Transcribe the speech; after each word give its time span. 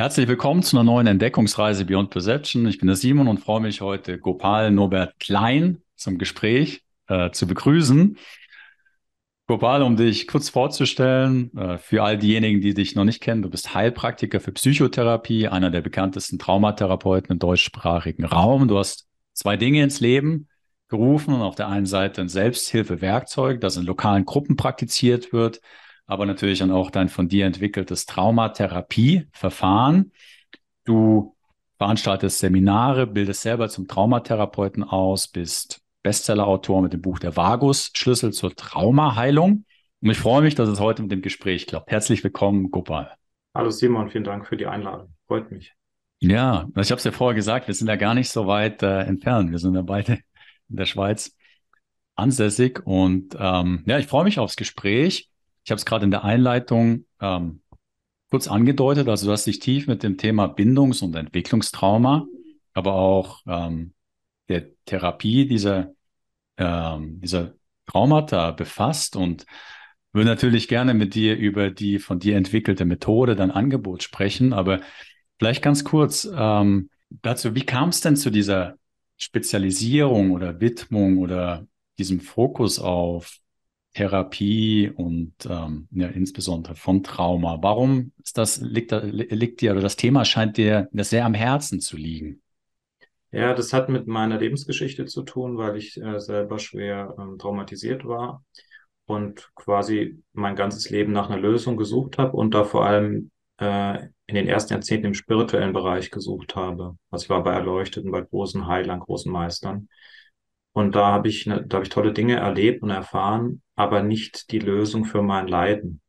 Herzlich 0.00 0.28
willkommen 0.28 0.62
zu 0.62 0.78
einer 0.78 0.84
neuen 0.84 1.06
Entdeckungsreise 1.06 1.84
Beyond 1.84 2.08
Perception. 2.08 2.66
Ich 2.66 2.78
bin 2.78 2.86
der 2.86 2.96
Simon 2.96 3.28
und 3.28 3.36
freue 3.36 3.60
mich 3.60 3.82
heute, 3.82 4.18
Gopal 4.18 4.70
Norbert 4.70 5.20
Klein 5.20 5.82
zum 5.94 6.16
Gespräch 6.16 6.82
äh, 7.08 7.30
zu 7.32 7.46
begrüßen. 7.46 8.16
Gopal, 9.46 9.82
um 9.82 9.96
dich 9.96 10.26
kurz 10.26 10.48
vorzustellen, 10.48 11.54
äh, 11.54 11.76
für 11.76 12.02
all 12.02 12.16
diejenigen, 12.16 12.62
die 12.62 12.72
dich 12.72 12.94
noch 12.94 13.04
nicht 13.04 13.20
kennen, 13.20 13.42
du 13.42 13.50
bist 13.50 13.74
Heilpraktiker 13.74 14.40
für 14.40 14.52
Psychotherapie, 14.52 15.48
einer 15.48 15.70
der 15.70 15.82
bekanntesten 15.82 16.38
Traumatherapeuten 16.38 17.32
im 17.32 17.38
deutschsprachigen 17.38 18.24
Raum. 18.24 18.68
Du 18.68 18.78
hast 18.78 19.06
zwei 19.34 19.58
Dinge 19.58 19.82
ins 19.82 20.00
Leben 20.00 20.48
gerufen 20.88 21.34
auf 21.34 21.56
der 21.56 21.68
einen 21.68 21.84
Seite 21.84 22.22
ein 22.22 22.30
Selbsthilfewerkzeug, 22.30 23.60
das 23.60 23.76
in 23.76 23.84
lokalen 23.84 24.24
Gruppen 24.24 24.56
praktiziert 24.56 25.34
wird 25.34 25.60
aber 26.10 26.26
natürlich 26.26 26.58
dann 26.58 26.72
auch 26.72 26.90
dein 26.90 27.08
von 27.08 27.28
dir 27.28 27.46
entwickeltes 27.46 28.04
Traumatherapieverfahren. 28.04 30.10
Du 30.84 31.36
veranstaltest 31.78 32.40
Seminare, 32.40 33.06
bildest 33.06 33.42
selber 33.42 33.68
zum 33.68 33.86
Traumatherapeuten 33.86 34.82
aus, 34.82 35.28
bist 35.28 35.80
Bestsellerautor 36.02 36.82
mit 36.82 36.92
dem 36.92 37.00
Buch 37.00 37.20
Der 37.20 37.36
Vagus, 37.36 37.92
Schlüssel 37.94 38.32
zur 38.32 38.56
Traumaheilung. 38.56 39.64
Und 40.00 40.10
ich 40.10 40.18
freue 40.18 40.42
mich, 40.42 40.56
dass 40.56 40.68
es 40.68 40.80
heute 40.80 41.02
mit 41.02 41.12
dem 41.12 41.22
Gespräch 41.22 41.68
klappt. 41.68 41.92
Herzlich 41.92 42.24
willkommen, 42.24 42.72
Gopal. 42.72 43.14
Hallo 43.54 43.70
Simon, 43.70 44.10
vielen 44.10 44.24
Dank 44.24 44.48
für 44.48 44.56
die 44.56 44.66
Einladung. 44.66 45.14
Freut 45.28 45.52
mich. 45.52 45.74
Ja, 46.18 46.66
ich 46.76 46.90
habe 46.90 46.98
es 46.98 47.04
ja 47.04 47.12
vorher 47.12 47.36
gesagt, 47.36 47.68
wir 47.68 47.74
sind 47.74 47.86
ja 47.86 47.94
gar 47.94 48.14
nicht 48.14 48.30
so 48.30 48.48
weit 48.48 48.82
äh, 48.82 49.02
entfernt. 49.02 49.52
Wir 49.52 49.58
sind 49.58 49.76
ja 49.76 49.82
beide 49.82 50.14
in 50.68 50.76
der 50.76 50.86
Schweiz 50.86 51.36
ansässig. 52.16 52.84
Und 52.84 53.36
ähm, 53.38 53.84
ja, 53.86 54.00
ich 54.00 54.08
freue 54.08 54.24
mich 54.24 54.40
aufs 54.40 54.56
Gespräch. 54.56 55.29
Ich 55.70 55.72
habe 55.72 55.78
es 55.78 55.86
gerade 55.86 56.04
in 56.04 56.10
der 56.10 56.24
Einleitung 56.24 57.04
ähm, 57.20 57.60
kurz 58.28 58.48
angedeutet. 58.48 59.08
Also 59.08 59.26
du 59.26 59.32
hast 59.32 59.46
dich 59.46 59.60
tief 59.60 59.86
mit 59.86 60.02
dem 60.02 60.18
Thema 60.18 60.48
Bindungs- 60.48 61.00
und 61.00 61.14
Entwicklungstrauma, 61.14 62.26
aber 62.74 62.94
auch 62.94 63.42
ähm, 63.46 63.94
der 64.48 64.74
Therapie 64.84 65.46
dieser, 65.46 65.92
ähm, 66.56 67.20
dieser 67.20 67.54
Traumata 67.86 68.50
befasst 68.50 69.14
und 69.14 69.46
würde 70.12 70.28
natürlich 70.28 70.66
gerne 70.66 70.92
mit 70.92 71.14
dir 71.14 71.36
über 71.36 71.70
die 71.70 72.00
von 72.00 72.18
dir 72.18 72.36
entwickelte 72.36 72.84
Methode, 72.84 73.36
dein 73.36 73.52
Angebot 73.52 74.02
sprechen. 74.02 74.52
Aber 74.52 74.80
vielleicht 75.38 75.62
ganz 75.62 75.84
kurz 75.84 76.28
ähm, 76.34 76.90
dazu, 77.10 77.54
wie 77.54 77.64
kam 77.64 77.90
es 77.90 78.00
denn 78.00 78.16
zu 78.16 78.30
dieser 78.30 78.74
Spezialisierung 79.18 80.32
oder 80.32 80.60
Widmung 80.60 81.18
oder 81.18 81.64
diesem 81.96 82.18
Fokus 82.18 82.80
auf 82.80 83.38
Therapie 83.94 84.90
und 84.94 85.34
ähm, 85.48 85.88
ja, 85.90 86.08
insbesondere 86.08 86.76
von 86.76 87.02
Trauma. 87.02 87.58
Warum 87.60 88.12
ist 88.22 88.38
das, 88.38 88.60
liegt, 88.60 88.92
liegt 88.92 89.60
dir 89.60 89.72
oder 89.72 89.80
das 89.80 89.96
Thema 89.96 90.24
scheint 90.24 90.56
dir 90.56 90.88
sehr 90.92 91.24
am 91.24 91.34
Herzen 91.34 91.80
zu 91.80 91.96
liegen? 91.96 92.40
Ja, 93.32 93.54
das 93.54 93.72
hat 93.72 93.88
mit 93.88 94.06
meiner 94.06 94.38
Lebensgeschichte 94.38 95.06
zu 95.06 95.22
tun, 95.22 95.56
weil 95.56 95.76
ich 95.76 96.00
äh, 96.00 96.18
selber 96.18 96.58
schwer 96.58 97.14
ähm, 97.18 97.38
traumatisiert 97.38 98.04
war 98.04 98.44
und 99.06 99.50
quasi 99.54 100.22
mein 100.32 100.56
ganzes 100.56 100.90
Leben 100.90 101.12
nach 101.12 101.30
einer 101.30 101.40
Lösung 101.40 101.76
gesucht 101.76 102.18
habe 102.18 102.36
und 102.36 102.54
da 102.54 102.64
vor 102.64 102.86
allem 102.86 103.30
äh, 103.58 104.06
in 104.26 104.34
den 104.34 104.48
ersten 104.48 104.72
Jahrzehnten 104.72 105.06
im 105.06 105.14
spirituellen 105.14 105.72
Bereich 105.72 106.10
gesucht 106.10 106.56
habe. 106.56 106.96
Also 107.10 107.24
ich 107.24 107.30
war 107.30 107.42
bei 107.42 107.52
Erleuchteten, 107.52 108.10
bei 108.10 108.20
großen 108.20 108.66
Heilern, 108.66 109.00
großen 109.00 109.30
Meistern. 109.30 109.88
Und 110.72 110.94
da 110.94 111.06
habe 111.06 111.28
ich, 111.28 111.46
ne, 111.46 111.64
da 111.66 111.76
habe 111.76 111.84
ich 111.84 111.90
tolle 111.90 112.12
Dinge 112.12 112.36
erlebt 112.36 112.82
und 112.82 112.90
erfahren, 112.90 113.62
aber 113.74 114.02
nicht 114.02 114.50
die 114.52 114.58
Lösung 114.58 115.04
für 115.04 115.22
mein 115.22 115.48
Leiden. 115.48 116.00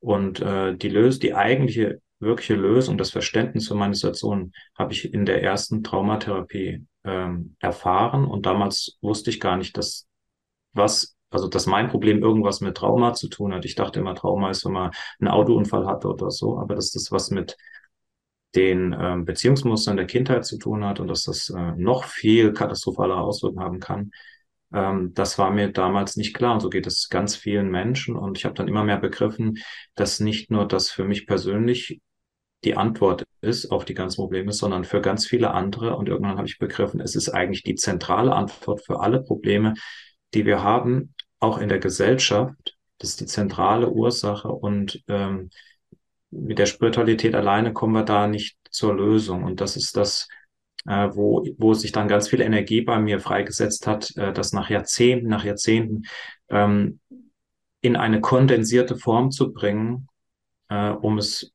Und 0.00 0.40
äh, 0.40 0.76
die 0.76 0.88
Lösung, 0.88 1.20
die 1.20 1.34
eigentliche, 1.34 2.00
wirkliche 2.18 2.54
Lösung, 2.54 2.96
das 2.96 3.10
Verständnis 3.10 3.68
für 3.68 3.74
meine 3.74 3.94
Situation 3.94 4.52
habe 4.78 4.92
ich 4.92 5.12
in 5.12 5.26
der 5.26 5.42
ersten 5.42 5.82
Traumatherapie 5.82 6.86
ähm, 7.04 7.56
erfahren. 7.60 8.24
Und 8.24 8.46
damals 8.46 8.98
wusste 9.00 9.30
ich 9.30 9.40
gar 9.40 9.56
nicht, 9.56 9.76
dass 9.76 10.06
was, 10.72 11.16
also 11.30 11.48
dass 11.48 11.66
mein 11.66 11.88
Problem 11.88 12.22
irgendwas 12.22 12.60
mit 12.60 12.76
Trauma 12.76 13.12
zu 13.12 13.28
tun 13.28 13.52
hat. 13.52 13.64
Ich 13.64 13.74
dachte 13.74 14.00
immer, 14.00 14.14
Trauma 14.14 14.50
ist, 14.50 14.64
wenn 14.64 14.72
man 14.72 14.90
einen 15.20 15.28
Autounfall 15.28 15.86
hatte 15.86 16.08
oder 16.08 16.30
so, 16.30 16.58
aber 16.58 16.74
dass 16.74 16.92
das 16.92 17.12
was 17.12 17.30
mit 17.30 17.56
den 18.54 18.94
ähm, 18.98 19.24
Beziehungsmustern 19.24 19.96
der 19.96 20.06
Kindheit 20.06 20.44
zu 20.44 20.58
tun 20.58 20.84
hat 20.84 21.00
und 21.00 21.08
dass 21.08 21.24
das 21.24 21.50
äh, 21.50 21.72
noch 21.76 22.04
viel 22.04 22.52
katastrophalere 22.52 23.20
Auswirkungen 23.20 23.64
haben 23.64 23.80
kann, 23.80 24.10
ähm, 24.72 25.12
das 25.14 25.38
war 25.38 25.50
mir 25.50 25.72
damals 25.72 26.16
nicht 26.16 26.34
klar. 26.34 26.54
Und 26.54 26.60
so 26.60 26.70
geht 26.70 26.86
es 26.86 27.08
ganz 27.08 27.36
vielen 27.36 27.70
Menschen. 27.70 28.16
Und 28.16 28.38
ich 28.38 28.44
habe 28.44 28.54
dann 28.54 28.68
immer 28.68 28.84
mehr 28.84 28.98
begriffen, 28.98 29.58
dass 29.94 30.20
nicht 30.20 30.50
nur 30.50 30.66
das 30.66 30.90
für 30.90 31.04
mich 31.04 31.26
persönlich 31.26 32.00
die 32.64 32.76
Antwort 32.76 33.24
ist 33.40 33.70
auf 33.72 33.84
die 33.84 33.94
ganzen 33.94 34.16
Probleme, 34.16 34.52
sondern 34.52 34.84
für 34.84 35.00
ganz 35.00 35.26
viele 35.26 35.52
andere. 35.52 35.96
Und 35.96 36.08
irgendwann 36.08 36.36
habe 36.36 36.46
ich 36.46 36.58
begriffen, 36.58 37.00
es 37.00 37.16
ist 37.16 37.28
eigentlich 37.28 37.62
die 37.62 37.74
zentrale 37.74 38.34
Antwort 38.34 38.84
für 38.84 39.00
alle 39.00 39.22
Probleme, 39.22 39.74
die 40.34 40.46
wir 40.46 40.62
haben, 40.62 41.14
auch 41.40 41.58
in 41.58 41.68
der 41.68 41.80
Gesellschaft. 41.80 42.76
Das 42.98 43.10
ist 43.10 43.20
die 43.20 43.26
zentrale 43.26 43.90
Ursache 43.90 44.48
und 44.48 45.02
ähm, 45.08 45.50
mit 46.32 46.58
der 46.58 46.66
Spiritualität 46.66 47.34
alleine 47.34 47.72
kommen 47.72 47.92
wir 47.92 48.04
da 48.04 48.26
nicht 48.26 48.56
zur 48.70 48.94
Lösung. 48.94 49.44
Und 49.44 49.60
das 49.60 49.76
ist 49.76 49.96
das, 49.96 50.28
äh, 50.86 51.08
wo, 51.12 51.46
wo 51.58 51.74
sich 51.74 51.92
dann 51.92 52.08
ganz 52.08 52.28
viel 52.28 52.40
Energie 52.40 52.80
bei 52.80 52.98
mir 52.98 53.20
freigesetzt 53.20 53.86
hat, 53.86 54.16
äh, 54.16 54.32
das 54.32 54.52
nach 54.52 54.70
Jahrzehnten, 54.70 55.28
nach 55.28 55.44
Jahrzehnten 55.44 56.02
ähm, 56.48 56.98
in 57.82 57.96
eine 57.96 58.20
kondensierte 58.20 58.96
Form 58.96 59.30
zu 59.30 59.52
bringen, 59.52 60.08
äh, 60.68 60.90
um 60.90 61.18
es 61.18 61.52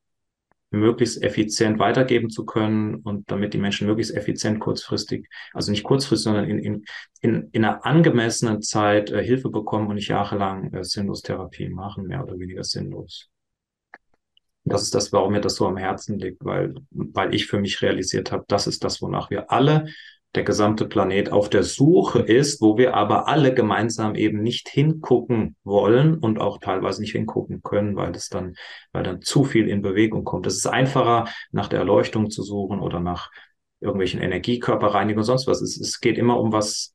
möglichst 0.70 1.24
effizient 1.24 1.80
weitergeben 1.80 2.30
zu 2.30 2.46
können 2.46 2.96
und 2.96 3.32
damit 3.32 3.54
die 3.54 3.58
Menschen 3.58 3.88
möglichst 3.88 4.14
effizient 4.14 4.60
kurzfristig, 4.60 5.28
also 5.54 5.72
nicht 5.72 5.84
kurzfristig, 5.84 6.26
sondern 6.26 6.50
in, 6.50 6.60
in, 6.60 6.86
in, 7.22 7.50
in 7.52 7.66
einer 7.66 7.86
angemessenen 7.86 8.62
Zeit 8.62 9.10
äh, 9.10 9.24
Hilfe 9.24 9.50
bekommen 9.50 9.88
und 9.88 9.96
nicht 9.96 10.10
jahrelang 10.10 10.74
äh, 10.74 10.84
sinnlos 10.84 11.22
Therapie 11.22 11.70
machen, 11.70 12.08
mehr 12.08 12.24
oder 12.24 12.38
weniger 12.38 12.64
sinnlos. 12.64 13.30
Das 14.70 14.84
ist 14.84 14.96
das, 14.96 15.14
warum 15.14 15.34
mir 15.34 15.42
das 15.42 15.56
so 15.56 15.68
am 15.68 15.78
Herzen 15.78 16.20
liegt, 16.20 16.44
weil, 16.44 16.76
weil 16.92 17.34
ich 17.34 17.48
für 17.48 17.60
mich 17.60 17.82
realisiert 17.82 18.32
habe, 18.32 18.46
das 18.48 18.68
ist 18.68 18.84
das, 18.84 19.02
wonach 19.02 19.30
wir 19.30 19.52
alle, 19.52 19.88
der 20.36 20.44
gesamte 20.44 20.86
Planet 20.86 21.32
auf 21.32 21.50
der 21.50 21.64
Suche 21.64 22.20
ist, 22.20 22.62
wo 22.62 22.78
wir 22.78 22.94
aber 22.94 23.28
alle 23.28 23.54
gemeinsam 23.54 24.14
eben 24.16 24.42
nicht 24.42 24.70
hingucken 24.70 25.56
wollen 25.64 26.18
und 26.18 26.40
auch 26.40 26.60
teilweise 26.60 27.02
nicht 27.02 27.14
hingucken 27.14 27.64
können, 27.64 27.96
weil 27.96 28.12
es 28.12 28.30
dann, 28.30 28.56
weil 28.92 29.04
dann 29.04 29.22
zu 29.22 29.44
viel 29.44 29.68
in 29.68 29.82
Bewegung 29.82 30.24
kommt. 30.24 30.46
Es 30.46 30.56
ist 30.56 30.68
einfacher, 30.68 31.28
nach 31.52 31.70
der 31.70 31.80
Erleuchtung 31.80 32.30
zu 32.30 32.44
suchen 32.44 32.80
oder 32.80 33.00
nach 33.00 33.32
irgendwelchen 33.80 34.22
Energiekörperreinigungen 34.22 35.20
und 35.20 35.26
sonst 35.26 35.48
was. 35.48 35.62
Es, 35.62 35.80
es 35.80 36.00
geht 36.02 36.18
immer 36.18 36.40
um 36.40 36.52
was 36.52 36.94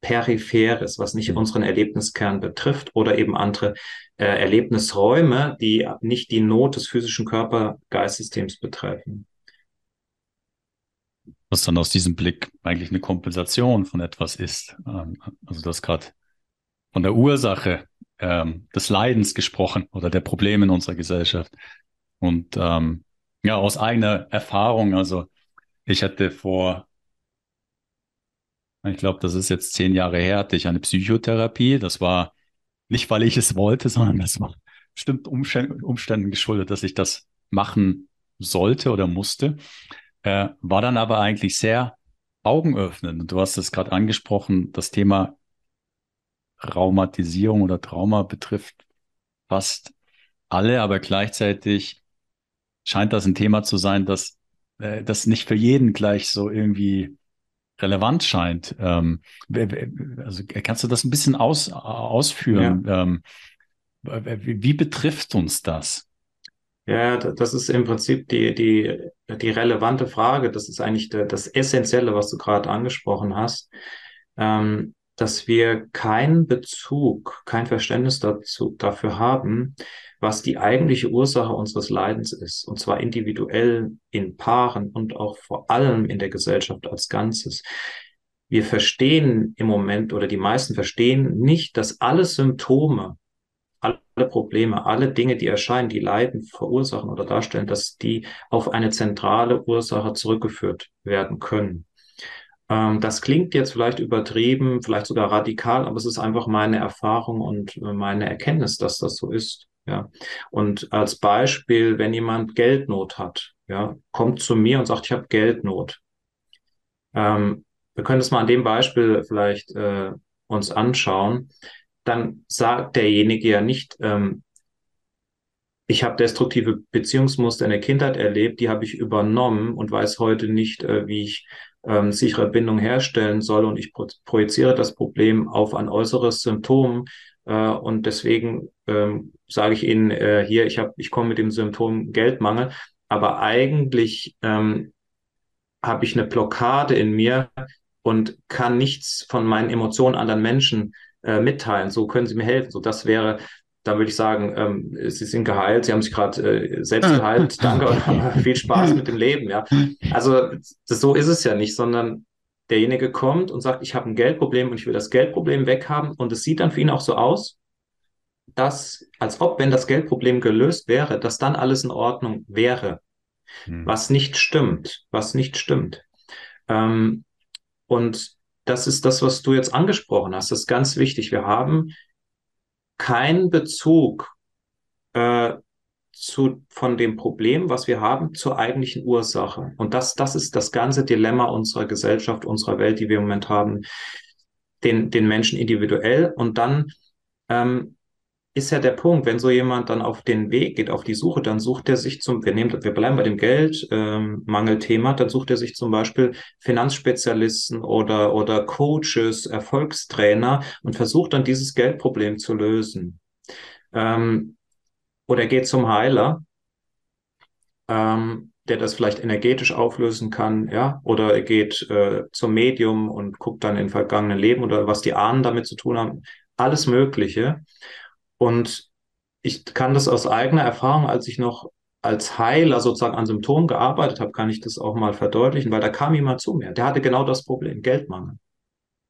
Peripheres, 0.00 0.98
was 0.98 1.14
nicht 1.14 1.30
mhm. 1.30 1.38
unseren 1.38 1.62
Erlebniskern 1.62 2.40
betrifft 2.40 2.90
oder 2.94 3.18
eben 3.18 3.36
andere 3.36 3.74
äh, 4.16 4.24
Erlebnisräume, 4.24 5.56
die 5.60 5.88
nicht 6.00 6.30
die 6.30 6.40
Not 6.40 6.76
des 6.76 6.88
physischen 6.88 7.26
Körper-Geistsystems 7.26 8.58
betreffen. 8.58 9.26
Was 11.50 11.62
dann 11.62 11.78
aus 11.78 11.90
diesem 11.90 12.14
Blick 12.14 12.50
eigentlich 12.62 12.90
eine 12.90 13.00
Kompensation 13.00 13.86
von 13.86 14.00
etwas 14.00 14.36
ist. 14.36 14.76
Ähm, 14.86 15.22
also 15.46 15.62
das 15.62 15.82
gerade 15.82 16.06
von 16.92 17.02
der 17.02 17.14
Ursache 17.14 17.86
ähm, 18.18 18.68
des 18.74 18.88
Leidens 18.88 19.34
gesprochen 19.34 19.86
oder 19.92 20.10
der 20.10 20.20
Probleme 20.20 20.64
in 20.64 20.70
unserer 20.70 20.94
Gesellschaft. 20.94 21.52
Und 22.18 22.56
ähm, 22.56 23.04
ja, 23.44 23.56
aus 23.56 23.78
eigener 23.78 24.26
Erfahrung, 24.30 24.94
also 24.94 25.26
ich 25.84 26.02
hatte 26.02 26.30
vor 26.30 26.87
ich 28.84 28.96
glaube, 28.96 29.18
das 29.20 29.34
ist 29.34 29.48
jetzt 29.48 29.72
zehn 29.72 29.94
Jahre 29.94 30.18
her, 30.18 30.38
hatte 30.38 30.56
ich 30.56 30.66
eine 30.68 30.80
Psychotherapie. 30.80 31.78
Das 31.78 32.00
war 32.00 32.34
nicht, 32.88 33.10
weil 33.10 33.22
ich 33.22 33.36
es 33.36 33.54
wollte, 33.54 33.88
sondern 33.88 34.18
das 34.18 34.40
war 34.40 34.54
bestimmt 34.94 35.28
Umständen 35.28 36.30
geschuldet, 36.30 36.70
dass 36.70 36.82
ich 36.82 36.94
das 36.94 37.28
machen 37.50 38.08
sollte 38.38 38.90
oder 38.90 39.06
musste. 39.06 39.56
Äh, 40.22 40.48
war 40.60 40.82
dann 40.82 40.96
aber 40.96 41.20
eigentlich 41.20 41.56
sehr 41.58 41.96
augenöffnend. 42.42 43.20
Und 43.20 43.32
du 43.32 43.40
hast 43.40 43.56
es 43.58 43.72
gerade 43.72 43.92
angesprochen, 43.92 44.72
das 44.72 44.90
Thema 44.90 45.36
Traumatisierung 46.60 47.62
oder 47.62 47.80
Trauma 47.80 48.22
betrifft 48.22 48.86
fast 49.48 49.92
alle, 50.48 50.82
aber 50.82 50.98
gleichzeitig 50.98 52.02
scheint 52.84 53.12
das 53.12 53.26
ein 53.26 53.34
Thema 53.34 53.62
zu 53.62 53.76
sein, 53.76 54.06
das, 54.06 54.38
äh, 54.78 55.04
das 55.04 55.26
nicht 55.26 55.46
für 55.46 55.54
jeden 55.54 55.92
gleich 55.92 56.28
so 56.28 56.50
irgendwie 56.50 57.16
relevant 57.80 58.24
scheint. 58.24 58.74
Ähm, 58.78 59.20
also 60.24 60.42
kannst 60.46 60.84
du 60.84 60.88
das 60.88 61.04
ein 61.04 61.10
bisschen 61.10 61.34
aus, 61.34 61.72
ausführen? 61.72 62.84
Ja. 62.86 63.02
Ähm, 63.02 63.22
wie, 64.02 64.74
betrifft 64.74 65.34
uns 65.34 65.62
das? 65.62 66.06
Ja, 66.86 67.18
das 67.18 67.52
ist 67.52 67.68
im 67.68 67.84
Prinzip 67.84 68.28
die, 68.28 68.54
die, 68.54 68.98
die 69.28 69.50
relevante 69.50 70.06
Frage. 70.06 70.50
Das 70.50 70.68
ist 70.68 70.80
eigentlich 70.80 71.10
das 71.10 71.46
Essentielle, 71.46 72.14
was 72.14 72.30
du 72.30 72.38
gerade 72.38 72.70
angesprochen 72.70 73.36
hast. 73.36 73.70
Ähm, 74.38 74.94
dass 75.18 75.48
wir 75.48 75.88
keinen 75.92 76.46
Bezug, 76.46 77.42
kein 77.44 77.66
Verständnis 77.66 78.20
dazu, 78.20 78.76
dafür 78.78 79.18
haben, 79.18 79.74
was 80.20 80.42
die 80.42 80.58
eigentliche 80.58 81.10
Ursache 81.10 81.52
unseres 81.52 81.90
Leidens 81.90 82.32
ist. 82.32 82.66
Und 82.66 82.78
zwar 82.78 83.00
individuell 83.00 83.90
in 84.10 84.36
Paaren 84.36 84.90
und 84.90 85.16
auch 85.16 85.36
vor 85.38 85.70
allem 85.70 86.06
in 86.06 86.20
der 86.20 86.28
Gesellschaft 86.30 86.86
als 86.86 87.08
Ganzes. 87.08 87.62
Wir 88.48 88.64
verstehen 88.64 89.54
im 89.56 89.66
Moment 89.66 90.12
oder 90.12 90.28
die 90.28 90.36
meisten 90.36 90.74
verstehen 90.74 91.38
nicht, 91.38 91.76
dass 91.76 92.00
alle 92.00 92.24
Symptome, 92.24 93.18
alle 93.80 94.00
Probleme, 94.28 94.86
alle 94.86 95.12
Dinge, 95.12 95.36
die 95.36 95.48
erscheinen, 95.48 95.88
die 95.88 96.00
Leiden 96.00 96.44
verursachen 96.44 97.10
oder 97.10 97.24
darstellen, 97.24 97.66
dass 97.66 97.96
die 97.96 98.24
auf 98.50 98.68
eine 98.70 98.90
zentrale 98.90 99.64
Ursache 99.64 100.12
zurückgeführt 100.12 100.90
werden 101.02 101.40
können. 101.40 101.87
Ähm, 102.68 103.00
das 103.00 103.22
klingt 103.22 103.54
jetzt 103.54 103.72
vielleicht 103.72 103.98
übertrieben, 103.98 104.82
vielleicht 104.82 105.06
sogar 105.06 105.30
radikal, 105.30 105.86
aber 105.86 105.96
es 105.96 106.06
ist 106.06 106.18
einfach 106.18 106.46
meine 106.46 106.78
Erfahrung 106.78 107.40
und 107.40 107.76
äh, 107.76 107.92
meine 107.92 108.28
Erkenntnis, 108.28 108.76
dass 108.76 108.98
das 108.98 109.16
so 109.16 109.30
ist. 109.30 109.66
Ja. 109.86 110.10
Und 110.50 110.92
als 110.92 111.16
Beispiel, 111.16 111.98
wenn 111.98 112.12
jemand 112.12 112.54
Geldnot 112.54 113.18
hat, 113.18 113.54
ja, 113.68 113.96
kommt 114.12 114.40
zu 114.40 114.54
mir 114.56 114.78
und 114.78 114.86
sagt, 114.86 115.06
ich 115.06 115.12
habe 115.12 115.26
Geldnot. 115.28 116.00
Ähm, 117.14 117.64
wir 117.94 118.04
können 118.04 118.20
es 118.20 118.30
mal 118.30 118.40
an 118.40 118.46
dem 118.46 118.64
Beispiel 118.64 119.24
vielleicht 119.24 119.74
äh, 119.74 120.12
uns 120.46 120.70
anschauen. 120.70 121.50
Dann 122.04 122.44
sagt 122.48 122.96
derjenige 122.96 123.48
ja 123.48 123.60
nicht, 123.60 123.96
ähm, 124.00 124.42
ich 125.86 126.04
habe 126.04 126.16
destruktive 126.16 126.82
Beziehungsmuster 126.90 127.64
in 127.64 127.70
der 127.70 127.80
Kindheit 127.80 128.18
erlebt, 128.18 128.60
die 128.60 128.68
habe 128.68 128.84
ich 128.84 128.94
übernommen 128.94 129.72
und 129.72 129.90
weiß 129.90 130.18
heute 130.18 130.48
nicht, 130.48 130.84
äh, 130.84 131.06
wie 131.06 131.22
ich 131.22 131.46
ähm, 131.88 132.12
sichere 132.12 132.50
Bindung 132.50 132.78
herstellen 132.78 133.40
soll 133.40 133.64
und 133.64 133.78
ich 133.78 133.92
pro 133.92 134.06
projiziere 134.24 134.74
das 134.74 134.94
Problem 134.94 135.48
auf 135.48 135.74
ein 135.74 135.88
äußeres 135.88 136.42
Symptom 136.42 137.06
äh, 137.46 137.54
und 137.54 138.06
deswegen 138.06 138.68
ähm, 138.86 139.32
sage 139.48 139.74
ich 139.74 139.84
Ihnen 139.84 140.10
äh, 140.10 140.44
hier, 140.46 140.66
ich 140.66 140.78
habe, 140.78 140.92
ich 140.96 141.10
komme 141.10 141.30
mit 141.30 141.38
dem 141.38 141.50
Symptom 141.50 142.12
Geldmangel, 142.12 142.70
aber 143.08 143.40
eigentlich 143.40 144.36
ähm, 144.42 144.92
habe 145.82 146.04
ich 146.04 146.16
eine 146.16 146.26
Blockade 146.26 146.94
in 146.94 147.12
mir 147.12 147.50
und 148.02 148.38
kann 148.48 148.78
nichts 148.78 149.26
von 149.28 149.46
meinen 149.46 149.70
Emotionen 149.70 150.14
anderen 150.14 150.42
Menschen 150.42 150.92
äh, 151.22 151.40
mitteilen. 151.40 151.90
So 151.90 152.06
können 152.06 152.26
Sie 152.26 152.34
mir 152.34 152.44
helfen. 152.44 152.70
So 152.70 152.80
das 152.80 153.06
wäre 153.06 153.38
dann 153.88 153.98
würde 153.98 154.10
ich 154.10 154.16
sagen, 154.16 154.54
ähm, 154.56 155.10
Sie 155.10 155.24
sind 155.24 155.44
geheilt, 155.44 155.86
Sie 155.86 155.92
haben 155.92 156.02
sich 156.02 156.12
gerade 156.12 156.42
äh, 156.42 156.84
selbst 156.84 157.10
geheilt, 157.10 157.64
danke 157.64 157.88
und 158.06 158.42
viel 158.42 158.54
Spaß 158.54 158.94
mit 158.94 159.08
dem 159.08 159.16
Leben. 159.16 159.48
Ja, 159.48 159.64
also 160.12 160.50
das, 160.52 160.76
so 160.86 161.14
ist 161.14 161.26
es 161.26 161.42
ja 161.44 161.54
nicht, 161.54 161.74
sondern 161.74 162.26
derjenige 162.68 163.10
kommt 163.10 163.50
und 163.50 163.62
sagt, 163.62 163.82
ich 163.82 163.94
habe 163.94 164.10
ein 164.10 164.14
Geldproblem 164.14 164.70
und 164.70 164.78
ich 164.78 164.86
will 164.86 164.92
das 164.92 165.08
Geldproblem 165.08 165.66
weghaben 165.66 166.12
und 166.12 166.30
es 166.32 166.42
sieht 166.42 166.60
dann 166.60 166.70
für 166.70 166.82
ihn 166.82 166.90
auch 166.90 167.00
so 167.00 167.14
aus, 167.14 167.58
dass 168.54 169.06
als 169.18 169.40
ob, 169.40 169.58
wenn 169.58 169.70
das 169.70 169.86
Geldproblem 169.86 170.42
gelöst 170.42 170.86
wäre, 170.86 171.18
dass 171.18 171.38
dann 171.38 171.56
alles 171.56 171.82
in 171.84 171.90
Ordnung 171.90 172.44
wäre, 172.46 173.00
hm. 173.64 173.86
was 173.86 174.10
nicht 174.10 174.36
stimmt, 174.36 175.06
was 175.10 175.32
nicht 175.32 175.56
stimmt. 175.56 176.04
Ähm, 176.68 177.24
und 177.86 178.32
das 178.66 178.86
ist 178.86 179.06
das, 179.06 179.22
was 179.22 179.40
du 179.40 179.54
jetzt 179.54 179.72
angesprochen 179.72 180.34
hast. 180.34 180.50
Das 180.50 180.60
ist 180.60 180.66
ganz 180.66 180.96
wichtig. 180.98 181.32
Wir 181.32 181.46
haben 181.46 181.94
keinen 182.98 183.50
Bezug 183.50 184.34
äh, 185.14 185.54
zu, 186.12 186.64
von 186.68 186.96
dem 186.96 187.16
Problem, 187.16 187.70
was 187.70 187.86
wir 187.86 188.00
haben, 188.00 188.34
zur 188.34 188.58
eigentlichen 188.58 189.04
Ursache. 189.04 189.72
Und 189.76 189.94
das, 189.94 190.14
das 190.14 190.34
ist 190.34 190.56
das 190.56 190.72
ganze 190.72 191.04
Dilemma 191.04 191.44
unserer 191.44 191.86
Gesellschaft, 191.86 192.44
unserer 192.44 192.78
Welt, 192.78 192.98
die 192.98 193.08
wir 193.08 193.18
im 193.18 193.22
Moment 193.22 193.48
haben, 193.48 193.82
den, 194.82 195.10
den 195.10 195.28
Menschen 195.28 195.58
individuell. 195.58 196.32
Und 196.36 196.58
dann 196.58 196.86
ähm, 197.48 197.96
ist 198.58 198.70
ja 198.70 198.78
der 198.78 198.92
Punkt, 198.92 199.26
wenn 199.26 199.38
so 199.38 199.50
jemand 199.50 199.88
dann 199.88 200.02
auf 200.02 200.22
den 200.22 200.50
Weg 200.50 200.76
geht, 200.76 200.90
auf 200.90 201.04
die 201.04 201.14
Suche, 201.14 201.40
dann 201.40 201.60
sucht 201.60 201.88
er 201.88 201.96
sich 201.96 202.20
zum, 202.20 202.44
wir 202.44 202.54
nehmen, 202.54 202.72
wir 202.82 202.92
bleiben 202.92 203.16
bei 203.16 203.22
dem 203.22 203.36
Geldmangelthema, 203.36 205.10
ähm, 205.10 205.16
dann 205.16 205.28
sucht 205.28 205.50
er 205.50 205.56
sich 205.56 205.74
zum 205.74 205.90
Beispiel 205.90 206.32
Finanzspezialisten 206.60 207.82
oder, 207.82 208.34
oder 208.34 208.64
Coaches, 208.66 209.46
Erfolgstrainer 209.46 210.62
und 210.82 210.96
versucht 210.96 211.32
dann 211.32 211.44
dieses 211.44 211.74
Geldproblem 211.74 212.38
zu 212.38 212.54
lösen. 212.54 213.20
Ähm, 213.92 214.56
oder 215.26 215.46
geht 215.46 215.66
zum 215.66 215.88
Heiler, 215.88 216.42
ähm, 217.88 218.52
der 218.68 218.76
das 218.76 218.94
vielleicht 218.94 219.22
energetisch 219.22 219.72
auflösen 219.72 220.30
kann, 220.30 220.68
ja, 220.68 221.00
oder 221.04 221.32
er 221.32 221.42
geht 221.42 221.88
äh, 221.90 222.24
zum 222.32 222.54
Medium 222.54 223.08
und 223.10 223.38
guckt 223.38 223.64
dann 223.64 223.76
in 223.76 223.88
vergangenen 223.88 224.38
Leben 224.38 224.62
oder 224.62 224.86
was 224.86 225.00
die 225.00 225.14
Ahnen 225.14 225.42
damit 225.42 225.66
zu 225.66 225.76
tun 225.76 225.98
haben. 225.98 226.22
Alles 226.56 226.86
Mögliche. 226.86 227.64
Und 228.38 228.88
ich 229.42 229.64
kann 229.64 229.94
das 229.94 230.08
aus 230.08 230.26
eigener 230.26 230.62
Erfahrung, 230.62 231.06
als 231.06 231.28
ich 231.28 231.38
noch 231.38 231.70
als 232.00 232.38
Heiler 232.38 232.80
sozusagen 232.80 233.16
an 233.16 233.26
Symptomen 233.26 233.66
gearbeitet 233.66 234.20
habe, 234.20 234.32
kann 234.32 234.50
ich 234.50 234.60
das 234.60 234.78
auch 234.78 234.94
mal 234.94 235.12
verdeutlichen, 235.12 235.72
weil 235.72 235.80
da 235.80 235.88
kam 235.88 236.14
jemand 236.14 236.40
zu 236.40 236.54
mir, 236.54 236.72
der 236.72 236.86
hatte 236.86 237.00
genau 237.00 237.24
das 237.24 237.44
Problem, 237.44 237.82
Geldmangel. 237.82 238.38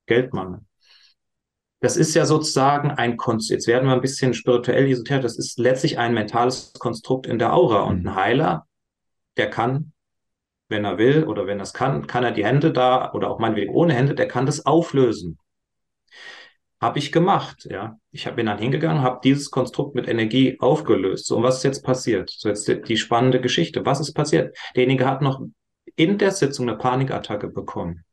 Geldmangel. 0.07 0.61
Das 1.81 1.97
ist 1.97 2.15
ja 2.15 2.25
sozusagen 2.25 2.91
ein 2.91 3.17
Konstrukt, 3.17 3.53
jetzt 3.53 3.69
werden 3.69 3.87
wir 3.87 3.95
ein 3.95 4.01
bisschen 4.01 4.35
spirituell 4.35 4.91
esoterisch, 4.91 5.23
das 5.23 5.39
ist 5.39 5.59
letztlich 5.59 5.99
ein 5.99 6.15
mentales 6.15 6.73
Konstrukt 6.73 7.27
in 7.27 7.39
der 7.39 7.53
Aura. 7.53 7.83
Und 7.83 7.99
ein 7.99 8.13
mhm. 8.13 8.17
Heiler, 8.17 8.67
der 9.37 9.51
kann, 9.51 9.93
wenn 10.69 10.85
er 10.85 10.99
will 10.99 11.25
oder 11.25 11.47
wenn 11.47 11.61
er 11.61 11.65
es 11.65 11.75
kann, 11.75 12.07
kann 12.07 12.25
er 12.25 12.33
die 12.33 12.45
Hände 12.45 12.73
da 12.73 13.13
oder 13.13 13.31
auch 13.31 13.39
meinetwegen 13.39 13.73
ohne 13.73 13.95
Hände, 13.95 14.15
der 14.15 14.27
kann 14.27 14.47
das 14.47 14.67
auflösen. 14.67 15.39
Habe 16.81 17.01
ich 17.01 17.11
gemacht, 17.11 17.67
ja. 17.69 17.99
Ich 18.13 18.25
bin 18.31 18.47
dann 18.47 18.59
hingegangen, 18.59 19.03
habe 19.03 19.21
dieses 19.25 19.51
Konstrukt 19.51 19.95
mit 19.97 20.07
Energie 20.07 20.59
aufgelöst. 20.61 21.27
So, 21.27 21.37
und 21.37 21.43
was 21.43 21.59
ist 21.59 21.65
jetzt 21.65 21.85
passiert? 21.85 22.31
So, 22.31 22.49
jetzt 22.49 22.69
die, 22.69 22.81
die 22.81 22.97
spannende 22.97 23.41
Geschichte. 23.41 23.85
Was 23.85 24.01
ist 24.01 24.13
passiert? 24.13 24.57
Derjenige 24.77 25.07
hat 25.07 25.21
noch 25.21 25.41
in 25.97 26.19
der 26.19 26.31
Sitzung 26.31 26.69
eine 26.69 26.79
Panikattacke 26.79 27.49
bekommen. 27.49 28.05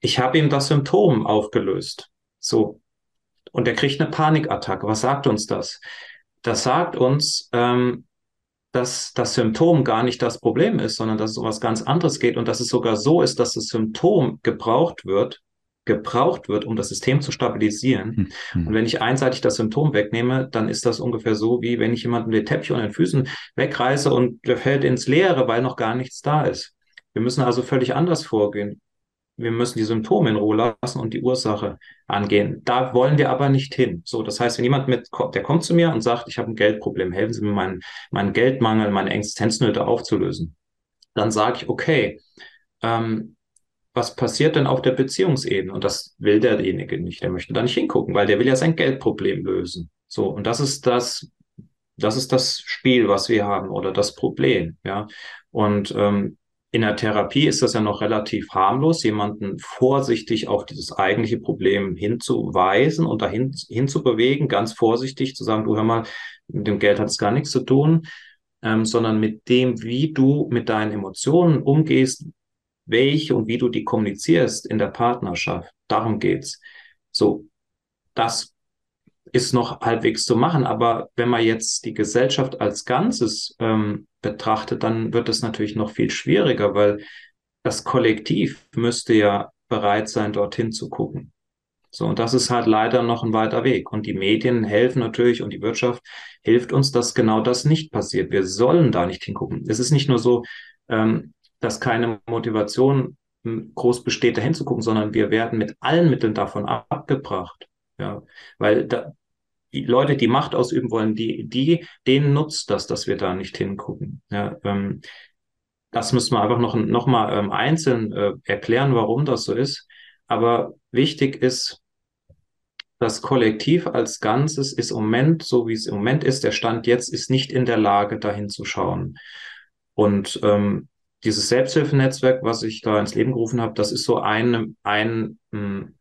Ich 0.00 0.18
habe 0.18 0.38
ihm 0.38 0.50
das 0.50 0.68
Symptom 0.68 1.26
aufgelöst. 1.26 2.10
So. 2.38 2.80
Und 3.52 3.66
er 3.66 3.74
kriegt 3.74 4.00
eine 4.00 4.10
Panikattacke. 4.10 4.86
Was 4.86 5.00
sagt 5.00 5.26
uns 5.26 5.46
das? 5.46 5.80
Das 6.42 6.64
sagt 6.64 6.96
uns, 6.96 7.48
ähm, 7.52 8.04
dass 8.72 9.14
das 9.14 9.34
Symptom 9.34 9.84
gar 9.84 10.02
nicht 10.02 10.20
das 10.20 10.40
Problem 10.40 10.80
ist, 10.80 10.96
sondern 10.96 11.16
dass 11.16 11.30
es 11.30 11.38
um 11.38 11.46
was 11.46 11.60
ganz 11.60 11.80
anderes 11.80 12.18
geht 12.18 12.36
und 12.36 12.48
dass 12.48 12.60
es 12.60 12.68
sogar 12.68 12.96
so 12.96 13.22
ist, 13.22 13.38
dass 13.38 13.54
das 13.54 13.68
Symptom 13.68 14.40
gebraucht 14.42 15.06
wird, 15.06 15.40
gebraucht 15.84 16.48
wird, 16.48 16.64
um 16.64 16.76
das 16.76 16.88
System 16.88 17.20
zu 17.20 17.32
stabilisieren. 17.32 18.32
Mhm. 18.54 18.66
Und 18.66 18.74
wenn 18.74 18.86
ich 18.86 19.02
einseitig 19.02 19.40
das 19.40 19.56
Symptom 19.56 19.92
wegnehme, 19.92 20.48
dann 20.50 20.68
ist 20.68 20.86
das 20.86 21.00
ungefähr 21.00 21.34
so, 21.34 21.60
wie 21.62 21.78
wenn 21.78 21.92
ich 21.92 22.02
jemanden 22.02 22.30
den 22.30 22.46
Teppich 22.46 22.72
unter 22.72 22.84
den 22.84 22.92
Füßen 22.92 23.28
wegreiße 23.56 24.12
und 24.12 24.46
der 24.46 24.56
fällt 24.56 24.84
ins 24.84 25.06
Leere, 25.06 25.46
weil 25.46 25.62
noch 25.62 25.76
gar 25.76 25.94
nichts 25.94 26.22
da 26.22 26.42
ist. 26.44 26.74
Wir 27.12 27.22
müssen 27.22 27.42
also 27.42 27.62
völlig 27.62 27.94
anders 27.94 28.24
vorgehen. 28.24 28.80
Wir 29.36 29.50
müssen 29.50 29.78
die 29.78 29.84
Symptome 29.84 30.30
in 30.30 30.36
Ruhe 30.36 30.76
lassen 30.80 31.00
und 31.00 31.12
die 31.12 31.22
Ursache 31.22 31.78
angehen. 32.06 32.62
Da 32.64 32.94
wollen 32.94 33.18
wir 33.18 33.30
aber 33.30 33.48
nicht 33.48 33.74
hin. 33.74 34.02
So, 34.04 34.22
das 34.22 34.38
heißt, 34.38 34.58
wenn 34.58 34.64
jemand 34.64 34.86
mit, 34.86 35.08
der 35.34 35.42
kommt 35.42 35.64
zu 35.64 35.74
mir 35.74 35.92
und 35.92 36.02
sagt, 36.02 36.28
ich 36.28 36.38
habe 36.38 36.50
ein 36.50 36.54
Geldproblem, 36.54 37.12
helfen 37.12 37.32
Sie 37.32 37.42
mir, 37.42 37.52
meinen, 37.52 37.80
meinen 38.12 38.32
Geldmangel, 38.32 38.90
meine 38.92 39.10
Existenznöte 39.10 39.86
aufzulösen, 39.86 40.54
dann 41.14 41.32
sage 41.32 41.58
ich, 41.58 41.68
okay, 41.68 42.20
ähm, 42.82 43.34
was 43.94 44.16
passiert 44.16 44.56
denn 44.56 44.66
auf 44.66 44.82
der 44.82 44.90
Beziehungsebene? 44.90 45.72
Und 45.72 45.84
das 45.84 46.16
will 46.18 46.40
derjenige 46.40 47.00
nicht. 47.00 47.22
Der 47.22 47.30
möchte 47.30 47.52
da 47.52 47.62
nicht 47.62 47.74
hingucken, 47.74 48.14
weil 48.14 48.26
der 48.26 48.38
will 48.38 48.46
ja 48.46 48.56
sein 48.56 48.76
Geldproblem 48.76 49.44
lösen. 49.44 49.90
So, 50.08 50.28
und 50.28 50.46
das 50.46 50.60
ist 50.60 50.86
das, 50.86 51.30
das 51.96 52.16
ist 52.16 52.32
das 52.32 52.60
Spiel, 52.60 53.08
was 53.08 53.28
wir 53.28 53.46
haben 53.46 53.68
oder 53.70 53.92
das 53.92 54.14
Problem, 54.16 54.76
ja. 54.84 55.06
Und 55.52 55.94
ähm, 55.96 56.36
in 56.72 56.80
der 56.80 56.96
Therapie 56.96 57.46
ist 57.46 57.62
das 57.62 57.74
ja 57.74 57.80
noch 57.80 58.00
relativ 58.00 58.48
harmlos, 58.50 59.04
jemanden 59.04 59.60
vorsichtig 59.60 60.48
auf 60.48 60.66
dieses 60.66 60.90
eigentliche 60.90 61.38
Problem 61.38 61.94
hinzuweisen 61.94 63.06
und 63.06 63.22
dahin 63.22 63.52
hinzubewegen, 63.68 64.48
ganz 64.48 64.72
vorsichtig 64.72 65.36
zu 65.36 65.44
sagen, 65.44 65.62
du 65.62 65.76
hör 65.76 65.84
mal, 65.84 66.02
mit 66.48 66.66
dem 66.66 66.80
Geld 66.80 66.98
hat 66.98 67.06
es 67.06 67.16
gar 67.16 67.30
nichts 67.30 67.52
zu 67.52 67.60
tun, 67.60 68.08
ähm, 68.62 68.84
sondern 68.84 69.20
mit 69.20 69.48
dem, 69.48 69.82
wie 69.84 70.12
du 70.12 70.48
mit 70.50 70.68
deinen 70.68 70.90
Emotionen 70.90 71.62
umgehst, 71.62 72.26
welche 72.86 73.34
und 73.34 73.46
wie 73.46 73.58
du 73.58 73.68
die 73.68 73.84
kommunizierst 73.84 74.66
in 74.66 74.78
der 74.78 74.88
Partnerschaft. 74.88 75.72
Darum 75.88 76.18
geht's. 76.18 76.60
So, 77.10 77.46
das 78.14 78.54
ist 79.32 79.52
noch 79.52 79.80
halbwegs 79.80 80.24
zu 80.24 80.36
machen, 80.36 80.64
aber 80.64 81.08
wenn 81.16 81.28
man 81.28 81.42
jetzt 81.42 81.84
die 81.84 81.94
Gesellschaft 81.94 82.60
als 82.60 82.84
Ganzes 82.84 83.56
ähm, 83.58 84.06
betrachtet, 84.22 84.82
dann 84.82 85.12
wird 85.12 85.28
es 85.28 85.42
natürlich 85.42 85.76
noch 85.76 85.90
viel 85.90 86.10
schwieriger, 86.10 86.74
weil 86.74 87.04
das 87.62 87.84
Kollektiv 87.84 88.66
müsste 88.76 89.14
ja 89.14 89.50
bereit 89.68 90.08
sein, 90.08 90.32
dorthin 90.32 90.72
zu 90.72 90.88
gucken. 90.88 91.32
So, 91.90 92.06
und 92.06 92.18
das 92.18 92.34
ist 92.34 92.50
halt 92.50 92.66
leider 92.66 93.02
noch 93.02 93.22
ein 93.22 93.32
weiter 93.32 93.62
Weg. 93.62 93.92
Und 93.92 94.06
die 94.06 94.14
Medien 94.14 94.64
helfen 94.64 94.98
natürlich 94.98 95.42
und 95.42 95.50
die 95.50 95.62
Wirtschaft 95.62 96.02
hilft 96.42 96.72
uns, 96.72 96.90
dass 96.90 97.14
genau 97.14 97.40
das 97.40 97.64
nicht 97.64 97.92
passiert. 97.92 98.32
Wir 98.32 98.44
sollen 98.44 98.90
da 98.90 99.06
nicht 99.06 99.22
hingucken. 99.22 99.64
Es 99.68 99.78
ist 99.78 99.92
nicht 99.92 100.08
nur 100.08 100.18
so, 100.18 100.42
ähm, 100.88 101.33
dass 101.64 101.80
keine 101.80 102.20
Motivation 102.26 103.16
groß 103.74 104.04
besteht, 104.04 104.36
dahin 104.36 104.54
zu 104.54 104.64
gucken, 104.64 104.82
sondern 104.82 105.12
wir 105.14 105.30
werden 105.30 105.58
mit 105.58 105.76
allen 105.80 106.10
Mitteln 106.10 106.34
davon 106.34 106.66
abgebracht. 106.66 107.68
Ja, 107.98 108.22
weil 108.58 108.86
da, 108.86 109.12
die 109.72 109.84
Leute, 109.84 110.16
die 110.16 110.28
Macht 110.28 110.54
ausüben 110.54 110.90
wollen, 110.90 111.14
die, 111.14 111.48
die, 111.48 111.86
denen 112.06 112.32
nutzt 112.32 112.70
das, 112.70 112.86
dass 112.86 113.06
wir 113.06 113.16
da 113.16 113.34
nicht 113.34 113.56
hingucken. 113.56 114.22
Ja, 114.30 114.56
ähm, 114.64 115.00
das 115.90 116.12
müssen 116.12 116.34
wir 116.34 116.42
einfach 116.42 116.58
noch, 116.58 116.74
noch 116.74 117.06
mal 117.06 117.36
ähm, 117.36 117.50
einzeln 117.50 118.12
äh, 118.12 118.32
erklären, 118.44 118.94
warum 118.94 119.24
das 119.24 119.44
so 119.44 119.54
ist. 119.54 119.86
Aber 120.26 120.74
wichtig 120.90 121.36
ist, 121.42 121.80
das 122.98 123.20
Kollektiv 123.20 123.86
als 123.86 124.20
Ganzes 124.20 124.72
ist 124.72 124.90
im 124.90 124.98
Moment, 124.98 125.42
so 125.42 125.68
wie 125.68 125.74
es 125.74 125.86
im 125.86 125.96
Moment 125.96 126.24
ist, 126.24 126.42
der 126.42 126.52
Stand 126.52 126.86
jetzt 126.86 127.12
ist 127.12 127.30
nicht 127.30 127.52
in 127.52 127.66
der 127.66 127.76
Lage, 127.76 128.18
dahin 128.18 128.48
zu 128.48 128.64
schauen. 128.64 129.18
Und 129.94 130.40
ähm, 130.42 130.88
dieses 131.24 131.48
Selbsthilfenetzwerk, 131.48 132.42
was 132.42 132.62
ich 132.62 132.80
da 132.80 133.00
ins 133.00 133.14
Leben 133.14 133.32
gerufen 133.32 133.60
habe, 133.60 133.74
das 133.74 133.92
ist 133.92 134.04
so 134.04 134.18
ein, 134.18 134.76
ein 134.82 135.38
ähm, 135.52 135.94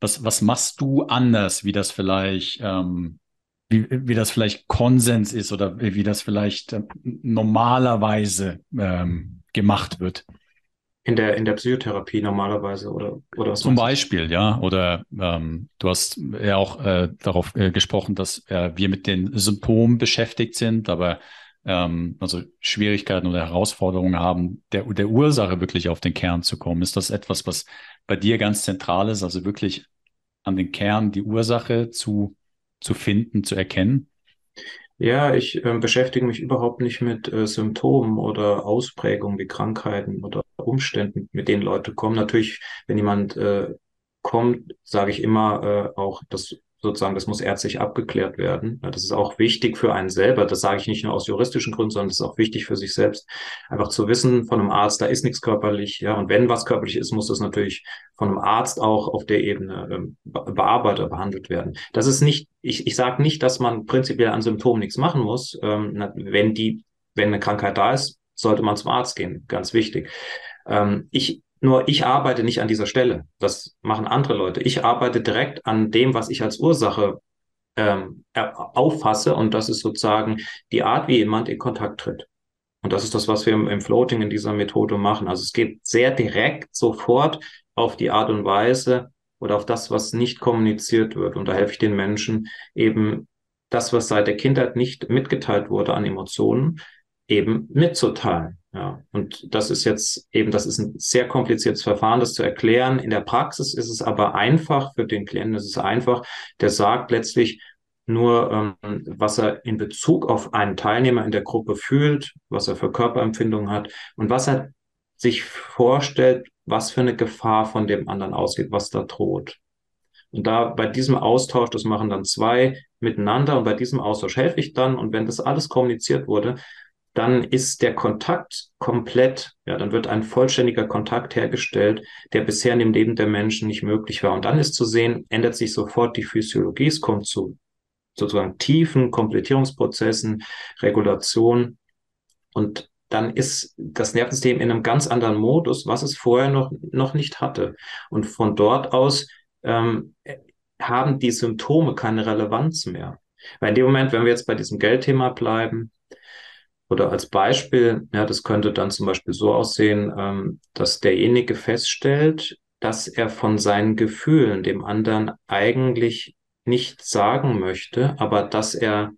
was, 0.00 0.24
was 0.24 0.42
machst 0.42 0.80
du 0.80 1.02
anders, 1.02 1.64
wie 1.64 1.72
das 1.72 1.90
vielleicht, 1.90 2.60
ähm, 2.62 3.18
wie, 3.68 3.86
wie 3.90 4.14
das 4.14 4.30
vielleicht 4.30 4.66
Konsens 4.66 5.32
ist 5.32 5.52
oder 5.52 5.78
wie, 5.80 6.02
das 6.02 6.22
vielleicht 6.22 6.72
äh, 6.72 6.82
normalerweise 7.02 8.60
ähm, 8.76 9.42
gemacht 9.52 10.00
wird? 10.00 10.24
In 11.02 11.16
der, 11.16 11.36
in 11.36 11.44
der 11.44 11.54
Psychotherapie 11.54 12.20
normalerweise 12.20 12.90
oder, 12.90 13.20
oder 13.36 13.54
Zum 13.54 13.74
Beispiel, 13.74 14.30
ja. 14.30 14.58
Oder 14.60 15.04
ähm, 15.18 15.68
du 15.78 15.88
hast 15.88 16.20
ja 16.42 16.56
auch 16.56 16.84
äh, 16.84 17.08
darauf 17.22 17.54
äh, 17.56 17.70
gesprochen, 17.70 18.14
dass 18.14 18.46
äh, 18.48 18.72
wir 18.76 18.88
mit 18.88 19.06
den 19.06 19.36
Symptomen 19.38 19.98
beschäftigt 19.98 20.56
sind, 20.56 20.88
aber 20.88 21.18
ähm, 21.64 22.16
also 22.20 22.42
Schwierigkeiten 22.60 23.26
oder 23.26 23.46
Herausforderungen 23.46 24.18
haben, 24.18 24.62
der, 24.72 24.84
der 24.84 25.08
Ursache 25.08 25.60
wirklich 25.60 25.88
auf 25.88 26.00
den 26.00 26.14
Kern 26.14 26.42
zu 26.42 26.58
kommen. 26.58 26.82
Ist 26.82 26.96
das 26.96 27.10
etwas, 27.10 27.46
was 27.46 27.66
bei 28.06 28.16
dir 28.16 28.38
ganz 28.38 28.62
zentral 28.62 29.08
ist, 29.08 29.22
also 29.22 29.44
wirklich 29.44 29.86
an 30.42 30.56
den 30.56 30.72
Kern 30.72 31.12
die 31.12 31.22
Ursache 31.22 31.90
zu, 31.90 32.36
zu 32.80 32.94
finden, 32.94 33.44
zu 33.44 33.54
erkennen? 33.54 34.08
Ja, 34.98 35.34
ich 35.34 35.64
äh, 35.64 35.78
beschäftige 35.78 36.26
mich 36.26 36.40
überhaupt 36.40 36.82
nicht 36.82 37.00
mit 37.00 37.32
äh, 37.32 37.46
Symptomen 37.46 38.18
oder 38.18 38.66
Ausprägungen 38.66 39.38
wie 39.38 39.46
Krankheiten 39.46 40.22
oder 40.22 40.42
Umständen, 40.56 41.30
mit 41.32 41.48
denen 41.48 41.62
Leute 41.62 41.94
kommen. 41.94 42.16
Natürlich, 42.16 42.60
wenn 42.86 42.98
jemand 42.98 43.34
äh, 43.36 43.68
kommt, 44.20 44.74
sage 44.82 45.10
ich 45.10 45.22
immer 45.22 45.62
äh, 45.96 45.98
auch, 45.98 46.22
dass 46.28 46.54
sozusagen, 46.82 47.14
das 47.14 47.26
muss 47.26 47.40
ärztlich 47.40 47.80
abgeklärt 47.80 48.38
werden. 48.38 48.80
Ja, 48.82 48.90
das 48.90 49.04
ist 49.04 49.12
auch 49.12 49.38
wichtig 49.38 49.76
für 49.76 49.92
einen 49.92 50.08
selber. 50.08 50.46
Das 50.46 50.60
sage 50.60 50.80
ich 50.80 50.86
nicht 50.86 51.04
nur 51.04 51.12
aus 51.12 51.26
juristischen 51.26 51.72
Gründen, 51.72 51.90
sondern 51.90 52.08
das 52.08 52.20
ist 52.20 52.26
auch 52.26 52.38
wichtig 52.38 52.66
für 52.66 52.76
sich 52.76 52.94
selbst, 52.94 53.28
einfach 53.68 53.88
zu 53.88 54.08
wissen 54.08 54.44
von 54.46 54.60
einem 54.60 54.70
Arzt, 54.70 55.00
da 55.00 55.06
ist 55.06 55.24
nichts 55.24 55.40
körperlich. 55.40 56.00
Ja, 56.00 56.14
und 56.14 56.28
wenn 56.28 56.48
was 56.48 56.64
körperlich 56.64 56.96
ist, 56.96 57.12
muss 57.12 57.28
das 57.28 57.40
natürlich 57.40 57.84
von 58.16 58.28
einem 58.28 58.38
Arzt 58.38 58.80
auch 58.80 59.08
auf 59.08 59.26
der 59.26 59.42
Ebene 59.42 59.88
ähm, 59.90 60.16
bearbeitet, 60.24 61.10
behandelt 61.10 61.50
werden. 61.50 61.76
Das 61.92 62.06
ist 62.06 62.20
nicht, 62.20 62.48
ich, 62.62 62.86
ich 62.86 62.96
sage 62.96 63.22
nicht, 63.22 63.42
dass 63.42 63.60
man 63.60 63.86
prinzipiell 63.86 64.30
an 64.30 64.42
Symptomen 64.42 64.80
nichts 64.80 64.96
machen 64.96 65.22
muss. 65.22 65.58
Ähm, 65.62 66.02
wenn 66.14 66.54
die, 66.54 66.84
wenn 67.14 67.28
eine 67.28 67.40
Krankheit 67.40 67.78
da 67.78 67.92
ist, 67.92 68.18
sollte 68.34 68.62
man 68.62 68.76
zum 68.76 68.90
Arzt 68.90 69.16
gehen. 69.16 69.44
Ganz 69.48 69.74
wichtig. 69.74 70.10
Ähm, 70.66 71.08
ich 71.10 71.42
nur 71.60 71.88
ich 71.88 72.06
arbeite 72.06 72.42
nicht 72.42 72.60
an 72.60 72.68
dieser 72.68 72.86
Stelle. 72.86 73.26
Das 73.38 73.76
machen 73.82 74.06
andere 74.06 74.34
Leute. 74.34 74.62
Ich 74.62 74.84
arbeite 74.84 75.20
direkt 75.20 75.66
an 75.66 75.90
dem, 75.90 76.14
was 76.14 76.30
ich 76.30 76.42
als 76.42 76.58
Ursache 76.58 77.20
ähm, 77.76 78.24
auffasse. 78.34 79.34
Und 79.34 79.52
das 79.54 79.68
ist 79.68 79.80
sozusagen 79.80 80.38
die 80.72 80.82
Art, 80.82 81.08
wie 81.08 81.18
jemand 81.18 81.48
in 81.48 81.58
Kontakt 81.58 82.00
tritt. 82.00 82.26
Und 82.82 82.92
das 82.92 83.04
ist 83.04 83.14
das, 83.14 83.28
was 83.28 83.44
wir 83.44 83.52
im, 83.52 83.68
im 83.68 83.82
Floating 83.82 84.22
in 84.22 84.30
dieser 84.30 84.54
Methode 84.54 84.96
machen. 84.96 85.28
Also 85.28 85.42
es 85.42 85.52
geht 85.52 85.86
sehr 85.86 86.10
direkt 86.10 86.74
sofort 86.74 87.44
auf 87.74 87.96
die 87.96 88.10
Art 88.10 88.30
und 88.30 88.44
Weise 88.44 89.12
oder 89.38 89.56
auf 89.56 89.66
das, 89.66 89.90
was 89.90 90.12
nicht 90.12 90.40
kommuniziert 90.40 91.14
wird. 91.14 91.36
Und 91.36 91.46
da 91.46 91.52
helfe 91.52 91.72
ich 91.72 91.78
den 91.78 91.94
Menschen 91.94 92.48
eben 92.74 93.28
das, 93.68 93.92
was 93.92 94.08
seit 94.08 94.26
der 94.26 94.36
Kindheit 94.36 94.76
nicht 94.76 95.10
mitgeteilt 95.10 95.68
wurde 95.68 95.94
an 95.94 96.04
Emotionen, 96.04 96.80
eben 97.30 97.68
mitzuteilen. 97.72 98.58
Ja, 98.72 99.02
und 99.10 99.52
das 99.52 99.70
ist 99.70 99.84
jetzt 99.84 100.28
eben, 100.30 100.52
das 100.52 100.64
ist 100.64 100.78
ein 100.78 100.94
sehr 100.96 101.26
kompliziertes 101.26 101.82
Verfahren, 101.82 102.20
das 102.20 102.34
zu 102.34 102.42
erklären. 102.42 103.00
In 103.00 103.10
der 103.10 103.20
Praxis 103.20 103.74
ist 103.74 103.90
es 103.90 104.00
aber 104.00 104.34
einfach, 104.34 104.94
für 104.94 105.06
den 105.06 105.26
Klienten 105.26 105.56
ist 105.56 105.64
es 105.64 105.78
einfach, 105.78 106.22
der 106.60 106.70
sagt 106.70 107.10
letztlich 107.10 107.60
nur, 108.06 108.76
ähm, 108.82 109.04
was 109.06 109.38
er 109.38 109.64
in 109.64 109.76
Bezug 109.76 110.28
auf 110.28 110.54
einen 110.54 110.76
Teilnehmer 110.76 111.24
in 111.24 111.32
der 111.32 111.42
Gruppe 111.42 111.74
fühlt, 111.74 112.32
was 112.48 112.68
er 112.68 112.76
für 112.76 112.92
Körperempfindungen 112.92 113.70
hat 113.70 113.90
und 114.16 114.30
was 114.30 114.46
er 114.46 114.70
sich 115.16 115.42
vorstellt, 115.42 116.48
was 116.64 116.92
für 116.92 117.00
eine 117.00 117.16
Gefahr 117.16 117.66
von 117.66 117.86
dem 117.86 118.08
anderen 118.08 118.34
ausgeht, 118.34 118.70
was 118.70 118.90
da 118.90 119.02
droht. 119.02 119.58
Und 120.30 120.46
da 120.46 120.66
bei 120.66 120.86
diesem 120.86 121.16
Austausch, 121.16 121.70
das 121.70 121.82
machen 121.82 122.08
dann 122.08 122.24
zwei 122.24 122.80
miteinander 123.00 123.58
und 123.58 123.64
bei 123.64 123.74
diesem 123.74 123.98
Austausch 123.98 124.36
helfe 124.36 124.60
ich 124.60 124.74
dann 124.74 124.96
und 124.96 125.12
wenn 125.12 125.26
das 125.26 125.40
alles 125.40 125.68
kommuniziert 125.68 126.28
wurde, 126.28 126.56
dann 127.14 127.44
ist 127.44 127.82
der 127.82 127.94
Kontakt 127.94 128.68
komplett, 128.78 129.52
ja, 129.66 129.76
dann 129.76 129.92
wird 129.92 130.06
ein 130.06 130.22
vollständiger 130.22 130.86
Kontakt 130.86 131.34
hergestellt, 131.34 132.06
der 132.32 132.42
bisher 132.42 132.72
in 132.72 132.78
dem 132.78 132.92
Leben 132.92 133.16
der 133.16 133.26
Menschen 133.26 133.68
nicht 133.68 133.82
möglich 133.82 134.22
war. 134.22 134.32
Und 134.32 134.44
dann 134.44 134.58
ist 134.58 134.74
zu 134.74 134.84
sehen, 134.84 135.26
ändert 135.28 135.56
sich 135.56 135.72
sofort 135.72 136.16
die 136.16 136.22
Physiologie, 136.22 136.86
es 136.86 137.00
kommt 137.00 137.26
zu 137.26 137.58
sozusagen 138.14 138.58
tiefen 138.58 139.10
Komplettierungsprozessen, 139.10 140.42
Regulation 140.82 141.78
und 142.52 142.90
dann 143.08 143.34
ist 143.34 143.74
das 143.76 144.14
Nervensystem 144.14 144.60
in 144.60 144.70
einem 144.70 144.84
ganz 144.84 145.08
anderen 145.08 145.36
Modus, 145.36 145.86
was 145.86 146.02
es 146.02 146.16
vorher 146.16 146.48
noch, 146.48 146.70
noch 146.92 147.12
nicht 147.12 147.40
hatte. 147.40 147.74
Und 148.08 148.24
von 148.24 148.54
dort 148.54 148.92
aus 148.92 149.26
ähm, 149.64 150.14
haben 150.80 151.18
die 151.18 151.32
Symptome 151.32 151.96
keine 151.96 152.24
Relevanz 152.24 152.86
mehr. 152.86 153.18
Weil 153.58 153.70
in 153.70 153.74
dem 153.74 153.86
Moment, 153.86 154.12
wenn 154.12 154.22
wir 154.22 154.30
jetzt 154.30 154.46
bei 154.46 154.54
diesem 154.54 154.78
Geldthema 154.78 155.30
bleiben, 155.30 155.90
oder 156.90 157.10
als 157.10 157.28
Beispiel, 157.28 158.08
ja, 158.12 158.26
das 158.26 158.42
könnte 158.42 158.72
dann 158.72 158.90
zum 158.90 159.06
Beispiel 159.06 159.32
so 159.32 159.54
aussehen, 159.54 160.12
ähm, 160.18 160.60
dass 160.74 160.98
derjenige 161.00 161.54
feststellt, 161.54 162.58
dass 162.80 163.06
er 163.06 163.28
von 163.28 163.58
seinen 163.58 163.94
Gefühlen 163.94 164.62
dem 164.62 164.84
anderen 164.84 165.30
eigentlich 165.46 166.34
nicht 166.64 167.04
sagen 167.04 167.60
möchte, 167.60 168.16
aber 168.18 168.42
dass 168.42 168.74
er 168.74 169.12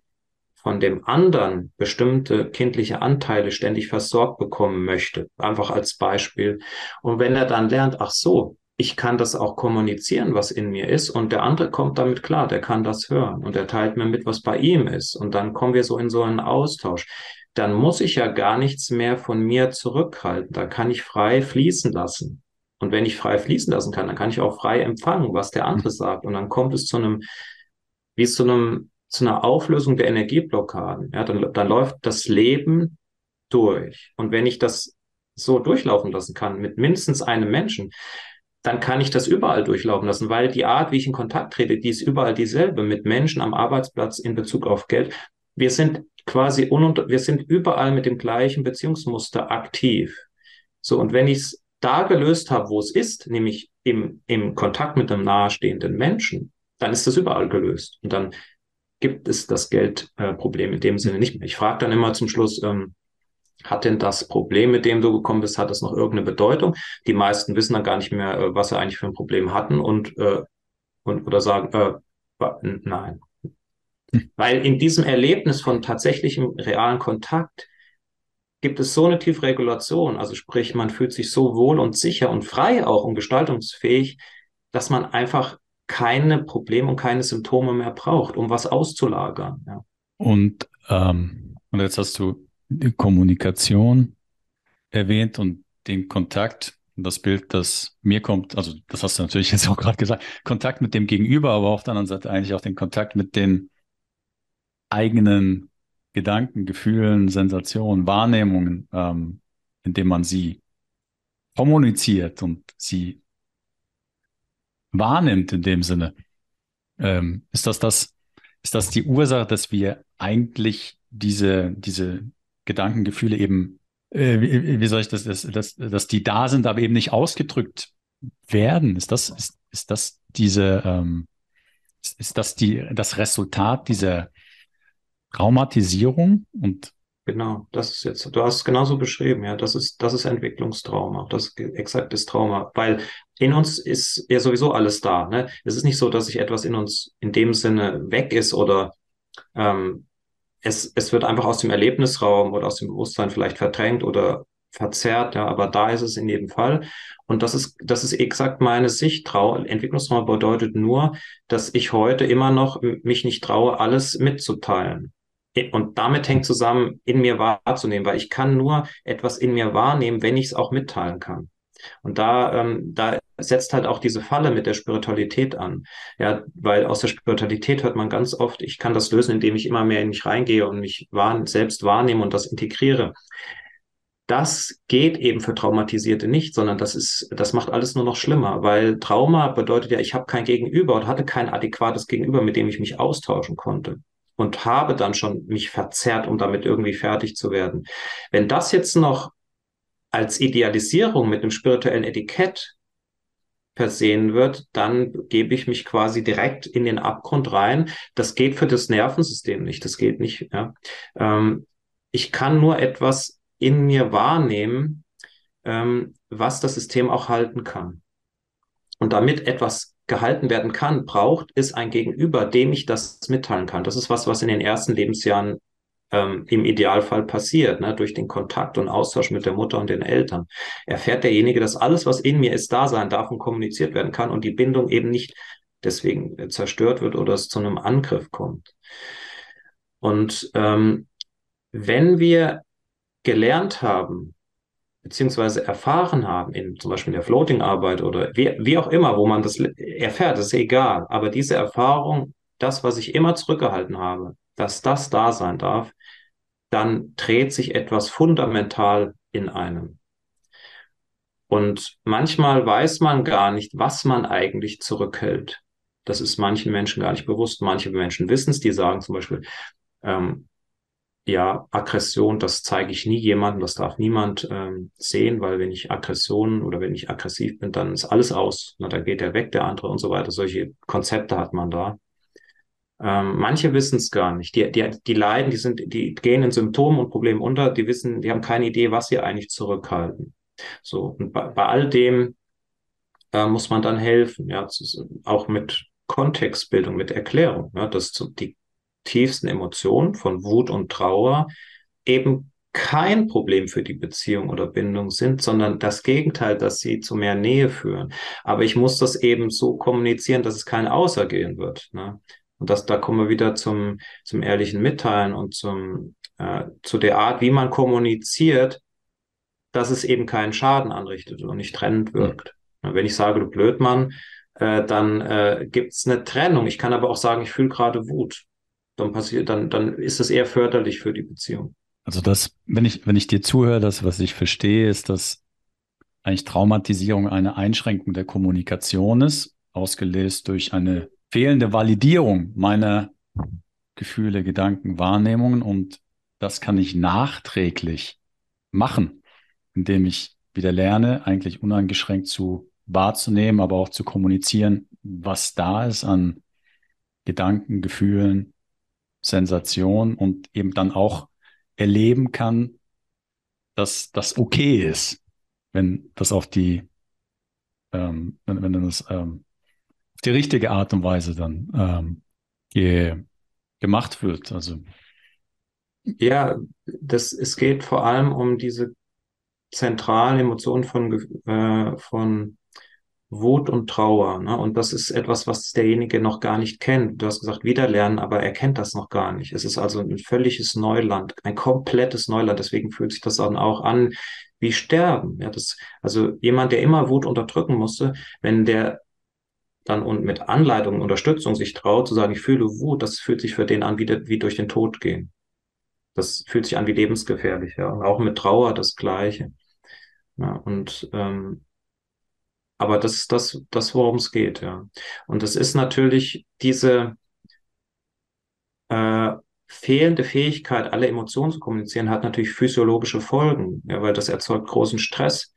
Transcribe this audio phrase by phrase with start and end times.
[0.53, 5.27] von dem anderen bestimmte kindliche Anteile ständig versorgt bekommen möchte.
[5.37, 6.59] Einfach als Beispiel.
[7.01, 10.89] Und wenn er dann lernt, ach so, ich kann das auch kommunizieren, was in mir
[10.89, 14.05] ist, und der andere kommt damit klar, der kann das hören und er teilt mir
[14.05, 15.15] mit, was bei ihm ist.
[15.15, 17.05] Und dann kommen wir so in so einen Austausch
[17.53, 20.51] dann muss ich ja gar nichts mehr von mir zurückhalten.
[20.51, 22.41] Da kann ich frei fließen lassen.
[22.79, 25.65] Und wenn ich frei fließen lassen kann, dann kann ich auch frei empfangen, was der
[25.65, 25.93] andere mhm.
[25.93, 26.25] sagt.
[26.25, 27.21] Und dann kommt es zu einem,
[28.15, 31.11] wie zu einem, zu einer Auflösung der Energieblockaden.
[31.13, 32.97] Ja, dann, dann läuft das Leben
[33.49, 34.13] durch.
[34.17, 34.95] Und wenn ich das
[35.35, 37.91] so durchlaufen lassen kann mit mindestens einem Menschen,
[38.63, 41.79] dann kann ich das überall durchlaufen lassen, weil die Art, wie ich in Kontakt trete,
[41.79, 45.13] die ist überall dieselbe mit Menschen am Arbeitsplatz in Bezug auf Geld.
[45.55, 50.17] Wir sind quasi ununter, wir sind überall mit dem gleichen Beziehungsmuster aktiv.
[50.81, 54.97] So, und wenn ich es da gelöst habe, wo es ist, nämlich im, im Kontakt
[54.97, 57.99] mit einem nahestehenden Menschen, dann ist das überall gelöst.
[58.01, 58.33] Und dann
[58.99, 61.45] gibt es das Geldproblem äh, in dem Sinne nicht mehr.
[61.45, 62.95] Ich frage dann immer zum Schluss, ähm,
[63.63, 66.75] hat denn das Problem, mit dem du gekommen bist, hat das noch irgendeine Bedeutung?
[67.07, 69.79] Die meisten wissen dann gar nicht mehr, äh, was sie eigentlich für ein Problem hatten
[69.79, 70.41] und, äh,
[71.03, 71.93] und oder sagen, äh,
[72.83, 73.21] nein.
[74.35, 77.67] Weil in diesem Erlebnis von tatsächlichem realen Kontakt
[78.61, 82.29] gibt es so eine tiefe Regulation, also sprich, man fühlt sich so wohl und sicher
[82.29, 84.17] und frei auch und gestaltungsfähig,
[84.71, 89.65] dass man einfach keine Probleme und keine Symptome mehr braucht, um was auszulagern.
[89.67, 89.85] Ja.
[90.17, 94.15] Und, ähm, und jetzt hast du die Kommunikation
[94.89, 99.67] erwähnt und den Kontakt, das Bild, das mir kommt, also das hast du natürlich jetzt
[99.67, 102.75] auch gerade gesagt, Kontakt mit dem Gegenüber, aber auf der anderen Seite eigentlich auch den
[102.75, 103.69] Kontakt mit den
[104.93, 105.69] eigenen
[106.13, 109.41] Gedanken, Gefühlen, Sensationen, Wahrnehmungen, ähm,
[109.83, 110.61] indem man sie
[111.55, 113.21] kommuniziert und sie
[114.91, 116.13] wahrnimmt in dem Sinne.
[116.99, 118.13] Ähm, ist das das,
[118.61, 122.23] ist das die Ursache, dass wir eigentlich diese, diese
[122.65, 123.79] Gedanken, Gefühle eben,
[124.11, 127.91] äh, wie, soll ich das, das, das, dass die da sind, aber eben nicht ausgedrückt
[128.47, 128.95] werden?
[128.95, 131.27] Ist das, ist, ist das diese, ähm,
[132.17, 134.29] ist das die, das Resultat dieser
[135.33, 136.93] Traumatisierung und
[137.25, 141.25] Genau, das ist jetzt, du hast es genauso beschrieben, ja, das ist, das ist Entwicklungstrauma,
[141.29, 142.99] das ist exaktes Trauma, weil
[143.39, 145.47] in uns ist ja sowieso alles da, ne?
[145.63, 148.91] Es ist nicht so, dass sich etwas in uns in dem Sinne weg ist oder
[149.55, 150.05] ähm,
[150.59, 155.35] es, es wird einfach aus dem Erlebnisraum oder aus dem Bewusstsein vielleicht verdrängt oder verzerrt,
[155.35, 156.87] ja, aber da ist es in jedem Fall.
[157.25, 159.25] Und das ist, das ist exakt meine Sicht.
[159.27, 161.15] Trau Entwicklungstrauma bedeutet nur,
[161.47, 165.13] dass ich heute immer noch mich nicht traue, alles mitzuteilen.
[165.71, 170.21] Und damit hängt zusammen, in mir wahrzunehmen, weil ich kann nur etwas in mir wahrnehmen,
[170.21, 171.49] wenn ich es auch mitteilen kann.
[172.01, 175.83] Und da, ähm, da setzt halt auch diese Falle mit der Spiritualität an.
[176.17, 179.65] Ja, weil aus der Spiritualität hört man ganz oft, ich kann das lösen, indem ich
[179.65, 183.13] immer mehr in mich reingehe und mich wahr, selbst wahrnehme und das integriere.
[184.25, 188.63] Das geht eben für Traumatisierte nicht, sondern das ist, das macht alles nur noch schlimmer,
[188.63, 192.69] weil Trauma bedeutet ja, ich habe kein Gegenüber und hatte kein adäquates Gegenüber, mit dem
[192.69, 193.99] ich mich austauschen konnte
[194.35, 197.85] und habe dann schon mich verzerrt, um damit irgendwie fertig zu werden.
[198.31, 199.31] Wenn das jetzt noch
[200.11, 202.75] als Idealisierung mit einem spirituellen Etikett
[203.75, 207.89] versehen wird, dann gebe ich mich quasi direkt in den Abgrund rein.
[208.13, 209.83] Das geht für das Nervensystem nicht.
[209.83, 210.49] Das geht nicht.
[210.53, 210.73] Ja.
[211.15, 211.65] Ähm,
[212.11, 215.03] ich kann nur etwas in mir wahrnehmen,
[215.63, 218.01] ähm, was das System auch halten kann.
[218.99, 223.83] Und damit etwas gehalten werden kann, braucht, ist ein Gegenüber, dem ich das mitteilen kann.
[223.83, 225.59] Das ist was, was in den ersten Lebensjahren
[226.11, 227.95] ähm, im Idealfall passiert, ne?
[227.95, 230.47] durch den Kontakt und Austausch mit der Mutter und den Eltern.
[230.85, 234.29] Erfährt derjenige, dass alles, was in mir ist, da sein darf und kommuniziert werden kann
[234.29, 235.35] und die Bindung eben nicht
[235.83, 238.73] deswegen zerstört wird oder es zu einem Angriff kommt.
[239.99, 241.07] Und ähm,
[241.71, 242.61] wenn wir
[243.23, 244.35] gelernt haben,
[245.03, 249.43] beziehungsweise erfahren haben, in zum Beispiel der Floating-Arbeit oder wie, wie auch immer, wo man
[249.43, 251.05] das erfährt, ist egal.
[251.09, 255.91] Aber diese Erfahrung, das, was ich immer zurückgehalten habe, dass das da sein darf,
[256.69, 259.99] dann dreht sich etwas fundamental in einem.
[261.47, 265.61] Und manchmal weiß man gar nicht, was man eigentlich zurückhält.
[266.05, 267.61] Das ist manchen Menschen gar nicht bewusst.
[267.61, 269.43] Manche Menschen wissen es, die sagen zum Beispiel,
[270.01, 270.47] ähm,
[271.25, 275.89] ja, Aggression, das zeige ich nie jemandem, das darf niemand ähm, sehen, weil wenn ich
[275.89, 278.75] Aggression oder wenn ich aggressiv bin, dann ist alles aus.
[278.77, 280.31] Na, dann geht er weg, der andere und so weiter.
[280.31, 281.97] Solche Konzepte hat man da.
[283.01, 284.55] Ähm, manche wissen es gar nicht.
[284.55, 288.21] Die, die, die leiden, die sind, die gehen in Symptomen und Problemen unter, die wissen,
[288.21, 290.33] die haben keine Idee, was sie eigentlich zurückhalten.
[290.81, 292.35] So, und bei, bei all dem
[293.31, 294.67] äh, muss man dann helfen, ja,
[295.23, 298.55] auch mit Kontextbildung, mit Erklärung, ja, dass die
[299.03, 301.47] tiefsten Emotionen von Wut und Trauer
[302.05, 307.15] eben kein Problem für die Beziehung oder Bindung sind, sondern das Gegenteil, dass sie zu
[307.15, 308.13] mehr Nähe führen.
[308.43, 311.89] Aber ich muss das eben so kommunizieren, dass es kein Außergehen wird.
[311.93, 312.19] Ne?
[312.57, 317.19] Und das, da kommen wir wieder zum, zum ehrlichen Mitteilen und zum, äh, zu der
[317.19, 318.81] Art, wie man kommuniziert,
[319.71, 322.55] dass es eben keinen Schaden anrichtet und nicht trennend wirkt.
[322.81, 322.95] Mhm.
[322.95, 324.13] Wenn ich sage, du Blödmann,
[324.55, 326.65] äh, dann äh, gibt es eine Trennung.
[326.65, 328.45] Ich kann aber auch sagen, ich fühle gerade Wut
[328.95, 331.75] dann passiert, dann, dann ist es eher förderlich für die Beziehung.
[332.03, 335.43] Also das, wenn ich, wenn ich dir zuhöre, das, was ich verstehe, ist, dass
[336.21, 343.11] eigentlich Traumatisierung eine Einschränkung der Kommunikation ist, ausgelöst durch eine fehlende Validierung meiner
[343.95, 345.99] Gefühle, Gedanken, Wahrnehmungen und
[346.39, 348.19] das kann ich nachträglich
[348.71, 349.23] machen,
[349.73, 356.03] indem ich wieder lerne, eigentlich uneingeschränkt zu wahrzunehmen, aber auch zu kommunizieren, was da ist
[356.03, 356.43] an
[357.25, 358.52] Gedanken, Gefühlen,
[359.23, 361.29] Sensationen und eben dann auch
[361.75, 362.79] erleben kann,
[363.75, 365.23] dass das okay ist,
[365.71, 366.87] wenn das auf die,
[367.91, 369.45] ähm, wenn, wenn das ähm,
[370.15, 372.21] auf die richtige Art und Weise dann ähm,
[372.69, 373.23] ge,
[373.79, 374.51] gemacht wird.
[374.51, 374.79] Also
[376.03, 378.93] ja, das, es geht vor allem um diese
[379.71, 381.13] zentralen Emotionen von,
[381.45, 382.57] äh, von
[383.41, 384.39] Wut und Trauer.
[384.39, 384.57] Ne?
[384.57, 387.21] Und das ist etwas, was derjenige noch gar nicht kennt.
[387.21, 389.53] Du hast gesagt, wiederlernen, aber er kennt das noch gar nicht.
[389.53, 392.59] Es ist also ein völliges Neuland, ein komplettes Neuland.
[392.59, 394.13] Deswegen fühlt sich das dann auch an
[394.59, 395.39] wie Sterben.
[395.41, 399.01] Ja, das, also jemand, der immer Wut unterdrücken musste, wenn der
[399.83, 403.55] dann und mit Anleitung, Unterstützung sich traut, zu sagen, ich fühle Wut, das fühlt sich
[403.55, 405.31] für den an wie, wie durch den Tod gehen.
[406.13, 407.75] Das fühlt sich an wie lebensgefährlich.
[407.77, 407.89] Ja.
[407.89, 409.51] Und auch mit Trauer das Gleiche.
[410.37, 411.65] Ja, und ähm,
[412.77, 414.87] aber das ist das, das worum es geht, ja.
[415.27, 417.15] Und es ist natürlich diese
[418.89, 419.31] äh,
[419.67, 424.99] fehlende Fähigkeit, alle Emotionen zu kommunizieren, hat natürlich physiologische Folgen, ja, weil das erzeugt großen
[424.99, 425.53] Stress,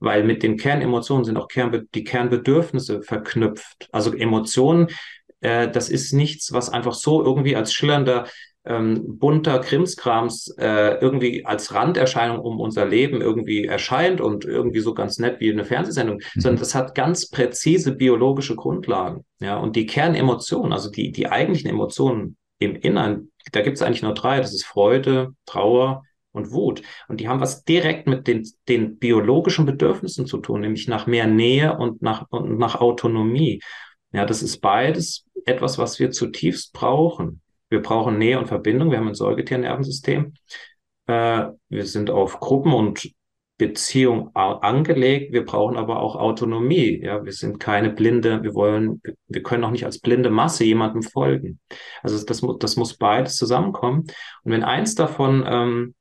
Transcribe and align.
weil 0.00 0.24
mit 0.24 0.42
den 0.42 0.56
Kernemotionen 0.56 1.24
sind 1.24 1.36
auch 1.36 1.48
Kernbe 1.48 1.86
die 1.94 2.04
Kernbedürfnisse 2.04 3.02
verknüpft. 3.02 3.88
Also 3.92 4.12
Emotionen, 4.12 4.88
äh, 5.40 5.70
das 5.70 5.88
ist 5.88 6.12
nichts, 6.12 6.52
was 6.52 6.68
einfach 6.70 6.94
so 6.94 7.24
irgendwie 7.24 7.56
als 7.56 7.72
schillernder 7.72 8.26
ähm, 8.66 9.18
bunter 9.18 9.58
Krimskrams 9.58 10.48
äh, 10.58 10.98
irgendwie 11.00 11.44
als 11.44 11.74
Randerscheinung 11.74 12.38
um 12.38 12.60
unser 12.60 12.86
Leben 12.86 13.20
irgendwie 13.20 13.66
erscheint 13.66 14.20
und 14.20 14.44
irgendwie 14.44 14.80
so 14.80 14.94
ganz 14.94 15.18
nett 15.18 15.40
wie 15.40 15.52
eine 15.52 15.64
Fernsehsendung, 15.64 16.16
mhm. 16.16 16.40
sondern 16.40 16.60
das 16.60 16.74
hat 16.74 16.94
ganz 16.94 17.28
präzise 17.28 17.92
biologische 17.92 18.56
Grundlagen. 18.56 19.24
Ja, 19.40 19.56
und 19.58 19.76
die 19.76 19.86
Kernemotionen, 19.86 20.72
also 20.72 20.90
die, 20.90 21.12
die 21.12 21.30
eigentlichen 21.30 21.68
Emotionen 21.68 22.36
im 22.58 22.76
Innern, 22.76 23.30
da 23.52 23.60
gibt 23.60 23.76
es 23.76 23.82
eigentlich 23.82 24.02
nur 24.02 24.14
drei. 24.14 24.38
Das 24.38 24.54
ist 24.54 24.64
Freude, 24.64 25.34
Trauer 25.44 26.02
und 26.32 26.50
Wut. 26.50 26.82
Und 27.08 27.20
die 27.20 27.28
haben 27.28 27.40
was 27.40 27.64
direkt 27.64 28.06
mit 28.06 28.26
den, 28.26 28.48
den 28.68 28.98
biologischen 28.98 29.66
Bedürfnissen 29.66 30.26
zu 30.26 30.38
tun, 30.38 30.60
nämlich 30.60 30.88
nach 30.88 31.06
mehr 31.06 31.26
Nähe 31.26 31.76
und 31.76 32.02
nach, 32.02 32.26
und 32.30 32.58
nach 32.58 32.80
Autonomie. 32.80 33.60
Ja, 34.12 34.24
das 34.24 34.42
ist 34.42 34.60
beides 34.60 35.26
etwas, 35.44 35.78
was 35.78 35.98
wir 35.98 36.10
zutiefst 36.10 36.72
brauchen. 36.72 37.40
Wir 37.74 37.82
brauchen 37.82 38.18
Nähe 38.18 38.38
und 38.38 38.46
Verbindung. 38.46 38.92
Wir 38.92 38.98
haben 38.98 39.08
ein 39.08 39.16
Säugetiernervensystem. 39.16 40.34
Äh, 41.08 41.46
wir 41.68 41.86
sind 41.86 42.08
auf 42.08 42.38
Gruppen 42.38 42.72
und 42.72 43.10
Beziehung 43.58 44.30
angelegt. 44.36 45.32
Wir 45.32 45.44
brauchen 45.44 45.76
aber 45.76 45.98
auch 45.98 46.14
Autonomie. 46.14 47.02
Ja, 47.02 47.24
wir 47.24 47.32
sind 47.32 47.58
keine 47.58 47.90
blinde, 47.90 48.44
wir 48.44 48.54
wollen, 48.54 49.02
wir 49.26 49.42
können 49.42 49.64
auch 49.64 49.72
nicht 49.72 49.86
als 49.86 49.98
blinde 49.98 50.30
Masse 50.30 50.62
jemandem 50.62 51.02
folgen. 51.02 51.58
Also 52.04 52.24
das, 52.24 52.40
das 52.60 52.76
muss 52.76 52.96
beides 52.96 53.36
zusammenkommen. 53.36 54.02
Und 54.44 54.52
wenn 54.52 54.62
eins 54.62 54.94
davon 54.94 55.44
ähm, 55.44 55.94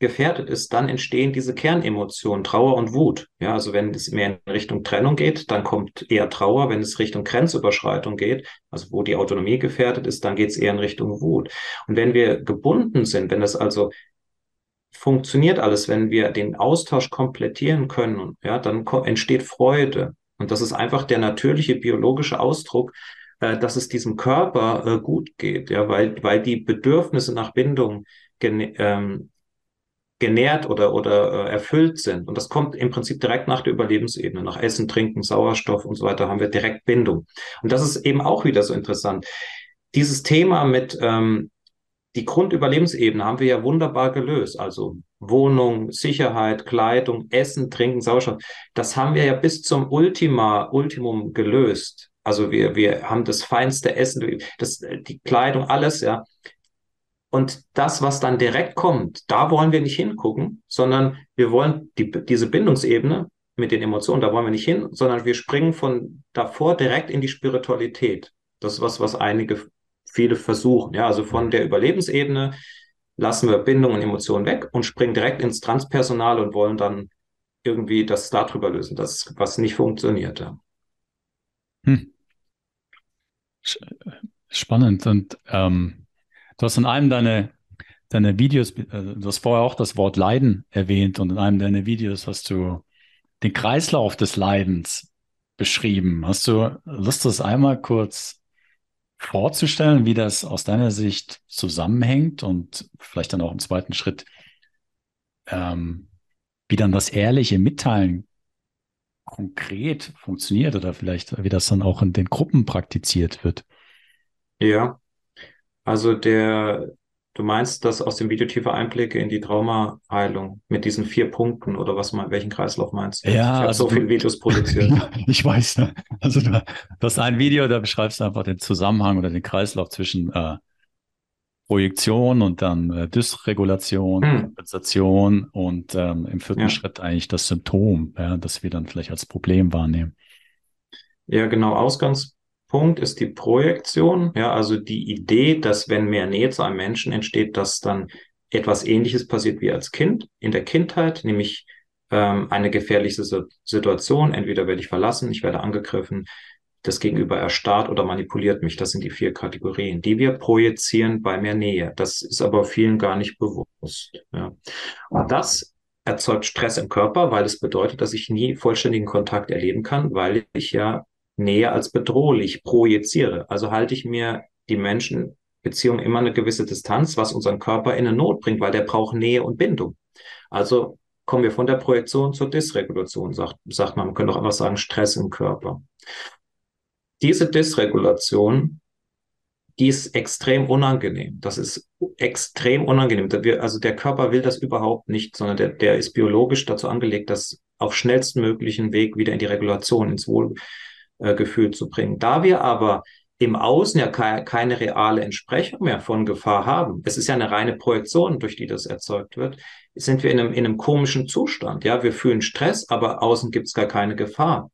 gefährdet 0.00 0.48
ist, 0.48 0.72
dann 0.72 0.88
entstehen 0.88 1.32
diese 1.32 1.54
Kernemotionen, 1.54 2.42
Trauer 2.42 2.76
und 2.76 2.92
Wut. 2.92 3.28
Ja, 3.38 3.52
also 3.52 3.72
wenn 3.72 3.90
es 3.90 4.10
mehr 4.10 4.40
in 4.46 4.52
Richtung 4.52 4.82
Trennung 4.82 5.14
geht, 5.14 5.50
dann 5.50 5.62
kommt 5.62 6.10
eher 6.10 6.30
Trauer. 6.30 6.70
Wenn 6.70 6.80
es 6.80 6.98
Richtung 6.98 7.22
Grenzüberschreitung 7.22 8.16
geht, 8.16 8.48
also 8.70 8.88
wo 8.90 9.02
die 9.02 9.14
Autonomie 9.14 9.58
gefährdet 9.58 10.06
ist, 10.06 10.24
dann 10.24 10.36
geht 10.36 10.50
es 10.50 10.56
eher 10.56 10.72
in 10.72 10.78
Richtung 10.78 11.20
Wut. 11.20 11.52
Und 11.86 11.96
wenn 11.96 12.14
wir 12.14 12.42
gebunden 12.42 13.04
sind, 13.04 13.30
wenn 13.30 13.40
das 13.40 13.54
also 13.54 13.90
funktioniert 14.90 15.58
alles, 15.58 15.88
wenn 15.88 16.10
wir 16.10 16.30
den 16.30 16.56
Austausch 16.56 17.10
komplettieren 17.10 17.86
können, 17.86 18.36
ja, 18.42 18.58
dann 18.58 18.86
entsteht 19.04 19.42
Freude. 19.42 20.14
Und 20.38 20.50
das 20.50 20.62
ist 20.62 20.72
einfach 20.72 21.04
der 21.04 21.18
natürliche 21.18 21.76
biologische 21.76 22.40
Ausdruck, 22.40 22.92
äh, 23.40 23.58
dass 23.58 23.76
es 23.76 23.88
diesem 23.88 24.16
Körper 24.16 24.86
äh, 24.86 25.00
gut 25.00 25.30
geht, 25.36 25.68
ja, 25.68 25.88
weil, 25.88 26.22
weil 26.22 26.42
die 26.42 26.56
Bedürfnisse 26.56 27.34
nach 27.34 27.52
Bindung 27.52 28.04
ähm, 28.42 29.30
genährt 30.20 30.70
oder, 30.70 30.94
oder 30.94 31.46
äh, 31.46 31.50
erfüllt 31.50 31.98
sind. 31.98 32.28
Und 32.28 32.36
das 32.36 32.48
kommt 32.48 32.76
im 32.76 32.90
Prinzip 32.90 33.20
direkt 33.20 33.48
nach 33.48 33.62
der 33.62 33.72
Überlebensebene. 33.72 34.44
Nach 34.44 34.62
Essen, 34.62 34.86
Trinken, 34.86 35.22
Sauerstoff 35.22 35.84
und 35.84 35.96
so 35.96 36.04
weiter 36.06 36.28
haben 36.28 36.38
wir 36.38 36.48
direkt 36.48 36.84
Bindung. 36.84 37.26
Und 37.62 37.72
das 37.72 37.82
ist 37.82 38.04
eben 38.04 38.20
auch 38.20 38.44
wieder 38.44 38.62
so 38.62 38.74
interessant. 38.74 39.26
Dieses 39.94 40.22
Thema 40.22 40.64
mit 40.64 40.96
ähm, 41.00 41.50
die 42.16 42.24
Grundüberlebensebene 42.24 43.24
haben 43.24 43.38
wir 43.38 43.46
ja 43.46 43.62
wunderbar 43.62 44.12
gelöst. 44.12 44.58
Also 44.58 44.96
Wohnung, 45.20 45.92
Sicherheit, 45.92 46.66
Kleidung, 46.66 47.26
Essen, 47.30 47.70
Trinken, 47.70 48.00
Sauerstoff. 48.00 48.42
Das 48.74 48.96
haben 48.96 49.14
wir 49.14 49.24
ja 49.24 49.34
bis 49.34 49.62
zum 49.62 49.90
Ultima, 49.90 50.70
Ultimum 50.70 51.32
gelöst. 51.32 52.10
Also 52.22 52.50
wir, 52.50 52.74
wir 52.74 53.08
haben 53.08 53.24
das 53.24 53.42
feinste 53.42 53.96
Essen, 53.96 54.38
das, 54.58 54.78
die 54.78 55.20
Kleidung, 55.20 55.64
alles, 55.64 56.00
ja. 56.00 56.24
Und 57.30 57.62
das, 57.74 58.02
was 58.02 58.18
dann 58.18 58.38
direkt 58.38 58.74
kommt, 58.74 59.30
da 59.30 59.50
wollen 59.50 59.70
wir 59.72 59.80
nicht 59.80 59.96
hingucken, 59.96 60.62
sondern 60.66 61.16
wir 61.36 61.52
wollen 61.52 61.92
die, 61.96 62.10
diese 62.10 62.48
Bindungsebene 62.48 63.28
mit 63.56 63.70
den 63.70 63.82
Emotionen, 63.82 64.20
da 64.20 64.32
wollen 64.32 64.46
wir 64.46 64.50
nicht 64.50 64.64
hin, 64.64 64.88
sondern 64.90 65.24
wir 65.24 65.34
springen 65.34 65.72
von 65.72 66.24
davor 66.32 66.76
direkt 66.76 67.08
in 67.08 67.20
die 67.20 67.28
Spiritualität. 67.28 68.32
Das 68.58 68.74
ist 68.74 68.80
was, 68.80 68.98
was 68.98 69.14
einige, 69.14 69.68
viele 70.04 70.34
versuchen. 70.34 70.94
Ja, 70.94 71.06
also 71.06 71.24
von 71.24 71.50
der 71.50 71.64
Überlebensebene 71.64 72.54
lassen 73.16 73.48
wir 73.48 73.58
Bindung 73.58 73.94
und 73.94 74.02
Emotionen 74.02 74.46
weg 74.46 74.68
und 74.72 74.84
springen 74.84 75.14
direkt 75.14 75.40
ins 75.40 75.60
Transpersonal 75.60 76.40
und 76.40 76.52
wollen 76.52 76.76
dann 76.76 77.10
irgendwie 77.62 78.06
das 78.06 78.30
darüber 78.30 78.70
lösen, 78.70 78.96
das, 78.96 79.32
was 79.36 79.58
nicht 79.58 79.74
funktioniert. 79.74 80.40
Ja. 80.40 80.58
Hm. 81.84 82.12
Spannend. 84.48 85.06
Und 85.06 85.38
ähm, 85.48 85.99
Du 86.60 86.66
hast 86.66 86.76
in 86.76 86.84
einem 86.84 87.08
deiner 87.08 87.48
deine 88.10 88.38
Videos, 88.38 88.74
also 88.90 89.14
du 89.14 89.26
hast 89.26 89.38
vorher 89.38 89.64
auch 89.64 89.74
das 89.74 89.96
Wort 89.96 90.18
Leiden 90.18 90.66
erwähnt 90.68 91.18
und 91.18 91.30
in 91.30 91.38
einem 91.38 91.58
deiner 91.58 91.86
Videos 91.86 92.26
hast 92.26 92.50
du 92.50 92.84
den 93.42 93.54
Kreislauf 93.54 94.14
des 94.14 94.36
Leidens 94.36 95.10
beschrieben. 95.56 96.26
Hast 96.26 96.46
du 96.46 96.78
Lust, 96.84 97.24
das 97.24 97.40
einmal 97.40 97.80
kurz 97.80 98.42
vorzustellen, 99.16 100.04
wie 100.04 100.12
das 100.12 100.44
aus 100.44 100.64
deiner 100.64 100.90
Sicht 100.90 101.40
zusammenhängt 101.46 102.42
und 102.42 102.90
vielleicht 102.98 103.32
dann 103.32 103.40
auch 103.40 103.52
im 103.52 103.58
zweiten 103.58 103.94
Schritt, 103.94 104.26
ähm, 105.46 106.08
wie 106.68 106.76
dann 106.76 106.92
das 106.92 107.08
ehrliche 107.08 107.58
Mitteilen 107.58 108.28
konkret 109.24 110.12
funktioniert 110.18 110.76
oder 110.76 110.92
vielleicht 110.92 111.42
wie 111.42 111.48
das 111.48 111.68
dann 111.68 111.80
auch 111.80 112.02
in 112.02 112.12
den 112.12 112.26
Gruppen 112.26 112.66
praktiziert 112.66 113.44
wird? 113.44 113.64
Ja, 114.58 114.99
also 115.84 116.14
der, 116.14 116.92
du 117.34 117.42
meinst 117.42 117.84
das 117.84 118.02
aus 118.02 118.16
dem 118.16 118.30
Video 118.30 118.46
tiefe 118.46 118.72
Einblicke 118.72 119.18
in 119.18 119.28
die 119.28 119.40
Traumaheilung 119.40 120.60
mit 120.68 120.84
diesen 120.84 121.04
vier 121.04 121.30
Punkten 121.30 121.76
oder 121.76 121.96
was 121.96 122.12
mal, 122.12 122.30
welchen 122.30 122.50
Kreislauf 122.50 122.92
meinst 122.92 123.26
du? 123.26 123.30
Ja, 123.30 123.34
ich 123.34 123.40
habe 123.40 123.68
also 123.68 123.84
so 123.84 123.90
viele 123.90 124.08
Videos 124.08 124.38
produziert. 124.38 124.92
ich 125.26 125.44
weiß. 125.44 125.78
Ne? 125.78 125.94
Also 126.20 126.40
du, 126.40 126.50
du 126.50 126.62
hast 127.00 127.18
ein 127.18 127.38
Video, 127.38 127.68
da 127.68 127.78
beschreibst 127.78 128.20
du 128.20 128.24
einfach 128.24 128.42
den 128.42 128.58
Zusammenhang 128.58 129.18
oder 129.18 129.30
den 129.30 129.42
Kreislauf 129.42 129.88
zwischen 129.88 130.32
äh, 130.32 130.56
Projektion 131.70 132.42
und 132.42 132.62
dann 132.62 132.90
äh, 132.90 133.08
Dysregulation, 133.08 134.24
hm. 134.24 134.40
Kompensation 134.40 135.44
und 135.52 135.94
ähm, 135.94 136.26
im 136.26 136.40
vierten 136.40 136.62
ja. 136.62 136.68
Schritt 136.68 136.98
eigentlich 136.98 137.28
das 137.28 137.46
Symptom, 137.46 138.12
ja, 138.18 138.36
das 138.36 138.64
wir 138.64 138.70
dann 138.70 138.86
vielleicht 138.86 139.12
als 139.12 139.24
Problem 139.24 139.72
wahrnehmen. 139.72 140.16
Ja, 141.28 141.46
genau. 141.46 141.76
Ausgangs 141.76 142.36
Punkt 142.70 143.00
ist 143.00 143.18
die 143.18 143.26
Projektion, 143.26 144.32
ja, 144.36 144.52
also 144.52 144.76
die 144.76 145.10
Idee, 145.10 145.58
dass 145.58 145.88
wenn 145.88 146.06
mehr 146.06 146.26
Nähe 146.26 146.50
zu 146.50 146.62
einem 146.62 146.76
Menschen 146.76 147.12
entsteht, 147.12 147.56
dass 147.56 147.80
dann 147.80 148.06
etwas 148.48 148.86
Ähnliches 148.86 149.26
passiert 149.26 149.60
wie 149.60 149.72
als 149.72 149.90
Kind 149.90 150.28
in 150.38 150.52
der 150.52 150.64
Kindheit, 150.64 151.22
nämlich 151.24 151.66
ähm, 152.10 152.46
eine 152.50 152.70
gefährliche 152.70 153.24
Situation. 153.64 154.32
Entweder 154.32 154.68
werde 154.68 154.80
ich 154.80 154.86
verlassen, 154.86 155.32
ich 155.32 155.42
werde 155.42 155.60
angegriffen, 155.60 156.26
das 156.82 157.00
Gegenüber 157.00 157.38
erstarrt 157.38 157.88
oder 157.88 158.04
manipuliert 158.04 158.62
mich. 158.62 158.76
Das 158.76 158.92
sind 158.92 159.02
die 159.02 159.10
vier 159.10 159.32
Kategorien, 159.32 160.00
die 160.00 160.18
wir 160.18 160.32
projizieren 160.32 161.22
bei 161.22 161.38
mehr 161.38 161.54
Nähe. 161.54 161.92
Das 161.96 162.22
ist 162.22 162.40
aber 162.40 162.64
vielen 162.64 162.98
gar 162.98 163.16
nicht 163.16 163.36
bewusst. 163.38 164.12
Ja. 164.32 164.52
Und 165.10 165.30
das 165.32 165.74
erzeugt 166.04 166.46
Stress 166.46 166.78
im 166.78 166.88
Körper, 166.88 167.32
weil 167.32 167.44
es 167.44 167.58
bedeutet, 167.58 168.00
dass 168.00 168.14
ich 168.14 168.30
nie 168.30 168.54
vollständigen 168.54 169.06
Kontakt 169.06 169.50
erleben 169.50 169.82
kann, 169.82 170.14
weil 170.14 170.46
ich 170.52 170.70
ja 170.70 171.04
Nähe 171.40 171.72
als 171.72 171.90
bedrohlich 171.90 172.62
projiziere. 172.62 173.48
Also 173.50 173.70
halte 173.70 173.94
ich 173.94 174.04
mir 174.04 174.44
die 174.68 174.76
Menschen 174.76 175.36
Beziehung 175.62 175.98
immer 175.98 176.20
eine 176.20 176.32
gewisse 176.32 176.64
Distanz, 176.64 177.16
was 177.16 177.32
unseren 177.32 177.58
Körper 177.58 177.96
in 177.96 178.06
eine 178.06 178.16
Not 178.16 178.40
bringt, 178.40 178.60
weil 178.60 178.72
der 178.72 178.82
braucht 178.82 179.14
Nähe 179.14 179.42
und 179.42 179.56
Bindung. 179.56 179.96
Also 180.48 180.98
kommen 181.26 181.42
wir 181.42 181.52
von 181.52 181.66
der 181.66 181.76
Projektion 181.76 182.32
zur 182.32 182.50
Dysregulation, 182.50 183.34
sagt, 183.34 183.56
sagt 183.66 183.96
man. 183.96 184.06
Man 184.06 184.14
könnte 184.14 184.32
auch 184.32 184.38
einfach 184.38 184.52
sagen 184.52 184.76
Stress 184.76 185.16
im 185.16 185.30
Körper. 185.30 185.82
Diese 187.22 187.50
Dysregulation, 187.50 188.80
die 189.78 189.88
ist 189.88 190.14
extrem 190.14 190.68
unangenehm. 190.68 191.38
Das 191.40 191.58
ist 191.58 191.88
extrem 192.16 192.86
unangenehm. 192.86 193.28
Also 193.60 193.78
der 193.78 193.96
Körper 193.96 194.32
will 194.32 194.42
das 194.42 194.58
überhaupt 194.58 195.08
nicht, 195.08 195.36
sondern 195.36 195.56
der, 195.56 195.68
der 195.68 195.96
ist 195.96 196.12
biologisch 196.14 196.64
dazu 196.64 196.88
angelegt, 196.88 197.30
das 197.30 197.60
auf 197.78 197.94
schnellstmöglichen 197.94 198.92
Weg 198.92 199.16
wieder 199.16 199.32
in 199.32 199.38
die 199.38 199.46
Regulation, 199.46 200.10
ins 200.10 200.26
Wohlgefühl 201.20 201.70
zu 201.70 201.88
bringen. 201.88 202.18
Da 202.18 202.42
wir 202.42 202.62
aber 202.62 203.02
im 203.38 203.56
Außen 203.56 203.98
ja 203.98 204.06
keine, 204.06 204.44
keine 204.44 204.80
reale 204.80 205.22
Entsprechung 205.22 205.82
mehr 205.82 206.00
von 206.00 206.26
Gefahr 206.26 206.66
haben. 206.66 207.02
Es 207.06 207.16
ist 207.16 207.26
ja 207.26 207.34
eine 207.34 207.50
reine 207.50 207.76
Projektion, 207.76 208.38
durch 208.38 208.56
die 208.56 208.66
das 208.66 208.84
erzeugt 208.84 209.38
wird. 209.38 209.56
Sind 209.94 210.22
wir 210.22 210.30
in 210.30 210.40
einem, 210.40 210.52
in 210.52 210.66
einem 210.66 210.76
komischen 210.76 211.26
Zustand. 211.26 211.84
Ja, 211.84 212.02
wir 212.02 212.12
fühlen 212.12 212.42
Stress, 212.42 212.88
aber 212.90 213.22
außen 213.22 213.50
gibt 213.50 213.66
es 213.66 213.72
gar 213.72 213.86
keine 213.86 214.14
Gefahr. 214.14 214.70